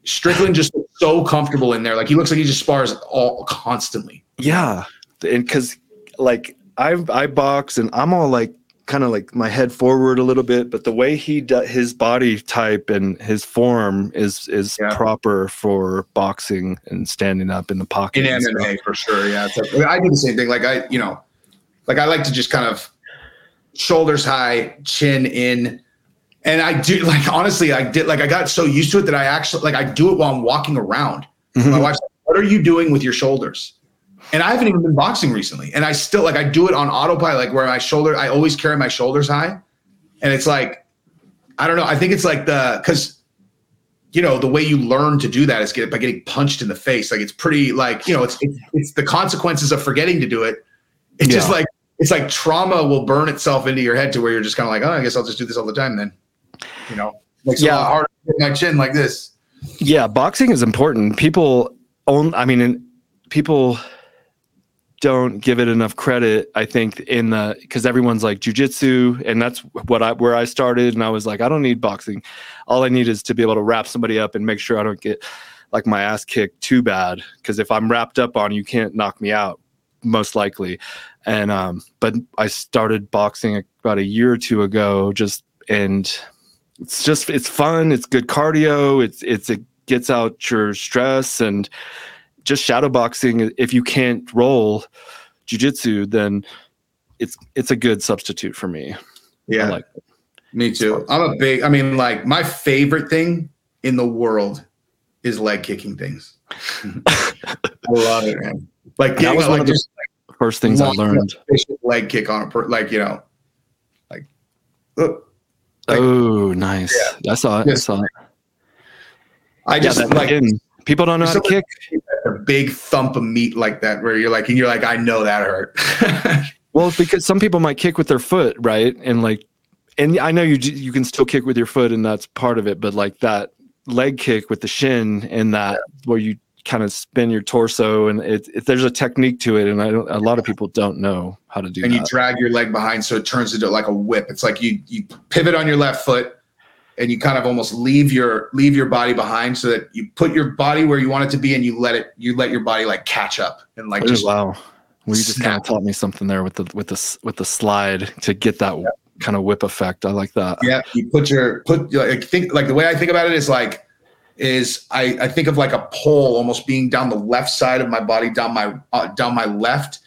Strickland 0.05 0.55
just 0.55 0.75
looks 0.75 0.93
so 0.99 1.25
comfortable 1.25 1.73
in 1.73 1.83
there. 1.83 1.97
Like 1.97 2.09
he 2.09 2.15
looks 2.15 2.31
like 2.31 2.39
he 2.39 2.45
just 2.45 2.61
spars 2.61 2.93
all 3.11 3.45
constantly. 3.45 4.25
Yeah, 4.39 4.85
and 5.27 5.45
because 5.45 5.77
like 6.19 6.57
I 6.77 6.97
I 7.11 7.27
box 7.27 7.79
and 7.79 7.89
I'm 7.93 8.13
all 8.13 8.29
like 8.29 8.53
kind 8.87 9.03
of 9.03 9.11
like 9.11 9.35
my 9.35 9.49
head 9.49 9.73
forward 9.73 10.19
a 10.19 10.23
little 10.23 10.43
bit, 10.43 10.69
but 10.69 10.85
the 10.85 10.93
way 10.93 11.17
he 11.17 11.41
does 11.41 11.67
his 11.69 11.95
body 11.95 12.39
type 12.39 12.91
and 12.91 13.19
his 13.23 13.45
form 13.45 14.13
is 14.15 14.47
is 14.49 14.77
Yeah. 14.79 14.95
proper 14.95 15.49
for 15.49 16.07
boxing 16.13 16.79
and 16.87 17.09
standing 17.09 17.49
up 17.49 17.71
in 17.71 17.79
the 17.79 17.87
pocket. 17.87 18.27
in. 18.27 18.43
MMA 18.43 18.77
for 18.85 18.95
sure. 18.95 19.27
Yeah, 19.29 19.49
like, 19.57 19.87
I 19.87 19.99
do 20.01 20.11
the 20.11 20.17
same 20.17 20.37
thing. 20.37 20.49
Like 20.49 20.65
I, 20.67 20.87
you 20.91 20.99
know, 20.99 21.19
like 21.87 21.99
I 21.99 22.05
like 22.05 22.25
to 22.25 22.33
just 22.33 22.51
kind 22.51 22.67
of 22.67 22.91
shoulders 23.75 24.25
high, 24.25 24.77
chin 24.85 25.27
in, 25.27 25.83
and 26.45 26.63
I 26.63 26.81
do 26.81 27.01
like 27.05 27.33
honestly, 27.33 27.73
I 27.73 27.91
did 27.91 28.07
like 28.07 28.21
I 28.21 28.27
got 28.27 28.49
so 28.49 28.65
used 28.65 28.91
to 28.93 28.99
it 28.99 29.03
that 29.03 29.15
I 29.15 29.25
actually 29.25 29.63
like 29.63 29.75
I 29.75 29.85
do 29.85 30.11
it 30.13 30.19
while 30.19 30.35
I'm 30.35 30.43
walking 30.43 30.77
around. 30.77 31.27
Mhm. 31.57 31.71
My 31.71 31.79
wife's 31.79 32.01
like, 32.01 32.11
"What 32.25 32.37
are 32.37 32.43
you 32.43 32.63
doing 32.63 32.91
with 32.91 33.03
your 33.03 33.13
shoulders?" 33.13 33.75
And 34.33 34.43
I 34.43 34.51
haven't 34.51 34.69
even 34.69 34.83
been 34.83 34.95
boxing 34.95 35.33
recently, 35.33 35.73
and 35.75 35.85
I 35.85 35.93
still 35.93 36.23
like 36.23 36.37
I 36.37 36.45
do 36.45 36.69
it 36.69 36.75
on 36.75 36.89
autopilot, 36.89 37.47
like 37.47 37.55
where 37.55 37.67
my 37.67 37.79
shoulder, 37.79 38.17
I 38.17 38.29
always 38.29 38.57
carry 38.57 38.77
my 38.77 38.89
shoulders 38.89 39.29
high, 39.29 39.59
and 40.23 40.33
it's 40.33 40.47
like, 40.47 40.85
I 41.59 41.67
don't 41.67 41.77
know, 41.77 41.85
I 41.85 41.97
think 41.97 42.13
it's 42.13 42.25
like 42.25 42.47
the 42.47 42.81
because 42.81 43.21
you 44.13 44.23
know 44.23 44.39
the 44.39 44.47
way 44.47 44.63
you 44.63 44.79
learn 44.79 45.19
to 45.19 45.29
do 45.29 45.45
that 45.45 45.61
is 45.61 45.73
get 45.73 45.91
by 45.91 45.99
getting 45.99 46.23
punched 46.23 46.63
in 46.63 46.69
the 46.69 46.75
face 46.75 47.11
like 47.11 47.21
it's 47.21 47.33
pretty 47.33 47.73
like 47.73 48.07
you 48.07 48.15
know 48.15 48.23
it's 48.23 48.39
it's, 48.41 48.59
it's 48.73 48.93
the 48.93 49.03
consequences 49.03 49.73
of 49.73 49.83
forgetting 49.83 50.21
to 50.21 50.27
do 50.27 50.45
it 50.45 50.65
it's 51.19 51.29
just 51.29 51.51
like 51.51 51.67
it's 51.99 52.11
like 52.11 52.29
trauma 52.29 52.83
will 52.83 53.05
burn 53.05 53.29
itself 53.29 53.67
into 53.67 53.81
your 53.83 53.95
head 53.97 54.13
to 54.13 54.21
where 54.21 54.33
you're 54.33 54.43
just 54.43 54.57
kind 54.57 54.67
of 54.67 54.71
like 54.73 54.83
oh 54.83 54.93
i 54.93 55.03
guess 55.03 55.17
i'll 55.17 55.25
just 55.25 55.39
do 55.39 55.45
this 55.47 55.57
all 55.57 55.65
the 55.67 55.73
time 55.75 55.97
then 55.97 56.13
you 56.91 56.97
know 56.97 57.13
makes 57.45 57.63
Yeah. 57.63 57.77
harder 57.85 58.09
to 58.27 58.35
my 58.39 58.53
chin 58.53 58.77
like 58.77 58.93
this 58.93 59.31
Yeah, 59.79 60.07
boxing 60.07 60.51
is 60.51 60.63
important. 60.63 61.17
People 61.17 61.75
own. 62.07 62.35
I 62.35 62.45
mean, 62.45 62.87
people 63.31 63.79
don't 65.01 65.39
give 65.39 65.59
it 65.59 65.69
enough 65.69 65.97
credit. 65.97 66.51
I 66.55 66.65
think 66.67 67.01
in 67.01 67.31
the 67.31 67.57
because 67.61 67.87
everyone's 67.87 68.23
like 68.23 68.41
jujitsu, 68.41 69.23
and 69.27 69.41
that's 69.41 69.61
what 69.89 70.03
I 70.03 70.13
where 70.13 70.37
I 70.37 70.45
started. 70.45 70.95
And 70.95 71.03
I 71.03 71.09
was 71.09 71.25
like, 71.27 71.41
I 71.41 71.49
don't 71.49 71.63
need 71.63 71.81
boxing. 71.81 72.23
All 72.67 72.85
I 72.85 72.89
need 72.91 73.09
is 73.09 73.23
to 73.25 73.35
be 73.35 73.43
able 73.43 73.55
to 73.55 73.63
wrap 73.63 73.87
somebody 73.87 74.19
up 74.19 74.35
and 74.35 74.45
make 74.45 74.59
sure 74.61 74.79
I 74.79 74.83
don't 74.83 75.01
get 75.01 75.25
like 75.73 75.87
my 75.87 76.03
ass 76.03 76.25
kicked 76.27 76.61
too 76.61 76.83
bad. 76.83 77.21
Because 77.39 77.59
if 77.59 77.71
I'm 77.71 77.91
wrapped 77.91 78.19
up 78.19 78.37
on, 78.37 78.53
you 78.53 78.65
can't 78.65 78.95
knock 78.95 79.21
me 79.21 79.33
out 79.33 79.61
most 80.05 80.37
likely. 80.37 80.79
And 81.27 81.51
um, 81.51 81.83
but 82.01 82.15
I 82.39 82.47
started 82.47 83.11
boxing 83.11 83.63
about 83.81 83.99
a 83.99 84.05
year 84.05 84.33
or 84.33 84.39
two 84.39 84.63
ago, 84.63 85.13
just 85.13 85.45
and 85.69 86.17
it's 86.81 87.05
just 87.05 87.31
it's 87.31 87.49
fun 87.49 87.93
it's 87.93 88.07
good 88.07 88.27
cardio 88.27 89.05
it's 89.05 89.23
it's 89.23 89.49
it 89.49 89.63
gets 89.87 90.11
out 90.11 90.51
your 90.51 90.75
stress 90.75 91.41
and 91.41 91.69
just 92.43 92.63
shadow 92.63 92.89
boxing 92.89 93.53
if 93.59 93.73
you 93.73 93.83
can't 93.83 94.33
roll 94.33 94.85
jiu-jitsu 95.47 96.07
then 96.07 96.45
it's 97.19 97.37
it's 97.55 97.71
a 97.71 97.77
good 97.77 98.03
substitute 98.03 98.57
for 98.57 98.67
me. 98.67 98.95
Yeah. 99.47 99.71
like 99.71 99.85
me 100.53 100.75
too. 100.75 101.05
I'm 101.09 101.21
a 101.21 101.37
big 101.37 101.63
i 101.63 101.69
mean 101.69 101.97
like 101.97 102.27
my 102.27 102.43
favorite 102.43 103.09
thing 103.09 103.51
in 103.83 103.97
the 103.97 104.07
world 104.07 104.65
is 105.23 105.39
leg 105.39 105.63
kicking 105.63 105.97
things. 105.97 106.39
I 106.51 107.57
love 107.89 108.25
it 108.25 108.37
man 108.41 108.69
like 108.99 109.17
That 109.19 109.37
was 109.37 109.45
one 109.47 109.53
like 109.53 109.61
of 109.63 109.67
the 109.67 109.73
just 109.73 109.89
first 110.39 110.61
things 110.61 110.81
i 110.81 110.89
learned 110.91 111.35
leg 111.83 112.09
kick 112.09 112.29
on 112.29 112.43
a 112.43 112.51
per, 112.51 112.67
like 112.69 112.91
you 112.91 112.99
know 112.99 113.23
like 114.11 114.27
look 114.97 115.33
like- 115.87 115.99
oh 116.01 116.53
nice 116.53 116.95
i 117.29 117.35
saw 117.35 117.61
it 117.61 117.69
i 117.69 117.75
saw 117.75 118.01
it 118.03 118.11
i 119.67 119.77
yeah 119.77 119.83
just 119.83 119.99
that 119.99 120.11
like 120.11 120.31
in. 120.31 120.59
people 120.85 121.07
don't 121.07 121.21
know 121.21 121.27
how 121.27 121.35
to 121.35 121.41
kick 121.41 121.65
a 122.27 122.31
big 122.33 122.71
thump 122.71 123.15
of 123.17 123.23
meat 123.23 123.57
like 123.57 123.81
that 123.81 124.03
where 124.03 124.17
you're 124.17 124.31
like 124.31 124.49
and 124.49 124.59
you're 124.59 124.67
like 124.67 124.83
i 124.85 124.97
know 124.97 125.23
that 125.25 125.43
hurt 125.43 125.79
Well, 126.75 126.93
because 126.99 127.25
some 127.25 127.39
people 127.39 127.61
might 127.61 127.77
kick 127.77 127.99
with 127.99 128.09
their 128.09 128.19
foot, 128.19 128.57
right? 128.59 128.97
And 129.05 129.23
like, 129.23 129.47
and 129.97 130.19
I 130.19 130.33
know 130.33 130.43
you 130.43 130.57
you 130.57 130.91
can 130.91 131.05
still 131.05 131.25
kick 131.25 131.47
with 131.47 131.57
your 131.57 131.67
foot, 131.67 131.93
and 131.93 132.05
that's 132.05 132.27
part 132.27 132.59
of 132.59 132.67
it. 132.67 132.81
But 132.81 132.95
like 132.95 133.21
that 133.21 133.53
leg 133.87 134.19
kick 134.19 134.51
with 134.51 134.61
the 134.61 134.67
shin 134.67 135.23
and 135.31 135.55
that 135.55 135.79
where 136.05 136.19
you 136.19 136.37
kind 136.65 136.83
of 136.83 136.93
spin 136.93 137.31
your 137.31 137.43
torso, 137.43 138.09
and 138.09 138.21
it, 138.21 138.49
it 138.55 138.67
there's 138.67 138.85
a 138.85 138.91
technique 138.91 139.41
to 139.41 139.57
it, 139.57 139.69
and 139.69 139.83
I 139.83 139.91
don't, 139.91 140.11
a 140.11 140.19
lot 140.19 140.39
of 140.39 140.45
people 140.45 140.69
don't 140.69 140.99
know 140.99 141.39
how 141.49 141.61
to 141.61 141.71
do 141.71 141.85
and 141.85 141.93
you 141.93 142.03
drag 142.07 142.39
your 142.39 142.51
leg 142.51 142.73
behind 142.73 143.05
so 143.05 143.15
it 143.17 143.25
turns 143.25 143.55
into 143.55 143.69
like 143.71 143.87
a 143.87 143.95
whip. 143.95 144.27
It's 144.29 144.43
like 144.43 144.61
you 144.61 144.81
you 144.87 145.07
pivot 145.29 145.55
on 145.55 145.67
your 145.67 145.77
left 145.77 146.05
foot 146.05 146.37
and 146.99 147.11
you 147.11 147.19
kind 147.19 147.39
of 147.39 147.47
almost 147.47 147.75
leave 147.75 148.13
your 148.13 148.51
leave 148.53 148.75
your 148.75 148.87
body 148.87 149.13
behind 149.13 149.57
so 149.57 149.69
that 149.71 149.89
you 149.93 150.09
put 150.15 150.33
your 150.33 150.51
body 150.51 150.85
where 150.85 150.99
you 150.99 151.09
want 151.09 151.25
it 151.25 151.31
to 151.31 151.37
be 151.37 151.55
and 151.55 151.65
you 151.65 151.79
let 151.79 151.95
it 151.95 152.13
you 152.17 152.37
let 152.37 152.51
your 152.51 152.61
body 152.61 152.85
like 152.85 153.05
catch 153.05 153.39
up 153.41 153.61
and 153.77 153.89
like 153.89 154.03
Oh, 154.03 154.07
just 154.07 154.25
wow, 154.25 154.47
well, 154.47 154.57
you 155.07 155.15
just 155.15 155.43
kind 155.43 155.57
of 155.57 155.65
taught 155.65 155.83
me 155.83 155.93
something 155.93 156.27
there 156.27 156.43
with 156.43 156.55
the 156.55 156.69
with 156.75 156.89
the 156.89 157.19
with 157.23 157.37
the 157.37 157.45
slide 157.45 158.13
to 158.23 158.35
get 158.35 158.59
that 158.59 158.75
kind 159.21 159.37
of 159.37 159.45
whip 159.45 159.63
effect. 159.63 160.05
I 160.05 160.11
like 160.11 160.33
that. 160.33 160.59
yeah 160.63 160.83
you 160.95 161.09
put 161.09 161.31
your 161.31 161.63
put 161.65 161.93
like 161.93 162.25
think 162.25 162.53
like 162.53 162.67
the 162.67 162.75
way 162.75 162.89
i 162.89 162.95
think 162.95 163.11
about 163.11 163.27
it 163.27 163.33
is 163.33 163.49
like 163.49 163.84
is 164.37 164.87
i 164.91 165.17
i 165.21 165.29
think 165.29 165.47
of 165.47 165.57
like 165.57 165.73
a 165.73 165.89
pole 165.93 166.37
almost 166.37 166.67
being 166.67 166.91
down 166.91 167.09
the 167.09 167.17
left 167.17 167.51
side 167.51 167.81
of 167.81 167.89
my 167.89 168.01
body 168.01 168.31
down 168.31 168.53
my 168.53 168.75
uh, 168.93 169.07
down 169.15 169.35
my 169.35 169.45
left 169.45 170.01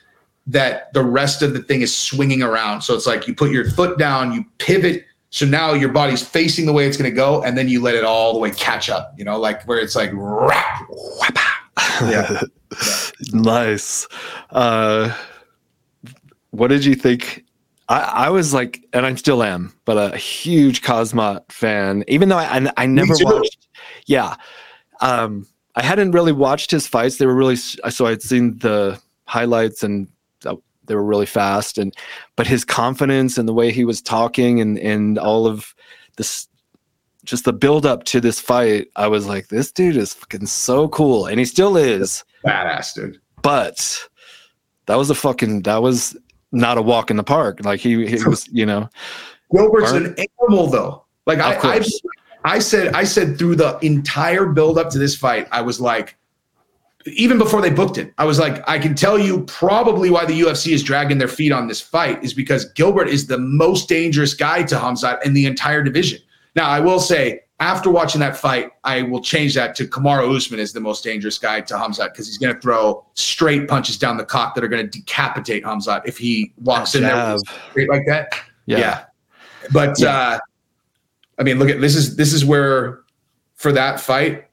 that 0.45 0.93
the 0.93 1.03
rest 1.03 1.41
of 1.41 1.53
the 1.53 1.61
thing 1.61 1.81
is 1.81 1.95
swinging 1.95 2.41
around 2.41 2.81
so 2.81 2.93
it's 2.93 3.07
like 3.07 3.27
you 3.27 3.33
put 3.33 3.51
your 3.51 3.69
foot 3.71 3.97
down 3.97 4.33
you 4.33 4.43
pivot 4.57 5.05
so 5.29 5.45
now 5.45 5.73
your 5.73 5.89
body's 5.89 6.25
facing 6.25 6.65
the 6.65 6.73
way 6.73 6.87
it's 6.87 6.97
going 6.97 7.09
to 7.09 7.15
go 7.15 7.41
and 7.43 7.57
then 7.57 7.67
you 7.67 7.81
let 7.81 7.95
it 7.95 8.03
all 8.03 8.33
the 8.33 8.39
way 8.39 8.51
catch 8.51 8.89
up 8.89 9.13
you 9.17 9.23
know 9.23 9.39
like 9.39 9.65
where 9.67 9.79
it's 9.79 9.95
like 9.95 10.09
rap, 10.13 10.81
whap, 11.19 11.37
Yeah. 12.01 12.41
nice. 13.31 14.07
Uh, 14.51 15.15
what 16.51 16.67
did 16.67 16.85
you 16.85 16.95
think? 16.95 17.45
I, 17.89 17.99
I 17.99 18.29
was 18.29 18.53
like, 18.53 18.81
and 18.93 19.05
I 19.05 19.15
still 19.15 19.43
am, 19.43 19.73
but 19.85 20.13
a 20.13 20.17
huge 20.17 20.81
Khamzat 20.81 21.51
fan. 21.51 22.03
Even 22.07 22.29
though 22.29 22.37
I, 22.37 22.57
I, 22.57 22.73
I 22.77 22.85
never 22.85 23.13
watched. 23.19 23.66
Yeah, 24.07 24.35
um, 25.01 25.45
I 25.75 25.83
hadn't 25.83 26.11
really 26.11 26.31
watched 26.31 26.71
his 26.71 26.87
fights. 26.87 27.17
They 27.17 27.25
were 27.25 27.35
really 27.35 27.55
so 27.55 28.07
I'd 28.07 28.21
seen 28.21 28.57
the 28.57 28.99
highlights 29.25 29.83
and 29.83 30.07
uh, 30.45 30.55
they 30.85 30.95
were 30.95 31.03
really 31.03 31.25
fast. 31.25 31.77
And 31.77 31.95
but 32.35 32.47
his 32.47 32.65
confidence 32.65 33.37
and 33.37 33.47
the 33.47 33.53
way 33.53 33.71
he 33.71 33.85
was 33.85 34.01
talking 34.01 34.59
and 34.59 34.79
and 34.79 35.19
all 35.19 35.45
of 35.45 35.75
this 36.17 36.47
just 37.25 37.45
the 37.45 37.53
build 37.53 37.85
up 37.85 38.05
to 38.05 38.21
this 38.21 38.39
fight, 38.39 38.87
I 38.95 39.07
was 39.07 39.27
like, 39.27 39.49
this 39.49 39.71
dude 39.71 39.97
is 39.97 40.13
fucking 40.13 40.45
so 40.45 40.87
cool, 40.87 41.25
and 41.25 41.39
he 41.39 41.45
still 41.45 41.77
is. 41.77 42.23
badass 42.45 42.95
dude 42.95 43.19
But 43.41 43.99
that 44.87 44.95
was 44.95 45.09
a 45.09 45.15
fucking 45.15 45.63
that 45.63 45.81
was 45.81 46.17
not 46.51 46.77
a 46.77 46.81
walk 46.81 47.11
in 47.11 47.17
the 47.17 47.23
park. 47.23 47.63
Like 47.63 47.81
he, 47.81 48.07
he 48.07 48.23
was, 48.25 48.47
you 48.47 48.65
know, 48.65 48.89
Gilbert's 49.51 49.91
an 49.91 50.15
animal 50.41 50.67
though 50.67 51.03
like 51.27 51.39
Of 51.39 51.45
I, 51.45 51.49
I 51.51 51.59
course. 51.59 52.01
I 52.03 52.26
said 52.59 52.93
I 52.93 53.03
said 53.03 53.37
through 53.37 53.55
the 53.55 53.77
entire 53.81 54.45
build 54.45 54.77
up 54.77 54.89
to 54.91 54.99
this 54.99 55.15
fight, 55.15 55.47
I 55.51 55.61
was 55.61 55.79
like, 55.81 56.15
even 57.05 57.37
before 57.37 57.61
they 57.61 57.69
booked 57.69 57.97
it, 57.97 58.13
I 58.17 58.25
was 58.25 58.39
like, 58.39 58.67
I 58.67 58.79
can 58.79 58.95
tell 58.95 59.17
you 59.17 59.43
probably 59.45 60.09
why 60.09 60.25
the 60.25 60.39
UFC 60.39 60.73
is 60.73 60.83
dragging 60.83 61.17
their 61.17 61.27
feet 61.27 61.51
on 61.51 61.67
this 61.67 61.81
fight 61.81 62.23
is 62.23 62.33
because 62.33 62.65
Gilbert 62.73 63.07
is 63.07 63.27
the 63.27 63.37
most 63.37 63.87
dangerous 63.87 64.33
guy 64.33 64.63
to 64.63 64.75
Hamzat 64.75 65.23
in 65.25 65.33
the 65.33 65.45
entire 65.45 65.83
division. 65.83 66.19
Now, 66.55 66.67
I 66.69 66.79
will 66.79 66.99
say, 66.99 67.41
after 67.59 67.89
watching 67.89 68.19
that 68.21 68.37
fight, 68.37 68.71
I 68.83 69.01
will 69.01 69.21
change 69.21 69.55
that 69.55 69.75
to 69.75 69.85
Kamaru 69.85 70.35
Usman 70.35 70.59
is 70.59 70.73
the 70.73 70.79
most 70.79 71.03
dangerous 71.03 71.39
guy 71.39 71.61
to 71.61 71.73
Hamzat 71.73 72.11
because 72.11 72.27
he's 72.27 72.37
going 72.37 72.53
to 72.53 72.61
throw 72.61 73.05
straight 73.13 73.67
punches 73.67 73.97
down 73.97 74.17
the 74.17 74.25
cock 74.25 74.53
that 74.55 74.63
are 74.63 74.67
going 74.67 74.87
to 74.87 74.99
decapitate 74.99 75.63
Hamzat 75.63 76.03
if 76.05 76.17
he 76.17 76.53
walks 76.57 76.93
in 76.93 77.03
there 77.03 77.37
straight 77.71 77.89
like 77.89 78.05
that. 78.05 78.33
Yeah. 78.67 78.77
Yeah. 78.77 79.03
But 79.71 80.01
uh 80.03 80.39
I 81.39 81.43
mean, 81.43 81.59
look 81.59 81.69
at 81.69 81.79
this 81.81 81.95
is 81.95 82.15
this 82.15 82.33
is 82.33 82.43
where 82.43 83.01
for 83.55 83.71
that 83.71 83.99
fight. 83.99 84.45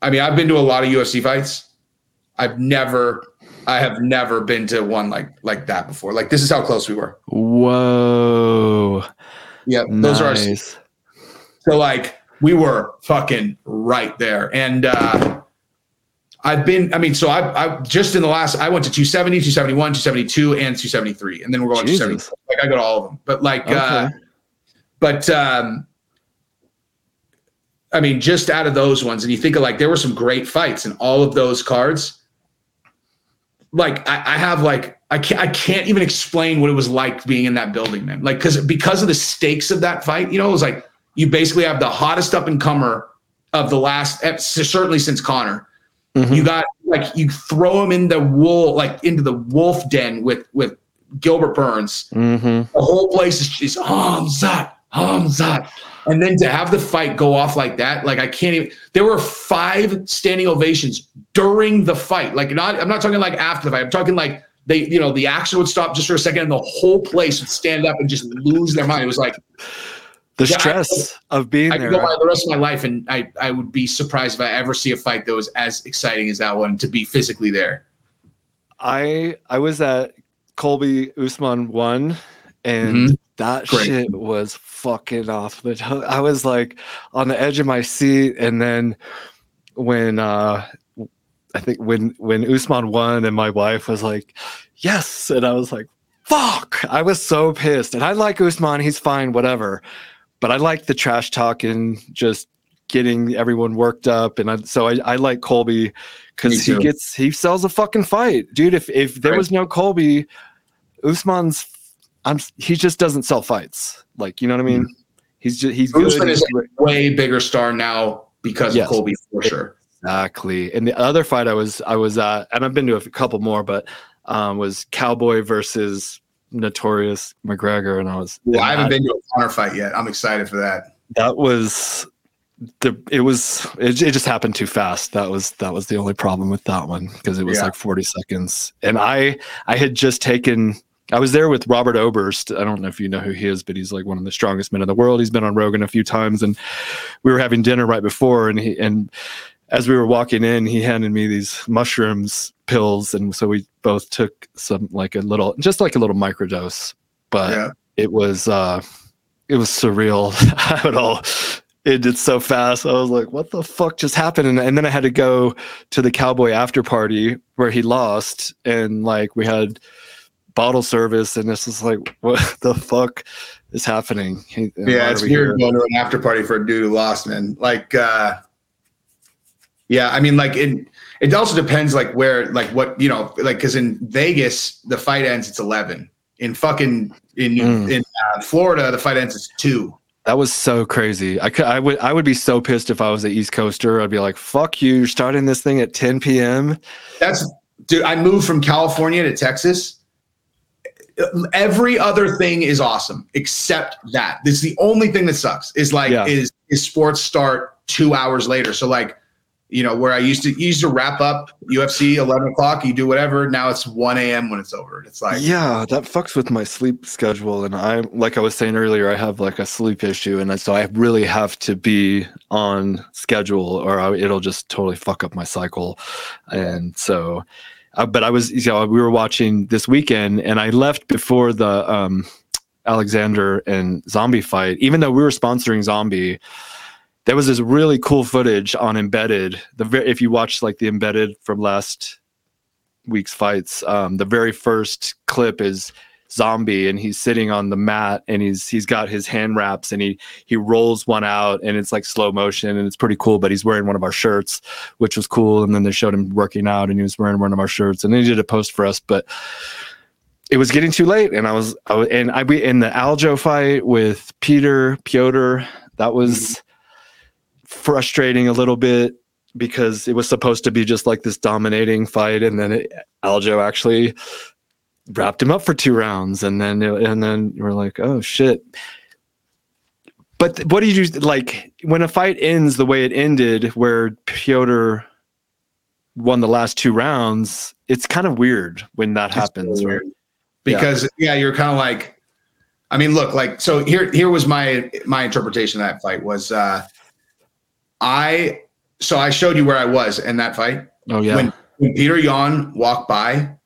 I 0.00 0.10
mean, 0.10 0.20
I've 0.20 0.36
been 0.36 0.48
to 0.48 0.56
a 0.56 0.60
lot 0.60 0.84
of 0.84 0.90
UFC 0.90 1.22
fights. 1.22 1.70
I've 2.36 2.58
never 2.58 3.24
I 3.66 3.78
have 3.78 4.00
never 4.00 4.40
been 4.40 4.66
to 4.68 4.82
one 4.82 5.10
like 5.10 5.30
like 5.42 5.66
that 5.66 5.86
before. 5.88 6.12
Like 6.12 6.30
this 6.30 6.42
is 6.42 6.50
how 6.50 6.62
close 6.62 6.88
we 6.88 6.94
were. 6.94 7.18
Whoa. 7.26 9.04
Yeah, 9.66 9.84
those 9.88 10.20
are 10.20 10.26
our 10.26 10.34
nice. 10.34 10.76
so 11.60 11.76
like 11.76 12.18
we 12.40 12.52
were 12.52 12.94
fucking 13.02 13.56
right 13.64 14.18
there. 14.18 14.54
And 14.54 14.86
uh 14.86 15.42
I've 16.44 16.66
been, 16.66 16.92
I 16.92 16.98
mean, 16.98 17.14
so 17.14 17.28
I, 17.28 17.66
I 17.66 17.80
just 17.82 18.16
in 18.16 18.22
the 18.22 18.26
last, 18.26 18.56
I 18.56 18.68
went 18.68 18.84
to 18.86 18.90
270, 18.90 19.38
271, 19.38 19.92
272, 19.92 20.54
and 20.54 20.76
273. 20.76 21.44
And 21.44 21.54
then 21.54 21.62
we're 21.62 21.72
going 21.72 21.86
to 21.86 21.92
Jesus. 21.92 22.00
270. 22.00 22.36
Like 22.48 22.64
I 22.64 22.68
got 22.68 22.78
all 22.78 22.98
of 22.98 23.04
them. 23.04 23.20
But 23.24 23.44
like, 23.44 23.68
uh, 23.68 24.08
Okay. 24.10 24.16
But 25.02 25.28
um, 25.30 25.84
I 27.92 28.00
mean, 28.00 28.20
just 28.20 28.48
out 28.50 28.68
of 28.68 28.74
those 28.74 29.02
ones, 29.02 29.24
and 29.24 29.32
you 29.32 29.36
think 29.36 29.56
of 29.56 29.62
like 29.62 29.78
there 29.78 29.88
were 29.90 29.96
some 29.96 30.14
great 30.14 30.46
fights 30.46 30.86
in 30.86 30.92
all 30.92 31.24
of 31.24 31.34
those 31.34 31.60
cards. 31.60 32.20
Like 33.72 34.08
I, 34.08 34.34
I 34.34 34.38
have 34.38 34.62
like 34.62 34.96
I 35.10 35.18
can't 35.18 35.40
I 35.40 35.48
can't 35.48 35.88
even 35.88 36.02
explain 36.04 36.60
what 36.60 36.70
it 36.70 36.74
was 36.74 36.88
like 36.88 37.24
being 37.24 37.46
in 37.46 37.54
that 37.54 37.72
building, 37.72 38.06
man. 38.06 38.22
Like 38.22 38.36
because 38.38 38.64
because 38.64 39.02
of 39.02 39.08
the 39.08 39.14
stakes 39.14 39.72
of 39.72 39.80
that 39.80 40.04
fight, 40.04 40.30
you 40.30 40.38
know, 40.38 40.48
it 40.48 40.52
was 40.52 40.62
like 40.62 40.88
you 41.16 41.26
basically 41.26 41.64
have 41.64 41.80
the 41.80 41.90
hottest 41.90 42.32
up 42.32 42.46
and 42.46 42.60
comer 42.60 43.08
of 43.54 43.70
the 43.70 43.78
last 43.78 44.22
eh, 44.22 44.36
certainly 44.36 45.00
since 45.00 45.20
Conor. 45.20 45.66
Mhm. 46.14 46.36
You 46.36 46.44
got 46.44 46.64
like 46.84 47.14
you 47.16 47.28
throw 47.28 47.82
him 47.82 47.90
in 47.90 48.06
the 48.06 48.20
wool 48.20 48.74
like 48.74 49.02
into 49.02 49.22
the 49.22 49.32
wolf 49.32 49.88
den 49.90 50.22
with 50.22 50.46
with 50.52 50.76
Gilbert 51.20 51.54
Burns 51.54 52.08
Mhm. 52.14 52.70
the 52.72 52.80
whole 52.80 53.08
place 53.08 53.40
is 53.40 53.48
just 53.48 53.76
oh 53.78 53.84
I'm 53.84 54.24
Hamzat, 54.26 54.72
Hamzat. 54.94 55.68
And 56.06 56.20
then 56.20 56.36
to 56.38 56.48
have 56.48 56.70
the 56.72 56.78
fight 56.80 57.16
go 57.16 57.32
off 57.32 57.54
like 57.56 57.76
that, 57.76 58.04
like 58.04 58.18
I 58.18 58.26
can't 58.26 58.54
even. 58.56 58.72
There 58.92 59.04
were 59.04 59.18
five 59.18 60.02
standing 60.08 60.48
ovations 60.48 61.08
during 61.32 61.84
the 61.84 61.94
fight. 61.94 62.34
Like 62.34 62.50
not, 62.50 62.80
I'm 62.80 62.88
not 62.88 63.00
talking 63.00 63.20
like 63.20 63.34
after 63.34 63.70
the 63.70 63.76
fight. 63.76 63.84
I'm 63.84 63.90
talking 63.90 64.16
like 64.16 64.42
they, 64.66 64.88
you 64.88 64.98
know, 64.98 65.12
the 65.12 65.26
action 65.28 65.58
would 65.58 65.68
stop 65.68 65.94
just 65.94 66.08
for 66.08 66.14
a 66.16 66.18
second, 66.18 66.42
and 66.42 66.50
the 66.50 66.58
whole 66.58 67.00
place 67.00 67.40
would 67.40 67.48
stand 67.48 67.86
up 67.86 67.96
and 68.00 68.08
just 68.08 68.24
lose 68.34 68.74
their 68.74 68.86
mind. 68.86 69.04
It 69.04 69.06
was 69.06 69.16
like 69.18 69.36
The 70.38 70.46
Yeah, 70.46 70.56
I- 70.56 70.58
stress 70.58 71.18
of 71.30 71.50
being 71.50 71.70
I 71.70 71.78
there. 71.78 71.90
could 71.90 72.00
go 72.00 72.02
by 72.06 72.16
the 72.18 72.26
rest 72.26 72.46
of 72.46 72.50
my 72.50 72.56
life, 72.56 72.82
and 72.84 73.06
I, 73.08 73.28
I 73.40 73.50
would 73.52 73.70
be 73.70 73.86
surprised 73.86 74.34
if 74.36 74.40
I 74.40 74.50
ever 74.50 74.74
see 74.74 74.90
a 74.90 74.96
fight 74.96 75.24
that 75.26 75.34
was 75.34 75.48
as 75.54 75.84
exciting 75.86 76.28
as 76.30 76.38
that 76.38 76.56
one 76.56 76.78
to 76.78 76.88
be 76.88 77.04
physically 77.04 77.50
there. 77.52 77.86
I 78.80 79.36
I 79.48 79.58
was 79.60 79.80
at 79.80 80.14
Colby 80.56 81.12
Usman 81.16 81.68
one, 81.68 82.16
and 82.64 83.10
Mhm. 83.10 83.18
That 83.36 83.66
Great. 83.66 83.86
shit 83.86 84.10
was 84.10 84.54
fucking 84.56 85.28
off 85.28 85.62
the. 85.62 86.04
I 86.08 86.20
was 86.20 86.44
like 86.44 86.78
on 87.12 87.28
the 87.28 87.40
edge 87.40 87.58
of 87.58 87.66
my 87.66 87.82
seat, 87.82 88.36
and 88.38 88.60
then 88.60 88.96
when 89.74 90.18
uh 90.18 90.66
I 91.54 91.60
think 91.60 91.78
when 91.78 92.14
when 92.18 92.50
Usman 92.52 92.88
won, 92.88 93.24
and 93.24 93.36
my 93.36 93.50
wife 93.50 93.88
was 93.88 94.02
like, 94.02 94.34
"Yes," 94.76 95.30
and 95.30 95.44
I 95.44 95.52
was 95.52 95.72
like, 95.72 95.86
"Fuck!" 96.22 96.84
I 96.88 97.02
was 97.02 97.22
so 97.22 97.52
pissed, 97.52 97.94
and 97.94 98.02
I 98.02 98.12
like 98.12 98.40
Usman. 98.40 98.80
He's 98.80 98.98
fine, 98.98 99.32
whatever. 99.32 99.82
But 100.40 100.50
I 100.50 100.56
like 100.56 100.86
the 100.86 100.94
trash 100.94 101.30
talking, 101.30 102.00
just 102.12 102.48
getting 102.88 103.34
everyone 103.34 103.74
worked 103.74 104.08
up, 104.08 104.38
and 104.38 104.50
I, 104.50 104.56
so 104.58 104.88
I, 104.88 104.98
I 105.04 105.16
like 105.16 105.40
Colby 105.40 105.92
because 106.36 106.64
he 106.64 106.76
gets 106.78 107.14
he 107.14 107.30
sells 107.30 107.64
a 107.64 107.68
fucking 107.68 108.04
fight, 108.04 108.52
dude. 108.54 108.74
If 108.74 108.88
if 108.90 109.16
there 109.16 109.36
was 109.36 109.50
no 109.50 109.66
Colby, 109.66 110.26
Usman's 111.04 111.66
I'm 112.24 112.38
he 112.56 112.74
just 112.76 112.98
doesn't 112.98 113.24
sell 113.24 113.42
fights. 113.42 114.04
Like 114.18 114.40
you 114.42 114.48
know 114.48 114.54
what 114.56 114.60
I 114.60 114.64
mean? 114.64 114.86
He's 115.38 115.58
just 115.60 115.74
he's 115.74 115.92
good. 115.92 116.06
Usman 116.06 116.28
he's 116.28 116.38
is 116.42 116.46
a 116.78 116.82
way 116.82 117.14
bigger 117.14 117.40
star 117.40 117.72
now 117.72 118.28
because 118.42 118.74
Yes. 118.76 118.84
of 118.86 118.90
Colby 118.90 119.14
for 119.32 119.42
sure. 119.42 119.76
Exactly. 120.02 120.72
And 120.74 120.86
the 120.86 120.96
other 120.98 121.24
fight 121.24 121.48
I 121.48 121.54
was 121.54 121.80
I 121.86 121.96
was 121.96 122.18
uh 122.18 122.44
and 122.52 122.64
I've 122.64 122.74
been 122.74 122.86
to 122.88 122.96
a 122.96 123.00
couple 123.10 123.38
more, 123.40 123.62
but 123.62 123.86
um 124.26 124.58
was 124.58 124.86
Cowboy 124.92 125.42
versus 125.42 126.20
Notorious 126.52 127.34
McGregor, 127.46 127.98
and 127.98 128.08
I 128.08 128.16
was 128.16 128.38
Well, 128.44 128.60
I 128.62 128.70
haven't 128.72 128.84
that, 128.84 128.90
been 128.90 129.04
to 129.04 129.10
a 129.14 129.20
Conor 129.34 129.48
fight 129.48 129.74
yet. 129.74 129.96
I'm 129.96 130.06
excited 130.06 130.48
for 130.48 130.56
that. 130.58 130.96
that 131.16 131.36
was 131.36 132.06
the 132.80 132.96
it 133.10 133.22
was 133.22 133.66
it, 133.80 134.00
it 134.02 134.12
just 134.12 134.26
happened 134.26 134.54
too 134.54 134.66
fast. 134.68 135.12
That 135.12 135.30
was 135.30 135.52
that 135.52 135.72
was 135.72 135.86
the 135.88 135.96
only 135.96 136.14
problem 136.14 136.50
with 136.50 136.62
that 136.64 136.86
one 136.86 137.08
because 137.14 137.38
it 137.40 137.44
was 137.44 137.58
Yeah. 137.58 137.64
like 137.64 137.74
40 137.74 138.02
seconds. 138.04 138.72
And 138.82 138.98
I 138.98 139.38
I 139.66 139.76
had 139.76 139.94
just 139.96 140.22
taken 140.22 140.74
I 141.12 141.20
was 141.20 141.32
there 141.32 141.48
with 141.48 141.66
Robert 141.68 141.94
Oberst. 141.96 142.50
I 142.52 142.64
don't 142.64 142.80
know 142.80 142.88
if 142.88 142.98
you 142.98 143.08
know 143.08 143.20
who 143.20 143.30
he 143.32 143.46
is, 143.46 143.62
but 143.62 143.76
he's 143.76 143.92
like 143.92 144.06
one 144.06 144.18
of 144.18 144.24
the 144.24 144.32
strongest 144.32 144.72
men 144.72 144.82
in 144.82 144.88
the 144.88 144.94
world. 144.94 145.20
He's 145.20 145.30
been 145.30 145.44
on 145.44 145.54
Rogan 145.54 145.82
a 145.82 145.88
few 145.88 146.02
times, 146.02 146.42
and 146.42 146.56
we 147.22 147.30
were 147.32 147.38
having 147.38 147.62
dinner 147.62 147.86
right 147.86 148.02
before, 148.02 148.48
and 148.48 148.58
he 148.58 148.78
and 148.78 149.10
as 149.68 149.88
we 149.88 149.94
were 149.94 150.06
walking 150.06 150.42
in, 150.44 150.66
he 150.66 150.82
handed 150.82 151.12
me 151.12 151.26
these 151.26 151.62
mushrooms 151.68 152.52
pills, 152.66 153.14
and 153.14 153.34
so 153.34 153.46
we 153.46 153.66
both 153.82 154.10
took 154.10 154.48
some 154.54 154.88
like 154.90 155.14
a 155.14 155.20
little, 155.20 155.54
just 155.58 155.80
like 155.80 155.94
a 155.94 155.98
little 155.98 156.16
microdose. 156.16 156.94
But 157.30 157.50
Yeah. 157.52 157.70
it 157.96 158.12
was 158.12 158.48
uh 158.48 158.82
it 159.48 159.56
was 159.56 159.68
surreal. 159.68 160.32
I 160.84 160.90
don't. 160.90 161.62
It 161.84 162.00
did 162.00 162.16
so 162.16 162.38
fast. 162.38 162.86
I 162.86 162.92
was 162.92 163.10
like, 163.10 163.32
what 163.32 163.50
the 163.50 163.62
fuck 163.62 163.96
just 163.96 164.14
happened? 164.14 164.46
And, 164.46 164.60
and 164.60 164.78
then 164.78 164.86
I 164.86 164.88
had 164.88 165.02
to 165.02 165.10
go 165.10 165.56
to 165.90 166.00
the 166.00 166.12
cowboy 166.12 166.52
after 166.52 166.80
party 166.82 167.36
where 167.56 167.70
he 167.72 167.82
lost. 167.82 168.54
And 168.64 169.02
like 169.04 169.34
we 169.34 169.44
had 169.44 169.80
bottle 170.54 170.82
service. 170.82 171.36
And 171.36 171.48
this 171.48 171.66
is 171.68 171.82
like, 171.82 172.16
what 172.20 172.38
the 172.60 172.74
fuck 172.74 173.24
is 173.72 173.84
happening? 173.84 174.44
He- 174.48 174.72
Yeah, 174.76 175.10
it's 175.10 175.22
weird 175.22 175.30
here? 175.30 175.56
going 175.56 175.74
to 175.74 175.80
an 175.80 175.96
after 175.96 176.18
party 176.18 176.42
for 176.42 176.56
a 176.56 176.66
dude 176.66 176.84
who 176.84 176.90
lost, 176.94 177.26
man. 177.26 177.56
Like, 177.58 177.94
uh, 177.94 178.34
yeah, 179.88 180.10
I 180.10 180.20
mean, 180.20 180.36
like 180.36 180.56
it. 180.56 180.86
It 181.20 181.34
also 181.34 181.54
depends, 181.60 181.94
like 181.94 182.12
where, 182.14 182.46
like 182.46 182.68
what 182.70 182.98
you 183.00 183.08
know, 183.08 183.32
like 183.38 183.58
because 183.58 183.76
in 183.76 183.98
Vegas 184.08 184.80
the 184.82 184.96
fight 184.96 185.24
ends 185.24 185.48
it's 185.48 185.58
eleven. 185.60 186.08
In 186.38 186.54
fucking 186.54 187.14
in 187.36 187.52
Mm. 187.56 187.90
in 187.90 188.02
uh, 188.34 188.40
Florida 188.40 188.90
the 188.90 188.98
fight 188.98 189.16
ends 189.16 189.36
it's 189.36 189.48
two. 189.58 189.96
That 190.24 190.38
was 190.38 190.52
so 190.52 190.86
crazy. 190.86 191.40
I 191.40 191.50
could, 191.50 191.64
I 191.66 191.78
would, 191.80 191.98
I 191.98 192.12
would 192.12 192.24
be 192.24 192.32
so 192.34 192.60
pissed 192.60 192.90
if 192.90 193.00
I 193.00 193.10
was 193.10 193.22
the 193.22 193.28
East 193.28 193.52
Coaster. 193.52 194.00
I'd 194.00 194.08
be 194.10 194.18
like, 194.20 194.36
"Fuck 194.36 194.80
you! 194.80 194.94
You're 194.94 195.06
starting 195.08 195.44
this 195.46 195.62
thing 195.62 195.80
at 195.80 195.92
10 195.94 196.20
p.m." 196.20 196.78
That's 197.20 197.44
dude. 197.86 198.02
I 198.04 198.16
moved 198.16 198.46
from 198.46 198.60
California 198.60 199.22
to 199.24 199.36
Texas. 199.36 199.96
Every 201.52 201.98
other 201.98 202.36
thing 202.36 202.62
is 202.62 202.80
awesome 202.80 203.26
except 203.34 203.96
that. 204.12 204.40
This 204.44 204.54
is 204.54 204.60
the 204.62 204.76
only 204.78 205.08
thing 205.08 205.26
that 205.26 205.34
sucks. 205.34 205.74
Is 205.76 205.92
like 205.92 206.10
Yeah. 206.10 206.26
is 206.26 206.52
is 206.68 206.82
sports 206.82 207.20
start 207.20 207.76
two 207.86 208.14
hours 208.14 208.48
later. 208.48 208.72
So 208.72 208.86
like, 208.88 209.18
you 209.68 209.82
know, 209.82 209.96
where 209.96 210.12
I 210.12 210.18
used 210.18 210.42
to 210.42 210.50
used 210.50 210.80
to 210.82 210.88
wrap 210.88 211.20
up 211.20 211.50
UFC 211.70 212.16
eleven 212.16 212.48
o'clock. 212.48 212.84
You 212.84 212.92
do 212.92 213.06
whatever. 213.06 213.48
Now 213.48 213.70
it's 213.70 213.86
one 213.86 214.18
a.m. 214.18 214.50
when 214.50 214.60
it's 214.60 214.74
over. 214.74 215.02
It's 215.04 215.22
like 215.22 215.40
yeah, 215.40 215.86
that 215.88 216.04
fucks 216.04 216.36
with 216.36 216.50
my 216.50 216.62
sleep 216.64 217.06
schedule, 217.06 217.64
and 217.64 217.74
I, 217.74 218.00
like 218.12 218.36
I 218.36 218.40
was 218.40 218.54
saying 218.54 218.76
earlier, 218.76 219.10
I 219.10 219.16
have 219.16 219.40
like 219.40 219.58
a 219.58 219.64
sleep 219.66 220.04
issue, 220.04 220.40
and 220.40 220.60
so 220.60 220.74
I 220.74 220.84
really 220.92 221.24
have 221.24 221.58
to 221.60 221.74
be 221.74 222.26
on 222.50 223.02
schedule, 223.12 223.76
or 223.76 223.98
I, 223.98 224.14
it'll 224.14 224.40
just 224.40 224.68
totally 224.68 224.96
fuck 224.96 225.24
up 225.24 225.34
my 225.34 225.44
cycle, 225.44 225.98
and 226.48 226.96
so. 226.96 227.42
Uh, 227.94 228.06
but 228.06 228.24
I 228.24 228.30
was, 228.30 228.50
you 228.50 228.72
know, 228.72 228.86
we 228.86 229.00
were 229.00 229.10
watching 229.10 229.66
this 229.66 229.86
weekend, 229.86 230.40
and 230.40 230.58
I 230.58 230.70
left 230.70 231.08
before 231.08 231.52
the 231.52 231.90
um, 231.90 232.26
Alexander 232.86 233.58
and 233.66 234.02
Zombie 234.08 234.40
fight. 234.40 234.78
Even 234.78 235.00
though 235.00 235.10
we 235.10 235.22
were 235.22 235.30
sponsoring 235.30 235.82
Zombie, 235.82 236.38
there 237.26 237.36
was 237.36 237.46
this 237.46 237.60
really 237.60 237.98
cool 237.98 238.24
footage 238.24 238.74
on 238.74 238.96
Embedded. 238.96 239.60
The 239.76 240.08
if 240.08 240.20
you 240.20 240.30
watch 240.30 240.62
like 240.62 240.78
the 240.78 240.88
Embedded 240.88 241.36
from 241.42 241.60
last 241.60 242.18
week's 243.06 243.34
fights, 243.34 243.82
um, 243.84 244.16
the 244.16 244.24
very 244.24 244.52
first 244.52 245.14
clip 245.26 245.60
is 245.60 245.92
Zombie, 246.32 246.88
and 246.88 246.98
he's 246.98 247.18
sitting 247.18 247.50
on 247.50 247.70
the 247.70 247.76
mat, 247.76 248.24
and 248.26 248.40
he's 248.40 248.66
he's 248.66 248.86
got 248.86 249.08
his 249.08 249.26
hand 249.26 249.56
wraps, 249.56 249.92
and 249.92 250.00
he 250.00 250.18
he 250.46 250.56
rolls 250.56 251.06
one 251.06 251.24
out, 251.24 251.60
and 251.62 251.76
it's 251.76 251.92
like 251.92 252.04
slow 252.04 252.32
motion, 252.32 252.76
and 252.76 252.86
it's 252.86 252.96
pretty 252.96 253.16
cool. 253.18 253.38
But 253.38 253.50
he's 253.50 253.64
wearing 253.64 253.86
one 253.86 253.96
of 253.96 254.02
our 254.02 254.12
shirts, 254.12 254.62
which 254.98 255.16
was 255.16 255.26
cool. 255.26 255.62
And 255.62 255.74
then 255.74 255.82
they 255.82 255.90
showed 255.90 256.14
him 256.14 256.30
working 256.30 256.66
out, 256.66 256.90
and 256.90 256.98
he 256.98 257.02
was 257.02 257.18
wearing 257.18 257.38
one 257.38 257.52
of 257.52 257.58
our 257.58 257.68
shirts, 257.68 258.04
and 258.04 258.12
then 258.12 258.22
he 258.22 258.28
did 258.28 258.38
a 258.38 258.44
post 258.44 258.72
for 258.72 258.86
us, 258.86 259.00
but. 259.00 259.26
It 260.50 260.58
was 260.58 260.70
getting 260.70 260.90
too 260.90 261.06
late, 261.06 261.32
and 261.32 261.48
I 261.48 261.52
was, 261.52 261.74
I 261.86 261.94
was 261.94 262.08
and 262.08 262.30
I 262.30 262.42
we 262.42 262.62
in 262.62 262.80
the 262.80 262.90
Aljo 262.90 263.38
fight 263.38 263.86
with 263.86 264.34
Peter 264.40 264.98
Petr. 265.04 265.66
That 265.96 266.12
was 266.12 266.34
mm-hmm. 266.40 267.64
frustrating 267.64 268.48
a 268.48 268.52
little 268.52 268.76
bit 268.76 269.14
because 269.56 270.08
it 270.08 270.14
was 270.14 270.28
supposed 270.28 270.64
to 270.64 270.70
be 270.70 270.84
just 270.84 271.06
like 271.06 271.22
this 271.22 271.38
dominating 271.38 272.06
fight, 272.06 272.42
and 272.42 272.58
then 272.58 272.72
it, 272.72 272.92
Aljo 273.24 273.66
actually 273.66 274.14
wrapped 275.10 275.42
him 275.42 275.50
up 275.50 275.62
for 275.62 275.74
two 275.74 275.94
rounds, 275.94 276.42
and 276.42 276.60
then 276.60 276.82
and 276.82 277.22
then 277.22 277.52
we're 277.56 277.72
like, 277.72 278.00
oh 278.00 278.20
shit. 278.20 278.64
But 280.38 280.58
what 280.66 280.80
did 280.80 280.96
you 280.96 281.04
like 281.20 281.72
when 281.82 282.02
a 282.02 282.08
fight 282.08 282.36
ends 282.40 282.76
the 282.76 282.86
way 282.86 283.04
it 283.04 283.12
ended, 283.12 283.64
where 283.76 284.10
Petr 284.26 285.04
won 286.16 286.40
the 286.40 286.48
last 286.48 286.76
two 286.76 286.92
rounds? 286.92 287.74
It's 287.88 288.06
kind 288.06 288.26
of 288.26 288.38
weird 288.38 288.86
when 288.94 289.14
that 289.14 289.32
happens, 289.32 289.84
right? 289.84 290.00
because 290.64 291.08
yeah, 291.18 291.34
you're 291.34 291.54
kind 291.54 291.70
of 291.70 291.76
like, 291.76 292.20
I 292.90 292.98
mean, 292.98 293.14
look, 293.14 293.34
like 293.34 293.60
so 293.60 293.84
here 293.84 294.10
here 294.12 294.30
was 294.30 294.46
my 294.46 294.90
my 295.04 295.24
interpretation 295.24 295.80
of 295.80 295.86
that 295.86 296.02
fight 296.02 296.22
was 296.22 296.50
uh 296.50 296.86
I 298.00 298.62
so 299.00 299.18
I 299.18 299.30
showed 299.30 299.56
you 299.56 299.64
where 299.64 299.78
I 299.78 299.84
was 299.84 300.18
in 300.18 300.36
that 300.38 300.56
fight 300.56 300.88
Oh 301.10 301.22
yeah, 301.22 301.36
when 301.36 301.52
when 301.78 301.94
Peter 301.94 302.18
Yan 302.18 302.72
walked 302.74 303.08
by, 303.08 303.56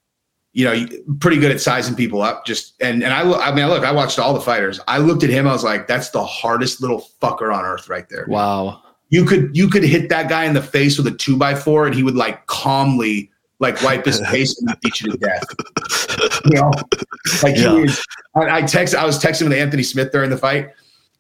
you 0.57 0.65
know, 0.65 0.87
pretty 1.21 1.39
good 1.39 1.51
at 1.53 1.61
sizing 1.61 1.95
people 1.95 2.23
up. 2.23 2.47
Just 2.47 2.81
and 2.81 3.03
and 3.05 3.13
I 3.13 3.31
I 3.49 3.55
mean, 3.55 3.69
look, 3.69 3.85
I 3.85 3.93
watched 3.93 4.19
all 4.19 4.33
the 4.33 4.41
fighters. 4.41 4.81
I 4.89 4.97
looked 4.99 5.23
at 5.23 5.29
him. 5.29 5.47
I 5.47 5.53
was 5.53 5.63
like, 5.63 5.87
that's 5.87 6.09
the 6.09 6.25
hardest 6.25 6.81
little 6.81 7.07
fucker 7.21 7.55
on 7.55 7.65
earth 7.67 7.91
right 7.91 8.09
there. 8.09 8.25
wow. 8.27 8.81
You 9.11 9.25
could 9.27 9.55
you 9.57 9.69
could 9.69 9.85
hit 9.85 10.09
that 10.09 10.29
guy 10.31 10.45
in 10.47 10.55
the 10.55 10.63
face 10.63 10.97
with 10.97 11.07
a 11.09 11.11
two 11.13 11.37
by 11.37 11.55
four, 11.55 11.85
and 11.87 11.95
he 11.95 12.03
would 12.03 12.17
like 12.17 12.47
calmly 12.47 13.31
like 13.61 13.81
wipe 13.83 14.05
his 14.07 14.21
face 14.31 14.59
and 14.61 14.75
beat 14.81 15.01
you 15.03 15.13
to 15.13 15.19
death. 15.19 15.45
You 16.47 16.55
know, 16.61 16.71
like 17.43 17.55
he 17.57 17.63
Yeah. 17.63 17.73
was- 17.75 18.05
I, 18.35 18.57
I 18.59 18.63
text. 18.63 18.95
I 18.95 19.05
was 19.05 19.19
texting 19.23 19.45
with 19.45 19.53
Anthony 19.53 19.83
Smith 19.83 20.11
during 20.11 20.31
the 20.31 20.39
fight. 20.39 20.71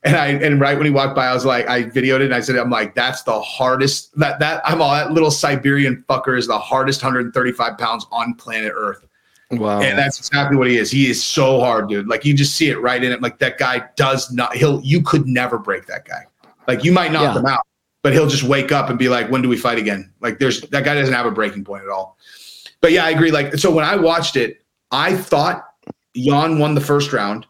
And 0.02 0.16
I 0.16 0.26
and 0.28 0.60
right 0.60 0.76
when 0.76 0.84
he 0.86 0.90
walked 0.92 1.14
by, 1.14 1.26
I 1.26 1.34
was 1.34 1.44
like, 1.44 1.68
I 1.68 1.82
videoed 1.84 2.20
it 2.20 2.26
and 2.26 2.34
I 2.34 2.40
said, 2.40 2.56
I'm 2.56 2.70
like, 2.70 2.94
that's 2.94 3.22
the 3.22 3.40
hardest 3.40 4.18
that 4.18 4.38
that 4.40 4.62
I'm 4.64 4.80
all 4.80 4.92
that 4.94 5.12
little 5.12 5.30
Siberian 5.30 6.04
fucker 6.08 6.38
is 6.38 6.46
the 6.46 6.58
hardest 6.58 7.02
135 7.02 7.76
pounds 7.78 8.06
on 8.10 8.34
planet 8.34 8.72
Earth. 8.74 9.05
Wow. 9.50 9.80
And 9.80 9.96
that's 9.96 10.18
exactly 10.18 10.56
what 10.56 10.66
he 10.66 10.76
is. 10.76 10.90
He 10.90 11.08
is 11.08 11.22
so 11.22 11.60
hard, 11.60 11.88
dude. 11.88 12.08
Like 12.08 12.24
you 12.24 12.34
just 12.34 12.56
see 12.56 12.68
it 12.68 12.80
right 12.80 13.02
in 13.02 13.12
it. 13.12 13.22
Like 13.22 13.38
that 13.38 13.58
guy 13.58 13.84
does 13.96 14.32
not 14.32 14.56
he'll 14.56 14.80
you 14.82 15.02
could 15.02 15.26
never 15.26 15.58
break 15.58 15.86
that 15.86 16.04
guy. 16.04 16.24
Like 16.66 16.82
you 16.84 16.90
might 16.92 17.12
knock 17.12 17.34
Yeah. 17.34 17.40
him 17.40 17.46
out, 17.46 17.60
but 18.02 18.12
he'll 18.12 18.26
just 18.26 18.42
wake 18.42 18.72
up 18.72 18.90
and 18.90 18.98
be 18.98 19.08
like, 19.08 19.30
when 19.30 19.42
do 19.42 19.48
we 19.48 19.56
fight 19.56 19.78
again? 19.78 20.12
Like 20.20 20.40
there's 20.40 20.62
that 20.62 20.84
guy 20.84 20.94
doesn't 20.94 21.14
have 21.14 21.26
a 21.26 21.30
breaking 21.30 21.64
point 21.64 21.84
at 21.84 21.88
all. 21.90 22.18
But 22.80 22.90
yeah, 22.92 23.04
I 23.04 23.10
agree. 23.10 23.30
Like 23.30 23.54
so 23.54 23.70
when 23.72 23.84
I 23.84 23.94
watched 23.94 24.34
it, 24.36 24.64
I 24.90 25.14
thought 25.16 25.64
Yan 26.14 26.58
won 26.58 26.74
the 26.74 26.80
first 26.80 27.12
round 27.12 27.46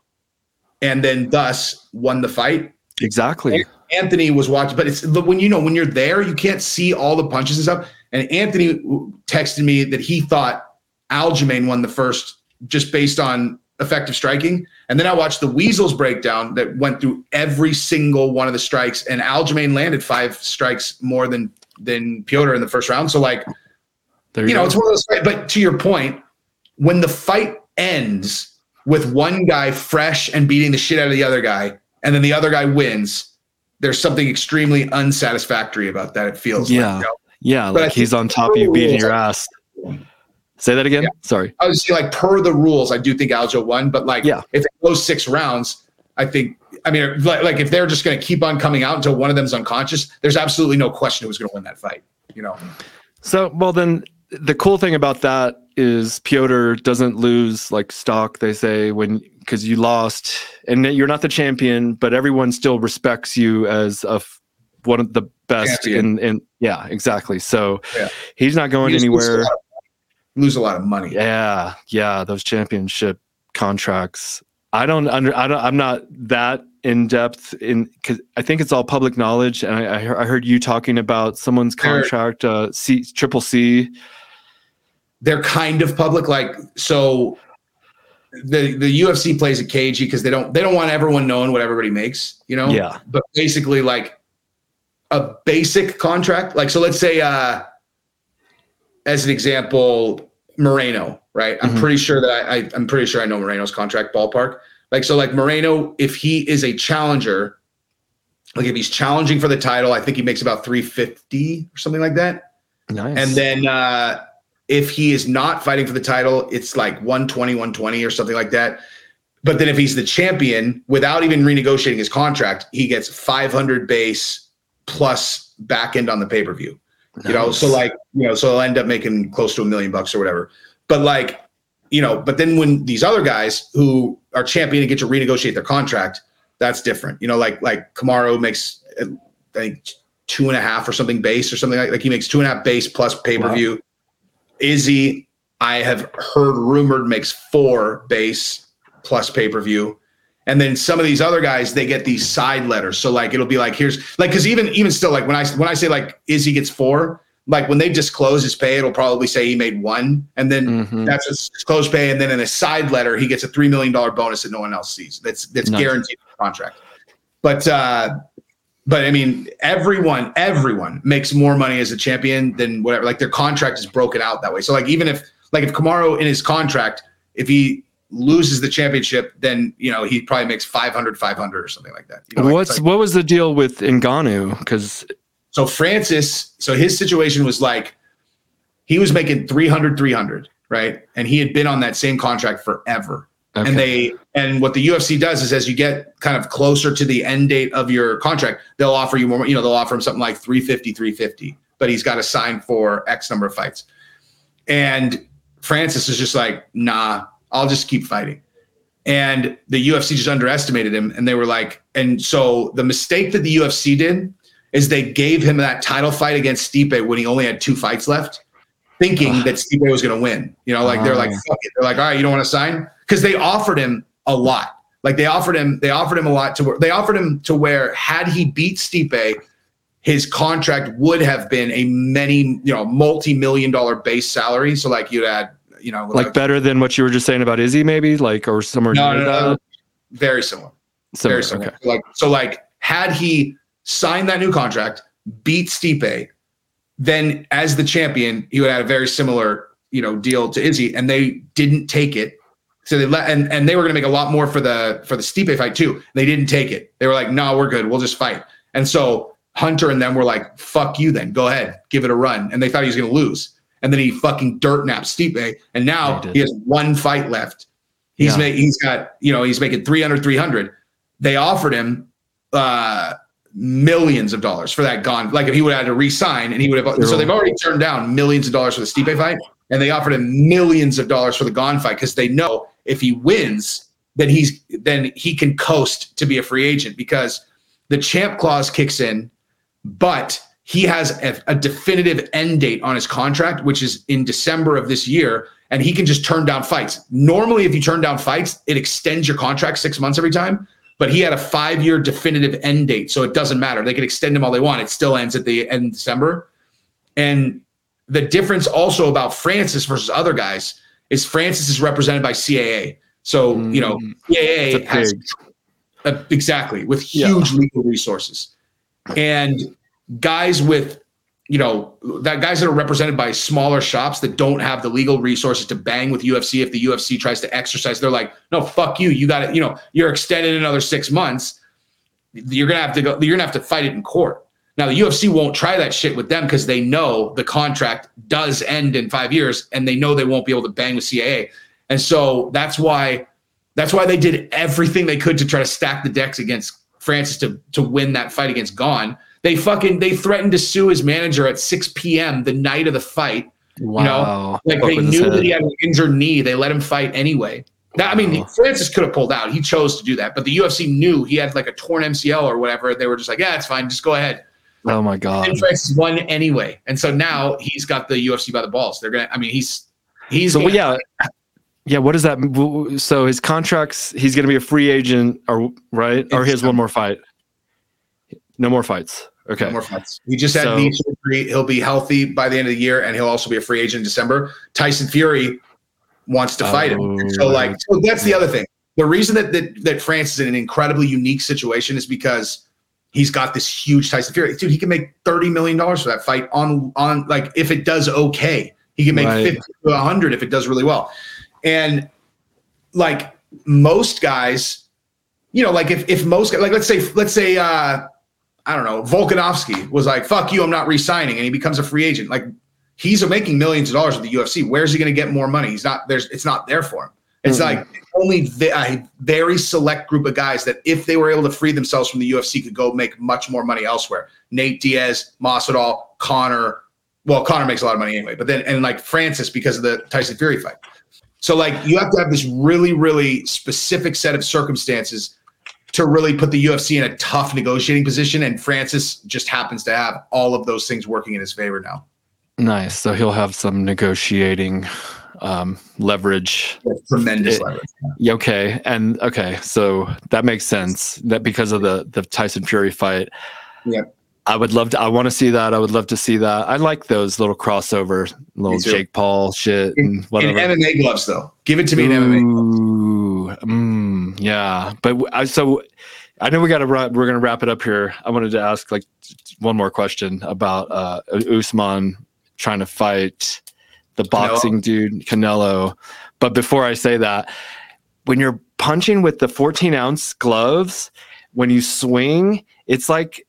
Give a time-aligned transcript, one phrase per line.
[0.83, 2.73] and then thus won the fight.
[3.01, 3.65] exactly.
[3.93, 6.93] Anthony was watching, but it's but when you know when you're there, you can't see
[6.93, 7.91] all the punches and stuff.
[8.13, 8.75] And Anthony
[9.27, 10.65] texted me that he thought
[11.11, 12.37] Aljamain won the first
[12.67, 14.67] just based on effective striking.
[14.89, 18.59] And then I watched the Weasle's breakdown that went through every single one of the
[18.59, 23.11] strikes, and Aljamain landed five strikes more than than Petr in the first round.
[23.11, 23.45] So like
[24.33, 24.67] There you know, go.
[24.67, 25.05] it's one of those.
[25.23, 26.23] But to your point,
[26.77, 31.23] when the fight ends with one guy fresh and beating the shit out of the
[31.23, 33.35] other guy, and then the other guy wins,
[33.81, 36.29] there's something extremely unsatisfactory about that.
[36.29, 36.71] It feels.
[36.71, 36.95] Yeah.
[36.95, 37.17] Like, you know?
[37.41, 39.47] yeah, but like he's on top of you, beating your ass.
[40.67, 41.05] Say that again.
[41.05, 41.09] Yeah.
[41.23, 41.55] Sorry.
[41.61, 44.43] I was like per the rules, I do think Aljo won, but like Yeah.
[44.53, 45.87] if it goes six rounds,
[46.17, 46.59] I think.
[46.85, 49.31] I mean, like, like if they're just going to keep on coming out until one
[49.31, 52.03] of them's unconscious, there's absolutely no question who's going to win that fight.
[52.35, 52.57] You know,
[53.21, 54.03] So, well, then
[54.33, 59.69] the cool thing about that is Petr doesn't lose like stock, they say, when because
[59.69, 60.37] you lost
[60.67, 64.21] and you're not the champion, but everyone still respects you as a
[64.85, 66.19] one of the best Champion.
[66.19, 67.39] in, in yeah, exactly.
[67.39, 68.09] So Yeah.
[68.35, 69.45] he's not going lose anywhere.
[70.37, 71.13] Lose a lot of money.
[71.13, 73.19] Yeah, yeah, those championship
[73.55, 74.43] contracts.
[74.73, 75.35] I don't under.
[75.37, 75.59] I don't.
[75.59, 79.65] I'm not that in depth in because I think it's all public knowledge.
[79.65, 83.91] And I, I, heard, I heard you talking about someone's contract, uh, C triple C.
[85.21, 87.39] they're kind of public like so
[88.45, 91.61] the the UFC plays it cagey because they don't they don't want everyone knowing what
[91.61, 92.69] everybody makes, you know?
[92.69, 92.99] Yeah.
[93.07, 94.21] But basically like
[95.11, 97.63] a basic contract, like so let's say uh
[99.07, 101.59] as an example, Moreno, right?
[101.63, 101.81] I'm Mhm.
[101.81, 104.59] pretty sure that I, I I'm pretty sure I know Moreno's contract ballpark.
[104.93, 107.57] Like so like Moreno, if he is a challenger,
[108.55, 112.01] like if he's challenging for the title, I think he makes about 350 or something
[112.01, 112.53] like that.
[112.91, 113.17] Nice.
[113.19, 114.25] And then uh,
[114.69, 118.51] if he is not fighting for the title, it's like 120, 120 or something like
[118.51, 118.81] that.
[119.45, 124.49] But then if he's the champion without even renegotiating his contract, he gets 500 base
[124.87, 126.81] plus back end on the pay per view.
[127.25, 129.91] You know, so like, you know, so he'll end up making close to a million
[129.91, 130.51] bucks or whatever.
[130.89, 131.41] But like,
[131.91, 135.55] you know, but then when these other guys who are champion and get to renegotiate
[135.55, 136.21] their contract,
[136.59, 137.21] that's different.
[137.23, 139.05] You know, like like Kamaru makes I
[139.53, 139.89] think
[140.27, 142.47] two and a half or something base or something like like he makes two and
[142.49, 143.81] a half base plus pay per view.
[144.59, 145.29] Izzy,
[145.61, 148.67] I have heard rumored makes four base
[149.05, 149.99] plus pay per view.
[150.49, 152.99] And then some of these other guys, they get these side letters.
[152.99, 155.69] So like it'll be like here's like because even even still like when I when
[155.69, 159.47] I say like Izzy gets four, like when they disclose his pay, it'll probably say
[159.47, 161.05] he made one, and then Mhm.
[161.07, 163.93] that's his disclosed pay, and then in a side letter he gets a three million
[163.93, 165.21] dollar bonus that no one else sees.
[165.23, 165.81] That's that's Nice.
[165.81, 166.79] guaranteed in the contract.
[167.43, 168.11] But uh
[168.87, 173.05] but I mean everyone everyone makes more money as a champion than whatever.
[173.05, 174.61] Like their contract is broken out that way.
[174.61, 177.03] So like even if like if Kamaru in his contract,
[177.35, 177.83] if he
[178.17, 182.23] loses the championship, then you know he probably makes 500, 500 or something like that.
[182.37, 184.59] You know, What's like- what was the deal with Ngannou?
[184.59, 185.05] Because
[185.51, 187.95] so Francis, so his situation was like
[188.87, 191.03] he was making 300, 300, right?
[191.17, 193.29] And he had been on that same contract forever.
[193.57, 193.69] okay.
[193.69, 197.05] And they and what the UFC does is as you get kind of closer to
[197.05, 200.01] the end date of your contract, they'll offer you more, you know, they'll offer him
[200.03, 203.85] something like 350, 350, but he's got to sign for X number of fights.
[204.69, 205.27] And
[205.63, 207.25] Francis is just like, nah,
[207.57, 208.43] I'll just keep fighting.
[209.05, 211.13] And the UFC just underestimated him.
[211.17, 214.35] And they were like, and so the mistake that the UFC did
[214.73, 218.09] is they gave him that title fight against Stipe when he only had two fights
[218.09, 218.45] left,
[218.99, 220.55] thinking that Stipe was going to win.
[220.67, 221.41] You know, like they're like, Ah.
[221.49, 221.73] fuck it.
[221.77, 222.89] They're like, all right, you don't want to sign?
[223.01, 224.73] Because they offered him a lot.
[225.05, 227.55] Like they offered him, they offered him a lot to where they offered him to
[227.55, 229.37] where had he beat Stipe,
[230.01, 234.75] his contract would have been a many, you know, multi-million dollar base salary.
[234.75, 235.51] So like you'd add,
[235.81, 238.63] you know, Like better than what you were just saying about Izzy, maybe like or
[238.63, 239.61] somewhere no, no, no, that?
[240.13, 240.71] very similar.
[241.15, 241.69] Similar, very similar.
[241.69, 241.89] okay.
[241.89, 245.03] Like so, like had he signed that new contract,
[245.45, 246.29] beat Stipe,
[246.99, 250.63] then as the champion, he would have had a very similar, you know, deal to
[250.63, 252.39] Izzy, and they didn't take it.
[252.85, 255.17] So they let and, and they were gonna make a lot more for the for
[255.17, 256.03] the Stipe fight too.
[256.15, 256.95] They didn't take it.
[256.99, 257.87] They were like, no, we're good.
[257.87, 258.45] We'll just fight.
[258.75, 261.33] And so Hunter and them were like, fuck you then.
[261.33, 261.81] Go ahead.
[261.89, 262.51] Give it a run.
[262.53, 263.56] And they thought he was gonna lose.
[263.83, 265.55] And then he fucking dirt napped Stipe.
[265.75, 267.67] And now He has one fight left.
[268.17, 268.39] He's Yeah.
[268.39, 270.71] made he's got, you know, he's making 300, 300.
[271.21, 272.09] They offered him
[272.53, 273.15] uh
[273.55, 275.31] millions of dollars for that Gane.
[275.31, 277.55] Like if he would have had to re-sign and he would have so they've already
[277.55, 279.39] turned down millions of dollars for the Stipe fight,
[279.71, 283.01] and they offered him millions of dollars for the Gane fight because they know if
[283.01, 287.45] he wins, then he's then he can coast to be a free agent because
[287.89, 289.31] the champ clause kicks in,
[289.85, 294.77] but he has a, a definitive end date on his contract, which is in December
[294.77, 297.05] of this year, and he can just turn down fights.
[297.09, 300.67] Normally, if you turn down fights, it extends your contract six months every time.
[300.99, 303.85] But he had a five-year definitive end date, so it doesn't matter.
[303.85, 304.83] They can extend him all they want.
[304.83, 306.49] It still ends at the end of December.
[307.17, 307.61] And
[308.09, 312.97] the difference also about Francis versus other guys is Francis is represented by CAA.
[313.23, 315.15] So, you know, CAA a has
[316.05, 317.29] uh, exactly with Yeah.
[317.29, 318.57] huge legal resources
[319.17, 319.76] and
[320.21, 321.01] guys with
[321.49, 325.21] you know that guys that are represented by smaller shops that don't have the legal
[325.21, 328.99] resources to bang with UFC if the UFC tries to exercise they're like no fuck
[328.99, 329.11] you.
[329.11, 331.61] You got it you know you're extended another 6 months.
[332.33, 334.45] You're going to have to go you're going to have to fight it in court.
[334.77, 338.63] Now the UFC won't try that shit with them because they know the contract does
[338.63, 341.51] end in 5 years and they know they won't be able to bang with CAA
[341.89, 343.27] and so that's why
[343.77, 347.37] that's why they did everything they could to try to stack the decks against Francis
[347.39, 349.17] to to win that fight against Gane.
[349.43, 352.45] They fucking they threatened to sue his manager at 6 p.m.
[352.45, 353.49] the night of the fight.
[353.81, 354.61] Wow.
[354.65, 356.41] Like Fuck they knew that he had an injured knee.
[356.41, 357.65] They let him fight anyway.
[357.97, 358.45] Now, I mean, Wow.
[358.47, 359.53] Francis could have pulled out.
[359.53, 362.43] He chose to do that, but the UFC knew he had like a torn MCL
[362.43, 362.95] or whatever.
[362.95, 363.89] They were just like, yeah, it's fine.
[363.89, 364.45] Just go ahead.
[364.87, 365.49] Oh my god.
[365.49, 366.81] And Francis won anyway.
[366.87, 369.01] And so now he's got the UFC by the balls.
[369.01, 369.29] They're gonna.
[369.33, 369.87] I mean, he's
[370.31, 370.97] he's So gonna- yeah,
[371.87, 371.99] yeah.
[371.99, 372.39] What does that?
[373.01, 376.27] So his contracts, he's going to be a free agent, or right?
[376.33, 377.19] Or he has one more fight.
[378.59, 379.29] No more fights.
[379.49, 379.67] Okay.
[379.67, 380.21] No more fights.
[380.27, 381.45] He just had So- knee surgery.
[381.49, 383.81] He'll be healthy by the end of the year, and he'll also be a free
[383.81, 384.53] agent in December.
[384.75, 385.61] Tyson Fury
[386.27, 387.01] wants to fight him.
[387.01, 388.67] Oh, So, like, so that's the other thing.
[388.97, 392.67] The reason that that that France is in an incredibly unique situation is because
[393.11, 394.57] he's got this huge Tyson Fury.
[394.57, 397.85] Dude, he can make thirty million dollars for that fight on on like if it
[397.85, 398.73] does okay.
[398.95, 399.45] He can make Right.
[399.55, 401.13] fifty to hundred if it does really well.
[401.63, 402.09] And
[402.95, 403.37] like
[403.67, 404.85] most guys,
[405.53, 408.07] you know, like if if most like let's say let's say uh
[408.67, 411.83] I don't know, Volkanovski was like, fuck you, I'm not re-signing, and he becomes a
[411.85, 412.29] free agent.
[412.29, 412.45] Like
[412.97, 414.69] he's making millions of dollars with the UFC.
[414.69, 415.71] Where's he gonna get more money?
[415.71, 417.11] He's not there's it's not there for him.
[417.45, 417.61] It's Mhm.
[417.61, 421.71] like only a very select group of guys that if they were able to free
[421.71, 424.29] themselves from the UFC could go make much more money elsewhere.
[424.51, 426.81] Nate Diaz, Masvidal, Conor.
[427.27, 429.83] Well, Conor makes a lot of money anyway, but then and like Francis because of
[429.83, 430.77] the Tyson Fury fight.
[431.39, 435.37] So like you have to have this really, really specific set of circumstances
[435.93, 438.43] to really put the UFC in a tough negotiating position.
[438.43, 442.05] And Francis just happens to have all of those things working in his favor now.
[442.59, 442.99] Nice.
[442.99, 444.87] So he'll have some negotiating
[445.43, 446.79] um, leverage.
[447.09, 447.89] Tremendous It- leverage.
[448.19, 448.81] Yeah, okay.
[448.85, 451.17] And okay, so that makes sense.
[451.17, 453.29] That because of the the Tyson Fury fight.
[453.85, 454.15] Yep.
[454.49, 455.75] I would love to I want to see that.
[455.75, 456.69] I would love to see that.
[456.69, 458.79] I like those little crossover, little.
[458.79, 460.57] Jake Paul shit In, and whatever.
[460.57, 462.43] in MMA gloves, though, give it to me in MMA.
[462.43, 463.96] Ooh, mm,
[464.39, 464.93] yeah.
[465.03, 465.83] But I so
[466.41, 468.15] I know we got to we're going to wrap it up here.
[468.25, 469.05] I wanted to ask like
[469.61, 471.21] one more question about uh
[471.51, 472.17] Usman
[472.59, 473.61] trying to fight
[474.17, 475.95] the boxing dude Canelo.
[476.39, 477.51] But before I say that,
[478.25, 481.11] when you're punching with the 14 ounce gloves,
[481.55, 483.47] when you swing, it's like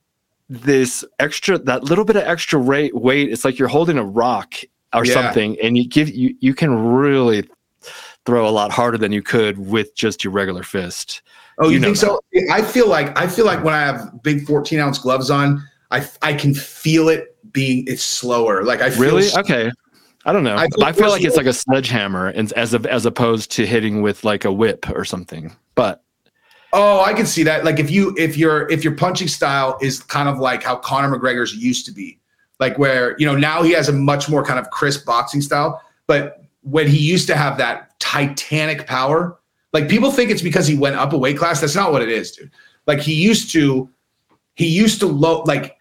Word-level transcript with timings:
this 0.50 1.04
extra 1.20 1.58
that 1.58 1.84
little 1.84 2.06
bit 2.06 2.16
of 2.16 2.24
extra 2.24 2.60
rate 2.60 2.96
weight. 2.96 3.30
It's 3.32 3.44
like 3.44 3.60
you're 3.60 3.68
holding 3.68 3.98
a 3.98 4.04
rock 4.04 4.56
or 4.94 5.04
Yeah. 5.06 5.14
something, 5.14 5.58
and 5.62 5.78
you 5.78 5.88
give 5.88 6.10
you 6.10 6.36
you 6.40 6.54
can 6.54 6.74
really 6.94 7.50
throw 8.28 8.45
a 8.47 8.51
lot 8.51 8.71
harder 8.71 8.97
than 8.97 9.13
you 9.13 9.23
could 9.23 9.57
with 9.57 9.95
just 9.95 10.21
your 10.21 10.34
regular 10.34 10.61
fist. 10.61 11.21
Oh, 11.59 11.69
you, 11.69 11.78
You 11.80 11.82
think 11.82 11.95
so? 11.95 12.19
I 12.51 12.61
feel 12.61 12.88
like 12.89 13.17
I 13.17 13.25
feel 13.25 13.45
like 13.45 13.63
when 13.63 13.73
I 13.73 13.80
have 13.80 14.21
big 14.21 14.45
14 14.45 14.78
ounce 14.80 14.99
gloves 14.99 15.32
on, 15.32 15.63
I 15.91 16.05
I 16.21 16.34
can 16.34 16.53
feel 16.53 17.07
it 17.07 17.38
being 17.53 17.86
it's 17.88 18.03
slower. 18.03 18.63
Like 18.65 18.82
I 18.82 18.89
feel 18.91 19.01
Really? 19.01 19.23
s- 19.23 19.38
Okay. 19.38 19.71
I 20.25 20.34
don't 20.34 20.43
know. 20.43 20.57
I 20.57 20.67
feel 20.67 20.84
I 20.84 20.91
feel 20.91 21.09
like 21.09 21.23
it's 21.23 21.38
like 21.38 21.45
a 21.45 21.53
sledgehammer 21.53 22.28
and 22.28 22.51
as 22.53 22.73
of, 22.73 22.86
as 22.86 23.05
opposed 23.05 23.49
to 23.51 23.65
hitting 23.65 24.01
with 24.01 24.25
like 24.25 24.43
a 24.43 24.51
whip 24.51 24.86
or 24.93 25.05
something. 25.05 25.55
But 25.73 26.03
Oh, 26.73 26.99
I 26.99 27.13
can 27.13 27.25
see 27.25 27.43
that. 27.43 27.63
Like 27.63 27.80
if 27.80 27.89
you 27.89 28.13
if 28.17 28.36
your 28.38 28.69
if 28.69 28.84
your 28.84 28.93
punching 28.93 29.30
style 29.30 29.78
is 29.82 30.01
kind 30.03 30.28
of 30.28 30.38
like 30.38 30.63
how 30.63 30.75
Conor 30.75 31.17
McGregor's 31.17 31.55
used 31.55 31.86
to 31.86 31.93
be, 31.93 32.19
like 32.59 32.78
where 32.78 33.15
you 33.17 33.25
know 33.25 33.38
now 33.38 33.63
he 33.63 33.71
has 33.71 33.88
a 33.88 33.93
much 33.93 34.28
more 34.28 34.43
kind 34.43 34.59
of 34.59 34.69
crisp 34.69 35.05
boxing 35.05 35.41
style, 35.41 35.82
but 36.07 36.43
when 36.70 36.88
he 36.88 36.97
used 36.97 37.28
to 37.28 37.36
have 37.36 37.57
that 37.57 37.97
titanic 37.99 38.86
power, 38.88 39.39
Like 39.74 39.89
people 39.89 40.11
think 40.11 40.32
it's 40.32 40.41
because 40.41 40.65
he 40.68 40.76
went 40.78 40.95
up 40.95 41.13
a 41.13 41.18
weight 41.18 41.38
class. 41.38 41.61
That's 41.61 41.76
not 41.76 41.91
what 41.91 42.01
it 42.01 42.09
is, 42.09 42.32
dude. 42.32 42.51
Like 42.88 42.99
he 42.99 43.13
used 43.13 43.51
to, 43.51 43.89
he 44.55 44.65
used 44.68 44.99
to 45.01 45.07
low 45.07 45.43
like 45.43 45.78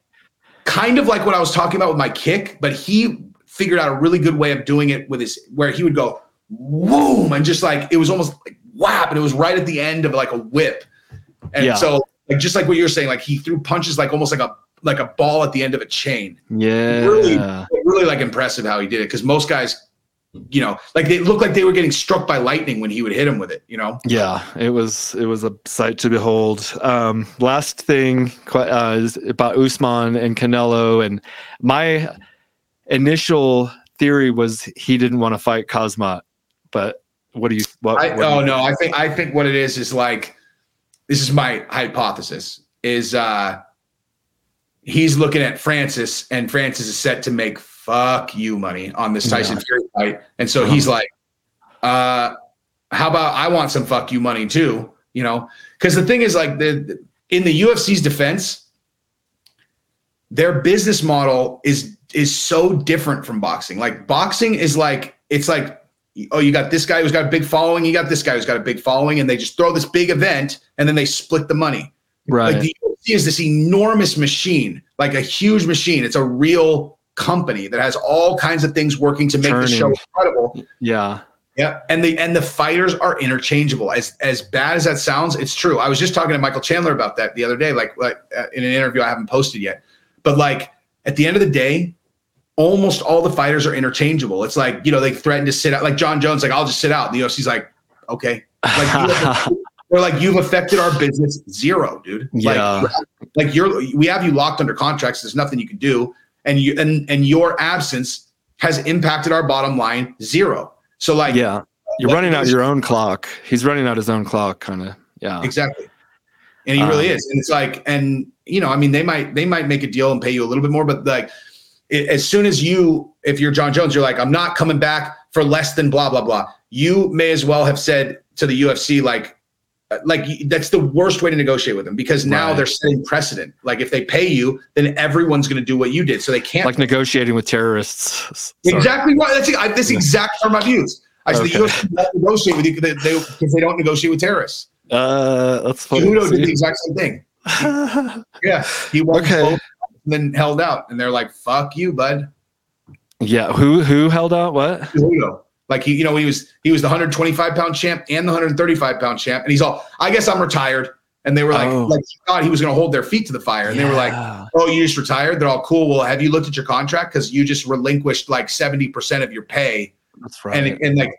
kind 0.65 0.99
of 0.99 1.07
like 1.07 1.25
what 1.25 1.35
I 1.35 1.41
was 1.41 1.53
talking 1.53 1.77
about 1.77 1.89
with 1.89 1.97
my 1.97 2.09
kick, 2.09 2.59
but 2.61 2.73
he 2.73 3.25
figured 3.47 3.79
out 3.79 3.89
a 3.89 3.95
really 3.95 4.19
good 4.19 4.37
way 4.37 4.51
of 4.53 4.65
doing 4.65 4.91
it 4.91 5.09
with 5.09 5.21
his 5.21 5.39
where 5.55 5.71
he 5.71 5.83
would 5.83 5.95
go 5.95 6.21
boom 6.51 7.33
and 7.33 7.45
just 7.45 7.63
like 7.63 7.89
it 7.91 7.97
was 7.97 8.11
almost 8.11 8.35
like 8.45 8.59
whap 8.75 9.09
and 9.11 9.19
it 9.19 9.23
was 9.23 9.33
right 9.33 9.59
at 9.59 9.65
the 9.67 9.81
end 9.81 10.05
of 10.05 10.13
like 10.13 10.33
a 10.33 10.39
whip. 10.39 10.85
And 11.55 11.65
Yeah. 11.65 11.75
so 11.75 12.03
like 12.29 12.39
just 12.39 12.55
like 12.55 12.67
what 12.69 12.77
you're 12.77 12.89
saying, 12.89 13.09
like 13.09 13.21
he 13.21 13.39
threw 13.39 13.59
punches 13.61 13.97
like 13.99 14.13
almost 14.13 14.31
like 14.33 14.41
a 14.41 14.55
like 14.83 14.99
a 14.99 15.07
ball 15.17 15.43
at 15.43 15.53
the 15.53 15.63
end 15.63 15.75
of 15.75 15.81
a 15.81 15.87
chain. 15.87 16.39
Yeah. 16.51 17.05
Really, 17.07 17.39
really 17.85 18.05
like 18.05 18.21
impressive 18.21 18.65
how 18.67 18.79
he 18.81 18.87
did 18.87 19.01
it 19.01 19.05
because 19.05 19.23
most 19.23 19.49
guys, 19.49 19.89
you 20.51 20.61
know, 20.61 20.79
like 20.95 21.09
they 21.09 21.19
looked 21.19 21.41
like 21.41 21.55
they 21.55 21.65
were 21.65 21.73
getting 21.73 21.93
struck 21.93 22.27
by 22.27 22.39
lightning 22.39 22.81
when 22.81 22.91
he 22.91 23.03
would 23.03 23.13
hit 23.13 23.27
him 23.29 23.39
with 23.39 23.51
it. 23.51 23.63
You 23.69 23.77
know, 23.77 23.99
Yeah, 24.07 24.45
it 24.57 24.71
was 24.71 25.15
it 25.15 25.27
was 25.27 25.45
a 25.45 25.53
sight 25.65 25.99
to 25.99 26.11
behold. 26.11 26.73
Um, 26.83 27.27
last 27.39 27.81
thing 27.81 28.33
uh, 28.55 28.99
is 29.01 29.17
about 29.29 29.57
Usman 29.57 30.17
and 30.17 30.37
Canelo, 30.37 31.05
and 31.05 31.21
my 31.61 32.09
initial 32.87 33.71
theory 33.99 34.31
was 34.31 34.63
he 34.77 34.99
didn't 34.99 35.19
want 35.19 35.35
to 35.35 35.39
fight 35.39 35.67
Khamzat, 35.67 36.23
but 36.71 37.03
what 37.33 37.49
do 37.49 37.57
you? 37.57 37.65
What, 37.81 37.99
I, 37.99 38.17
what 38.17 38.25
oh 38.25 38.41
you- 38.41 38.47
no, 38.47 38.63
I 38.63 38.75
think 38.75 38.99
I 38.99 39.15
think 39.15 39.35
what 39.35 39.47
it 39.47 39.55
is 39.55 39.79
is 39.79 39.93
like 39.93 40.37
this 41.09 41.21
is 41.21 41.33
my 41.33 41.65
hypothesis 41.71 42.61
is 42.83 43.15
uh 43.15 43.61
he's 44.83 45.17
looking 45.17 45.43
at 45.43 45.59
Francis 45.59 46.27
and 46.31 46.51
Francis 46.51 46.87
is 46.87 46.97
set 46.97 47.23
to 47.25 47.31
make 47.31 47.59
fuck 47.87 48.37
you 48.37 48.59
money 48.59 48.93
on 48.93 49.13
this 49.13 49.31
Tyson 49.31 49.57
Yeah. 49.57 49.63
Fury 49.67 49.83
fight, 49.95 50.21
and 50.39 50.51
so 50.51 50.67
he's 50.67 50.89
like, 50.89 51.09
uh, 51.83 52.35
how 52.91 53.09
about 53.09 53.35
I 53.35 53.49
want 53.49 53.71
some 53.71 53.87
fuck 53.87 54.11
you 54.11 54.21
money 54.21 54.47
too, 54.47 54.91
you 55.15 55.23
know? 55.23 55.49
Because 55.79 55.95
the 55.95 56.05
thing 56.05 56.23
is 56.23 56.35
like 56.35 56.59
the 56.59 56.99
in 57.31 57.45
the 57.45 57.63
UFC's 57.63 58.03
defense, 58.03 58.67
their 60.31 60.61
business 60.61 61.03
model 61.03 61.61
is 61.65 61.97
is 62.13 62.35
so 62.35 62.75
different 62.75 63.25
from 63.25 63.41
boxing. 63.41 63.79
Like 63.79 64.07
boxing 64.07 64.55
is 64.55 64.77
like 64.77 65.17
it's 65.31 65.49
like 65.49 65.83
oh 66.33 66.39
you 66.39 66.51
got 66.51 66.71
this 66.71 66.87
guy 66.87 67.03
who's 67.03 67.13
got 67.13 67.27
a 67.27 67.29
big 67.29 67.45
following, 67.45 67.85
you 67.85 67.93
got 67.93 68.09
this 68.09 68.23
guy 68.23 68.35
who's 68.35 68.47
got 68.47 68.57
a 68.57 68.61
big 68.61 68.81
following, 68.81 69.21
and 69.21 69.31
they 69.31 69.37
just 69.37 69.57
throw 69.57 69.73
this 69.73 69.85
big 69.85 70.11
event 70.11 70.59
and 70.79 70.89
then 70.89 70.97
they 70.97 71.05
split 71.07 71.47
the 71.47 71.55
money. 71.55 71.93
right? 72.29 72.55
Like 72.55 72.63
the 72.63 72.77
UFC 72.85 73.15
is 73.15 73.25
this 73.25 73.41
enormous 73.41 74.17
machine, 74.17 74.83
like 74.99 75.15
a 75.15 75.21
huge 75.21 75.67
machine. 75.67 76.05
It's 76.05 76.17
a 76.17 76.25
real 76.25 76.96
company 77.17 77.67
that 77.67 77.81
has 77.81 77.97
all 77.97 78.39
kinds 78.39 78.63
of 78.63 78.73
things 78.73 78.99
working 78.99 79.29
to 79.31 79.39
make 79.39 79.53
the 79.53 79.67
show 79.67 79.89
incredible. 79.89 80.65
yeah, 80.81 81.21
Yeah, 81.57 81.81
and 81.89 82.05
the 82.05 82.17
and 82.19 82.37
the 82.37 82.43
fighters 82.43 82.95
are 82.95 83.19
interchangeable. 83.19 83.91
As 83.91 84.17
as 84.21 84.43
bad 84.43 84.77
as 84.77 84.85
that 84.85 84.99
sounds, 84.99 85.35
it's 85.35 85.55
true. 85.55 85.79
I 85.79 85.89
was 85.89 85.99
just 85.99 86.15
talking 86.15 86.33
to 86.33 86.39
Michael 86.39 86.61
Chandler 86.61 86.93
about 86.93 87.17
that 87.17 87.35
the 87.35 87.43
other 87.43 87.57
day, 87.57 87.73
like 87.73 87.97
like 87.97 88.19
uh, 88.37 88.45
in 88.53 88.63
an 88.63 88.73
interview 88.73 89.03
I 89.03 89.09
haven't 89.09 89.29
posted 89.29 89.61
yet. 89.61 89.83
But 90.23 90.39
like 90.39 90.71
at 91.05 91.17
the 91.17 91.27
end 91.27 91.37
of 91.37 91.41
the 91.41 91.51
day, 91.51 91.95
almost 92.57 93.03
all 93.03 93.23
the 93.23 93.31
fighters 93.31 93.67
are 93.67 93.75
interchangeable. 93.75 94.45
It's 94.45 94.57
like 94.57 94.85
you 94.85 94.93
know 94.93 95.01
they 95.01 95.15
threaten 95.15 95.47
to 95.47 95.53
sit 95.53 95.73
out, 95.73 95.83
like 95.83 95.97
Jon 95.97 96.21
Jones, 96.21 96.43
like 96.43 96.53
I'll 96.53 96.67
just 96.67 96.81
sit 96.81 96.93
out. 96.93 97.13
The 97.13 97.21
UFC's 97.21 97.47
like, 97.47 97.73
okay, 98.09 98.45
like 98.63 99.09
they're 99.91 100.01
like 100.01 100.21
you've 100.21 100.37
affected 100.37 100.79
our 100.79 100.97
business 100.99 101.41
zero, 101.49 102.03
dude. 102.05 102.29
Yeah. 102.33 102.83
Like, 102.83 102.93
like 103.37 103.55
you're 103.55 103.81
we 103.95 104.07
have 104.07 104.25
you 104.25 104.33
locked 104.33 104.61
under 104.61 104.75
contracts. 104.75 105.23
There's 105.23 105.37
nothing 105.37 105.59
you 105.59 105.69
can 105.69 105.79
do, 105.79 106.15
and 106.47 106.61
you 106.61 106.75
and 106.79 107.09
and 107.11 107.27
your 107.27 107.61
absence 107.61 108.33
has 108.59 108.79
impacted 108.87 109.33
our 109.33 109.47
bottom 109.47 109.77
line 109.77 110.15
zero. 110.23 110.73
So 110.99 111.15
like 111.15 111.35
yeah. 111.35 111.63
You're 111.99 112.11
running 112.11 112.35
out 112.35 112.47
your 112.47 112.63
own 112.63 112.83
clock. 112.83 113.27
He's 113.49 113.65
running 113.65 113.87
out 113.87 113.97
his 113.97 114.11
own 114.11 114.23
clock, 114.23 114.61
kind 114.61 114.83
of. 114.83 114.97
Yeah, 115.21 115.43
Exactly. 115.43 115.89
And 116.67 116.77
he 116.77 116.83
really 116.83 117.09
Um, 117.11 117.17
is. 117.17 117.27
And 117.31 117.39
it's 117.39 117.49
like, 117.49 117.83
and 117.87 118.27
you 118.45 118.61
know, 118.61 118.69
I 118.69 118.77
mean, 118.77 118.91
they 118.91 119.03
might 119.03 119.35
they 119.35 119.47
might 119.47 119.67
make 119.69 119.83
a 119.83 119.87
deal 119.87 120.13
and 120.13 120.21
pay 120.21 120.31
you 120.31 120.45
a 120.45 120.47
little 120.47 120.61
bit 120.63 120.71
more, 120.71 120.85
but 120.85 121.07
like 121.07 121.31
it, 121.89 122.09
as 122.09 122.27
soon 122.27 122.45
as 122.45 122.63
you, 122.63 123.13
if 123.23 123.41
you're 123.41 123.53
Jon 123.53 123.73
Jones, 123.73 123.95
you're 123.95 124.03
like, 124.03 124.19
I'm 124.19 124.33
not 124.33 124.57
coming 124.57 124.79
back 124.79 125.17
for 125.33 125.43
less 125.45 125.75
than 125.75 125.89
blah 125.91 126.11
blah 126.11 126.23
blah. 126.23 126.47
You 126.71 127.09
may 127.13 127.31
as 127.31 127.45
well 127.45 127.65
have 127.65 127.79
said 127.79 128.19
to 128.37 128.47
the 128.47 128.61
UFC 128.63 129.01
like, 129.03 129.36
like 130.05 130.25
that's 130.47 130.71
the 130.71 130.81
worst 130.81 131.23
way 131.23 131.31
to 131.31 131.37
negotiate 131.37 131.77
with 131.77 131.85
them 131.85 131.95
because 131.95 132.27
now 132.27 132.49
Right. 132.49 132.57
they're 132.57 132.67
setting 132.67 133.05
precedent. 133.05 133.55
Like 133.63 133.81
if 133.81 133.91
they 133.91 134.05
pay 134.05 134.27
you, 134.27 134.61
then 134.75 134.97
everyone's 134.99 135.47
going 135.47 135.61
to 135.61 135.65
do 135.65 135.79
what 135.79 135.93
you 135.93 136.05
did, 136.05 136.23
so 136.23 136.33
they 136.33 136.41
can't. 136.41 136.67
like 136.67 136.79
negotiating 136.79 137.35
with 137.35 137.47
terrorists. 137.47 138.53
Sorry. 138.65 138.77
exactly 138.77 139.15
right. 139.17 139.33
That's 139.35 139.55
I, 139.57 139.69
that's 139.69 139.89
the 139.89 139.95
exact 139.95 140.43
term 140.43 140.57
I've 140.57 140.67
used. 140.67 141.03
I 141.27 141.33
said 141.33 141.43
Okay. 141.47 141.53
the 141.53 141.59
UFC 141.59 141.91
won't 141.93 142.15
negotiate 142.15 142.57
with 142.57 142.67
you 142.67 142.75
because 142.81 143.03
they, 143.05 143.13
because 143.15 143.53
they 143.55 143.61
don't 143.61 143.77
negotiate 143.77 144.11
with 144.11 144.21
terrorists. 144.21 144.69
Uh, 144.91 145.61
that's 145.61 145.87
funny. 145.87 146.03
Did 146.13 146.31
the 146.31 146.51
exact 146.51 146.79
same 146.79 146.95
thing. 146.97 147.25
Yeah, 148.43 148.65
he 148.93 149.03
won 149.03 149.23
Okay. 149.25 149.41
both 149.43 149.61
and 150.05 150.13
then 150.13 150.35
held 150.35 150.61
out, 150.61 150.91
and 150.91 150.99
they're 151.01 151.11
like, 151.11 151.33
"Fuck 151.33 151.77
you, 151.77 151.93
bud." 151.93 152.29
yeah, 153.21 153.53
who 153.53 153.83
who 153.83 154.09
held 154.09 154.33
out? 154.33 154.53
What? 154.53 154.81
Cejudo. 154.83 155.43
Like 155.69 155.83
he, 155.83 155.95
you 155.95 156.05
know, 156.05 156.15
he 156.17 156.25
was 156.25 156.53
he 156.63 156.71
was 156.73 156.83
the 156.83 156.89
125 156.89 157.55
pound 157.55 157.75
champ 157.75 158.05
and 158.09 158.27
the 158.29 158.33
135 158.33 159.01
pound 159.01 159.19
champ, 159.19 159.45
and 159.45 159.51
he's 159.51 159.63
all, 159.63 159.85
"I 159.99 160.11
guess 160.11 160.29
I'm 160.29 160.41
retired." 160.41 160.91
And 161.25 161.37
they 161.37 161.43
were 161.43 161.53
like, 161.53 161.67
Oh. 161.69 161.87
like 161.87 162.05
he 162.09 162.19
thought 162.25 162.45
he 162.45 162.51
was 162.51 162.61
going 162.61 162.71
to 162.73 162.75
hold 162.81 162.93
their 162.93 163.03
feet 163.03 163.27
to 163.27 163.33
the 163.33 163.41
fire, 163.41 163.69
and 163.71 163.77
they 163.79 163.85
were 163.85 163.95
like, 163.95 164.13
"Oh, 164.55 164.69
you 164.69 164.85
just 164.85 164.97
retired?" 164.97 165.41
They're 165.41 165.49
all 165.49 165.63
cool. 165.63 165.89
Well, 165.89 166.03
have 166.03 166.23
you 166.23 166.31
looked 166.31 166.47
at 166.47 166.55
your 166.57 166.65
contract? 166.65 167.13
Because 167.13 167.33
you 167.33 167.45
just 167.45 167.67
relinquished 167.67 168.29
like 168.29 168.49
70 168.49 168.89
percent 168.89 169.25
of 169.25 169.33
your 169.33 169.43
pay, 169.43 169.93
that's 170.21 170.45
right. 170.45 170.57
and 170.57 170.81
and 170.81 170.97
like, 170.97 171.13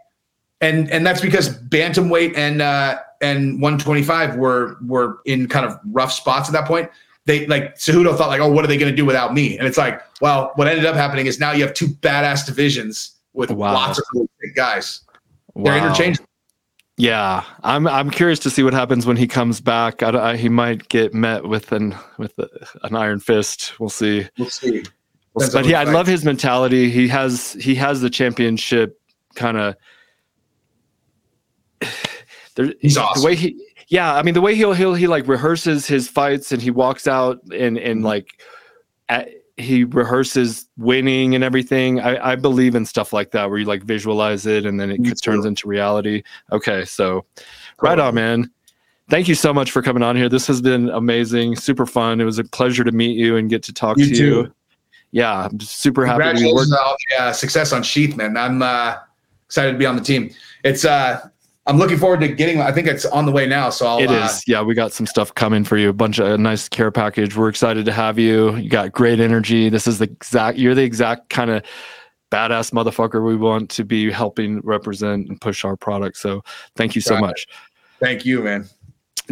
and 0.62 0.89
and 0.91 1.06
that's 1.06 1.20
because 1.20 1.58
bantamweight 1.64 2.38
and 2.38 2.62
uh 2.62 3.00
and 3.20 3.62
125 3.62 4.38
were 4.38 4.78
were 4.86 5.18
in 5.26 5.48
kind 5.50 5.66
of 5.66 5.78
rough 5.91 6.14
spots 6.14 6.48
at 6.48 6.54
that 6.54 6.66
point. 6.66 6.89
They 7.26 7.45
like 7.48 7.76
Cejudo 7.76 8.18
thought 8.18 8.30
like, 8.30 8.39
oh, 8.39 8.50
what 8.50 8.64
are 8.64 8.70
they 8.70 8.78
going 8.78 8.89
to 8.89 8.95
do 8.95 9.04
without 9.04 9.34
me? 9.34 9.58
And 9.58 9.68
it's 9.68 9.78
like, 9.78 10.02
well, 10.22 10.54
what 10.56 10.70
ended 10.70 10.86
up 10.86 10.95
happening 10.95 11.26
is 11.26 11.38
now 11.38 11.52
you 11.52 11.64
have 11.66 11.74
two 11.74 11.88
badass 11.88 12.45
divisions 12.45 13.16
with 13.38 13.52
Wow. 13.52 13.74
lots 13.74 14.00
of 14.00 14.06
really 14.14 14.28
big 14.42 14.56
guys. 14.56 15.02
They're 15.56 15.78
interchangeable. 15.78 16.28
Yeah, 16.98 17.44
I'm 17.64 17.88
I'm 17.88 18.10
curious 18.10 18.40
to 18.40 18.50
see 18.50 18.64
what 18.64 18.74
happens 18.74 19.06
when 19.06 19.18
he 19.18 19.28
comes 19.28 19.62
back. 19.62 20.02
I, 20.02 20.32
I, 20.32 20.36
he 20.36 20.50
might 20.50 20.90
get 20.90 21.14
met 21.14 21.44
with 21.48 21.72
an 21.72 21.96
with 22.18 22.38
a, 22.40 22.50
an 22.84 22.96
iron 22.96 23.20
fist. 23.20 23.80
We'll 23.80 23.90
see. 23.90 24.28
We'll 24.40 24.50
see. 24.50 24.84
Depends 25.38 25.54
But 25.54 25.66
yeah, 25.68 25.80
I 25.80 25.84
love 25.84 26.08
his 26.08 26.26
mentality. 26.26 26.90
He 26.90 27.08
has 27.10 27.54
he 27.54 27.76
has 27.76 28.02
the 28.02 28.10
championship 28.10 29.00
kind 29.36 29.58
of. 29.58 29.76
He's 32.82 32.98
awesome. 32.98 33.22
The 33.22 33.26
way 33.28 33.36
he, 33.36 33.64
yeah, 33.90 34.16
I 34.16 34.24
mean 34.24 34.34
the 34.34 34.42
way 34.42 34.56
he'll 34.56 34.74
he'll 34.74 34.96
he 34.96 35.06
like 35.06 35.28
rehearses 35.28 35.86
his 35.86 36.08
fights 36.08 36.52
and 36.52 36.60
he 36.60 36.72
walks 36.72 37.08
out 37.08 37.40
and 37.44 37.78
and 37.78 37.98
mm-hmm. 37.98 38.06
like, 38.06 38.42
at, 39.08 39.30
he 39.58 39.84
rehearses 39.84 40.68
winning 40.78 41.36
and 41.36 41.43
everything. 41.43 41.99
I 41.99 42.32
I 42.32 42.36
believe 42.36 42.76
in 42.76 42.86
stuff 42.86 43.12
like 43.12 43.32
that 43.32 43.49
where 43.49 43.58
you 43.60 43.66
like 43.66 43.84
visualize 43.84 44.45
it 44.45 44.66
and 44.66 44.80
then 44.80 44.91
it 44.91 44.99
Me 44.99 45.10
turns 45.12 45.43
too. 45.43 45.47
into 45.47 45.68
reality. 45.68 46.24
Okay, 46.51 46.86
so 46.86 47.25
right 47.82 48.00
on, 48.00 48.16
man. 48.16 48.51
Thank 49.09 49.28
you 49.28 49.36
so 49.36 49.54
much 49.54 49.71
for 49.71 49.82
coming 49.82 50.04
on 50.04 50.16
here. 50.17 50.28
This 50.29 50.46
has 50.47 50.62
been 50.62 50.89
amazing, 50.89 51.55
super 51.55 51.86
fun. 51.86 52.20
It 52.20 52.25
was 52.25 52.39
a 52.39 52.43
pleasure 52.43 52.84
to 52.84 52.92
meet 52.92 53.16
you 53.17 53.38
and 53.38 53.50
get 53.50 53.63
to 53.63 53.74
talk 53.74 53.97
You 53.97 54.05
to 54.08 54.16
too. 54.16 54.25
you. 54.25 54.54
Yeah, 55.12 55.46
I'm 55.50 55.59
super 55.62 56.05
happy 56.05 56.24
to 56.24 56.29
Congratulations 56.32 56.74
on 56.74 56.79
all 56.79 56.96
the 57.09 57.24
uh, 57.24 57.32
success 57.32 57.71
on 57.71 57.82
Sheath, 57.84 58.17
man. 58.17 58.36
I'm 58.36 58.62
uh, 58.62 58.97
excited 59.46 59.71
to 59.71 59.78
be 59.78 59.86
on 59.86 59.96
the 59.96 60.01
team. 60.01 60.29
It's 60.66 60.84
uh, 60.84 61.29
I'm 61.68 61.78
looking 61.78 61.98
forward 61.98 62.22
to 62.22 62.30
getting. 62.30 62.62
I 62.62 62.72
think 62.72 62.88
it's 62.88 63.06
on 63.06 63.26
the 63.26 63.32
way 63.32 63.46
now. 63.46 63.70
So 63.70 63.86
I'll. 63.86 64.00
It 64.00 64.10
uh. 64.10 64.30
Yeah, 64.48 64.62
we 64.62 64.74
got 64.74 64.94
some 64.94 65.06
stuff 65.06 65.36
coming 65.36 65.64
for 65.64 65.78
you. 65.78 65.89
A 65.89 65.94
bunch 65.94 66.18
of 66.18 66.28
a 66.28 66.38
nice 66.38 66.70
care 66.70 66.92
package. 66.92 67.36
We're 67.36 67.50
excited 67.50 67.86
to 67.86 67.92
have 67.92 68.18
you. 68.18 68.56
You 68.56 68.70
got 68.70 68.94
great 68.94 69.20
energy. 69.20 69.70
This 69.70 69.86
is 69.86 70.00
the 70.00 70.06
exact 70.06 70.58
you're 70.58 70.76
the 70.76 70.84
exact 70.84 71.30
kind 71.30 71.52
of 71.52 71.64
badass 72.32 72.72
motherfucker 72.72 73.26
we 73.26 73.36
want 73.36 73.70
to 73.72 73.84
be 73.84 74.12
helping 74.12 74.62
represent 74.62 75.28
and 75.28 75.39
push 75.39 75.64
our 75.66 75.76
product. 75.76 76.18
So 76.18 76.42
thank 76.76 76.96
you 76.96 77.02
so 77.02 77.12
Got 77.12 77.18
it. 77.18 77.22
much. 77.22 77.48
Thank 78.00 78.26
you, 78.26 78.42
man. 78.42 78.68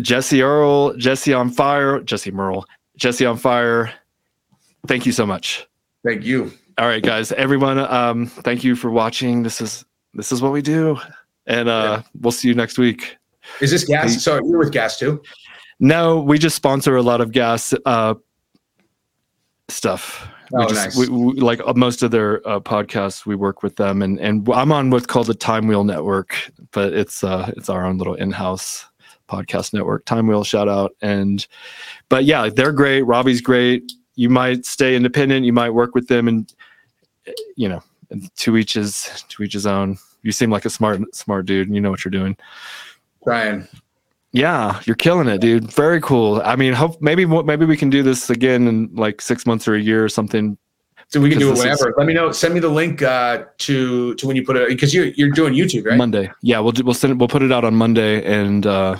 Jesse 0.02 0.41
Earl, 0.41 0.94
Jesse 0.95 1.34
on 1.34 1.49
fire, 1.49 2.02
Jesse 2.02 2.32
Merle, 2.32 2.66
Jesse 2.98 3.26
on 3.26 3.38
fire. 3.38 3.94
Thank 4.88 5.06
you 5.06 5.12
so 5.12 5.26
much. 5.26 5.68
Thank 6.03 6.24
you. 6.24 6.52
All 6.78 6.88
right, 6.88 7.02
guys, 7.02 7.32
everyone. 7.32 7.80
Um, 7.80 8.28
thank 8.28 8.64
you 8.64 8.76
for 8.76 8.91
watching. 8.91 9.44
This 9.44 9.62
is 9.62 9.86
this 10.14 10.32
is 10.32 10.41
what 10.41 10.52
we 10.52 10.62
do, 10.62 10.99
and 11.47 11.69
uh, 11.69 12.01
we'll 12.22 12.31
see 12.31 12.47
you 12.47 12.53
next 12.53 12.77
week. 12.77 13.17
Is 13.61 13.72
this 13.72 13.84
gas? 13.84 14.13
Hey. 14.13 14.19
So 14.19 14.35
you're 14.35 14.59
with 14.59 14.72
gas 14.72 14.97
too? 14.97 15.22
No, 15.80 16.19
we 16.19 16.38
just 16.38 16.55
sponsor 16.55 16.95
a 16.95 17.01
lot 17.01 17.22
of 17.22 17.31
gas 17.31 17.73
uh, 17.85 18.15
stuff. 19.67 20.27
we 20.51 20.63
Oh, 20.63 20.69
just 20.69 20.85
nice. 20.85 20.97
we, 20.97 21.07
we, 21.09 21.34
like 21.39 21.59
uh, 21.65 21.73
most 21.76 22.03
of 22.03 22.11
their 22.11 22.47
uh, 22.47 22.59
podcasts. 22.59 23.26
We 23.26 23.35
work 23.35 23.63
with 23.63 23.76
them, 23.76 24.01
and 24.01 24.19
and 24.19 24.47
I'm 24.49 24.72
on 24.72 24.89
what's 24.89 25.05
called 25.05 25.27
the 25.27 25.34
Time 25.34 25.67
Wheel 25.67 25.84
Network, 25.84 26.51
but 26.72 26.93
it's 26.93 27.23
uh 27.23 27.51
it's 27.57 27.69
our 27.69 27.85
own 27.85 27.97
little 27.97 28.15
in-house 28.15 28.85
podcast 29.27 29.73
network. 29.73 30.05
Time 30.05 30.27
Wheel, 30.27 30.43
shout 30.43 30.69
out, 30.69 30.95
and 31.01 31.45
but 32.09 32.26
yeah, 32.26 32.49
they're 32.49 32.72
great. 32.72 33.01
Robbie's 33.03 33.41
great. 33.41 33.91
You 34.15 34.30
might 34.30 34.65
stay 34.65 34.95
independent. 34.95 35.45
You 35.45 35.53
might 35.53 35.72
work 35.72 35.93
with 35.93 36.07
them, 36.07 36.27
and 36.27 36.53
eh, 37.27 37.34
you 37.55 37.67
know, 37.67 37.84
to 38.38 38.57
each 38.57 38.73
his 38.73 39.26
to 39.30 39.43
each 39.43 39.53
his 39.53 39.65
own. 39.65 39.97
You 40.26 40.31
seem 40.31 40.49
like 40.49 40.65
a 40.65 40.69
smart 40.69 40.99
smart 41.15 41.45
dude. 41.45 41.68
and 41.68 41.76
You 41.76 41.81
know 41.81 41.91
what 41.91 42.03
you're 42.03 42.11
doing. 42.11 42.35
Brian. 43.23 43.68
Yeah, 44.31 44.81
you're 44.85 44.97
killing 44.97 45.27
it, 45.30 45.39
dude. 45.39 45.72
Very 45.72 46.02
cool. 46.02 46.41
I 46.43 46.56
mean, 46.57 46.73
hope 46.73 47.02
maybe 47.02 47.26
maybe 47.26 47.65
we 47.65 47.77
can 47.77 47.89
do 47.89 48.03
this 48.03 48.30
again 48.30 48.68
in 48.68 48.89
like 48.93 49.22
six 49.22 49.45
months 49.45 49.68
or 49.68 49.76
a 49.76 49.80
year 49.80 50.03
or 50.03 50.10
something. 50.10 50.57
So 51.07 51.22
we 51.22 51.30
can 51.30 51.38
do 51.39 51.49
it 51.52 51.56
this 51.56 51.64
is- 51.81 51.88
Let 51.97 52.07
me 52.07 52.14
know. 52.14 52.31
Send 52.31 52.53
me 52.56 52.60
the 52.60 52.68
link 52.69 53.02
uh, 53.02 53.45
to 53.60 54.15
to 54.15 54.27
when 54.27 54.35
you 54.35 54.43
put 54.43 54.57
it 54.57 54.68
because 54.68 54.93
you're 54.93 55.06
you're 55.06 55.30
doing 55.30 55.53
YouTube, 55.53 55.85
right? 55.85 55.97
Monday. 55.97 56.31
Yeah, 56.41 56.60
we'll 56.60 56.72
do, 56.73 56.84
we'll 56.84 56.95
send 56.95 57.11
it, 57.11 57.18
we'll 57.19 57.27
put 57.30 57.43
it 57.43 57.52
out 57.52 57.64
on 57.64 57.76
Monday, 57.76 58.23
and 58.26 58.65
uh, 58.65 58.97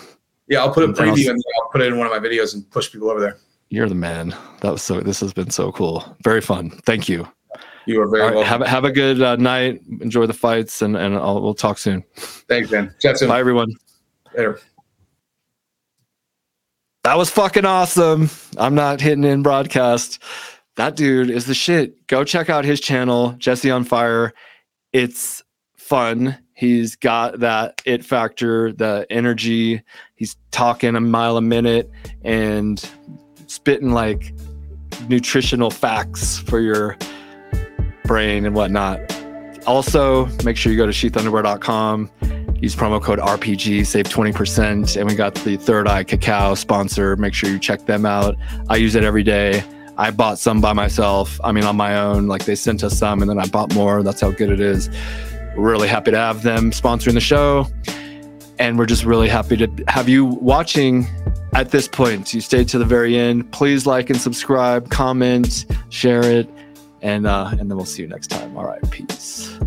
Yeah, 0.47 0.60
I'll 0.60 0.72
put 0.73 0.84
a 0.84 0.93
preview 0.93 1.30
and 1.31 1.43
I'll 1.61 1.69
put 1.69 1.81
it 1.81 1.88
in 1.91 1.97
one 1.97 2.07
of 2.07 2.14
my 2.14 2.19
videos 2.26 2.53
and 2.53 2.69
push 2.72 2.91
people 2.91 3.10
over 3.10 3.19
there. 3.19 3.38
you're 3.69 3.89
the 3.89 3.95
man. 3.95 4.34
That 4.61 4.72
was 4.72 4.84
so. 4.84 5.02
This 5.02 5.19
has 5.19 5.34
been 5.34 5.49
so 5.49 5.72
cool. 5.72 6.15
Very 6.23 6.41
fun. 6.41 6.69
Thank 6.85 7.10
you. 7.10 7.27
You 7.86 8.02
are 8.02 8.07
very 8.07 8.24
right, 8.24 8.34
welcome. 8.34 8.49
have 8.49 8.62
a- 8.62 8.68
have 8.68 8.84
a 8.86 8.91
good 8.91 9.22
uh, 9.22 9.36
night. 9.36 9.82
Enjoy 10.02 10.26
the 10.26 10.34
fights, 10.34 10.82
and 10.82 10.95
and 10.98 11.16
I'll, 11.16 11.41
we'll 11.41 11.53
talk 11.53 11.78
soon. 11.78 12.03
Thanks, 12.16 12.72
man. 12.72 12.94
Chat 12.99 13.20
soon. 13.20 13.30
Bye, 13.30 13.40
everyone. 13.40 13.72
Later. 14.36 14.60
That 17.03 17.18
was 17.18 17.30
fucking 17.30 17.66
awesome. 17.66 18.30
I'm 18.57 18.74
not 18.74 18.99
hitting 18.99 19.24
in 19.24 19.44
broadcast. 19.44 20.24
That 20.76 20.95
dude 20.95 21.30
is 21.30 21.45
the 21.45 21.53
shit. 21.53 22.07
Go 22.07 22.24
check 22.24 22.49
out 22.49 22.66
his 22.66 22.82
channel, 22.82 23.34
Jesse 23.38 23.70
on 23.70 23.84
Fire. 23.84 24.34
It's 24.91 25.44
fun. 25.78 26.36
He's 26.53 26.95
got 26.95 27.40
that 27.41 27.82
it 27.86 28.03
factor, 28.03 28.72
the 28.74 29.06
energy. 29.10 29.84
He's 30.16 30.36
talking 30.52 30.95
a 30.95 31.02
mile 31.02 31.38
a 31.38 31.41
minute 31.41 31.91
and 32.24 32.84
spitting 33.48 33.91
like 33.91 34.34
nutritional 35.07 35.70
facts 35.70 36.40
for 36.40 36.60
your 36.60 36.98
brain 38.06 38.45
and 38.45 38.56
whatnot. 38.56 38.99
Also, 39.68 40.27
make 40.44 40.57
sure 40.57 40.72
you 40.72 40.77
go 40.77 40.86
to 40.86 40.91
sheathunderwear.com 40.91 42.11
use 42.65 42.76
promo 42.76 43.02
code 43.02 43.19
RPG, 43.19 43.86
save 43.86 44.06
20%. 44.06 44.98
And 44.98 45.07
we 45.07 45.15
got 45.15 45.36
the 45.36 45.57
Third 45.57 45.88
Eye 45.88 46.03
Cacao 46.03 46.56
sponsor. 46.56 47.15
Make 47.15 47.34
sure 47.34 47.49
you 47.49 47.60
check 47.60 47.86
them 47.86 48.06
out. 48.06 48.36
I 48.69 48.77
use 48.77 48.95
it 48.95 49.03
every 49.03 49.23
day. 49.23 49.64
I 49.98 50.11
bought 50.11 50.40
some 50.40 50.61
by 50.61 50.73
myself. 50.73 51.40
I 51.44 51.52
mean, 51.52 51.64
on 51.64 51.76
my 51.76 51.98
own. 51.98 52.27
Like 52.27 52.45
they 52.45 52.56
sent 52.56 52.84
us 52.84 52.98
some 52.98 53.22
and 53.22 53.30
then 53.30 53.40
I 53.40 53.45
bought 53.45 53.73
more. 53.73 54.03
That's 54.03 54.22
how 54.22 54.32
good 54.32 54.49
it 54.49 54.60
is. 54.60 54.90
We're 55.56 55.72
really 55.72 55.88
happy 55.88 56.11
to 56.11 56.18
have 56.18 56.44
them 56.44 56.72
sponsoring 56.72 57.14
the 57.14 57.22
show. 57.22 57.68
And 58.57 58.80
we're 58.80 58.86
just 58.86 59.06
really 59.06 59.30
happy 59.30 59.57
to 59.57 59.69
have 59.88 60.10
you 60.10 60.26
watching 60.26 61.07
at 61.53 61.72
this 61.72 61.88
point. 61.88 62.34
You 62.34 62.41
stayed 62.41 62.68
to 62.69 62.80
the 62.80 62.86
very 62.86 63.18
end. 63.18 63.52
Please 63.52 63.86
like 63.86 64.10
and 64.10 64.19
subscribe, 64.19 64.90
comment, 64.90 65.65
share 65.90 66.23
it. 66.23 66.49
And 67.06 67.27
uh, 67.27 67.49
and 67.52 67.69
then 67.69 67.77
we'll 67.77 67.86
see 67.86 68.02
you 68.02 68.07
next 68.07 68.32
time. 68.32 68.57
All 68.57 68.65
right, 68.65 68.82
peace. 68.90 69.60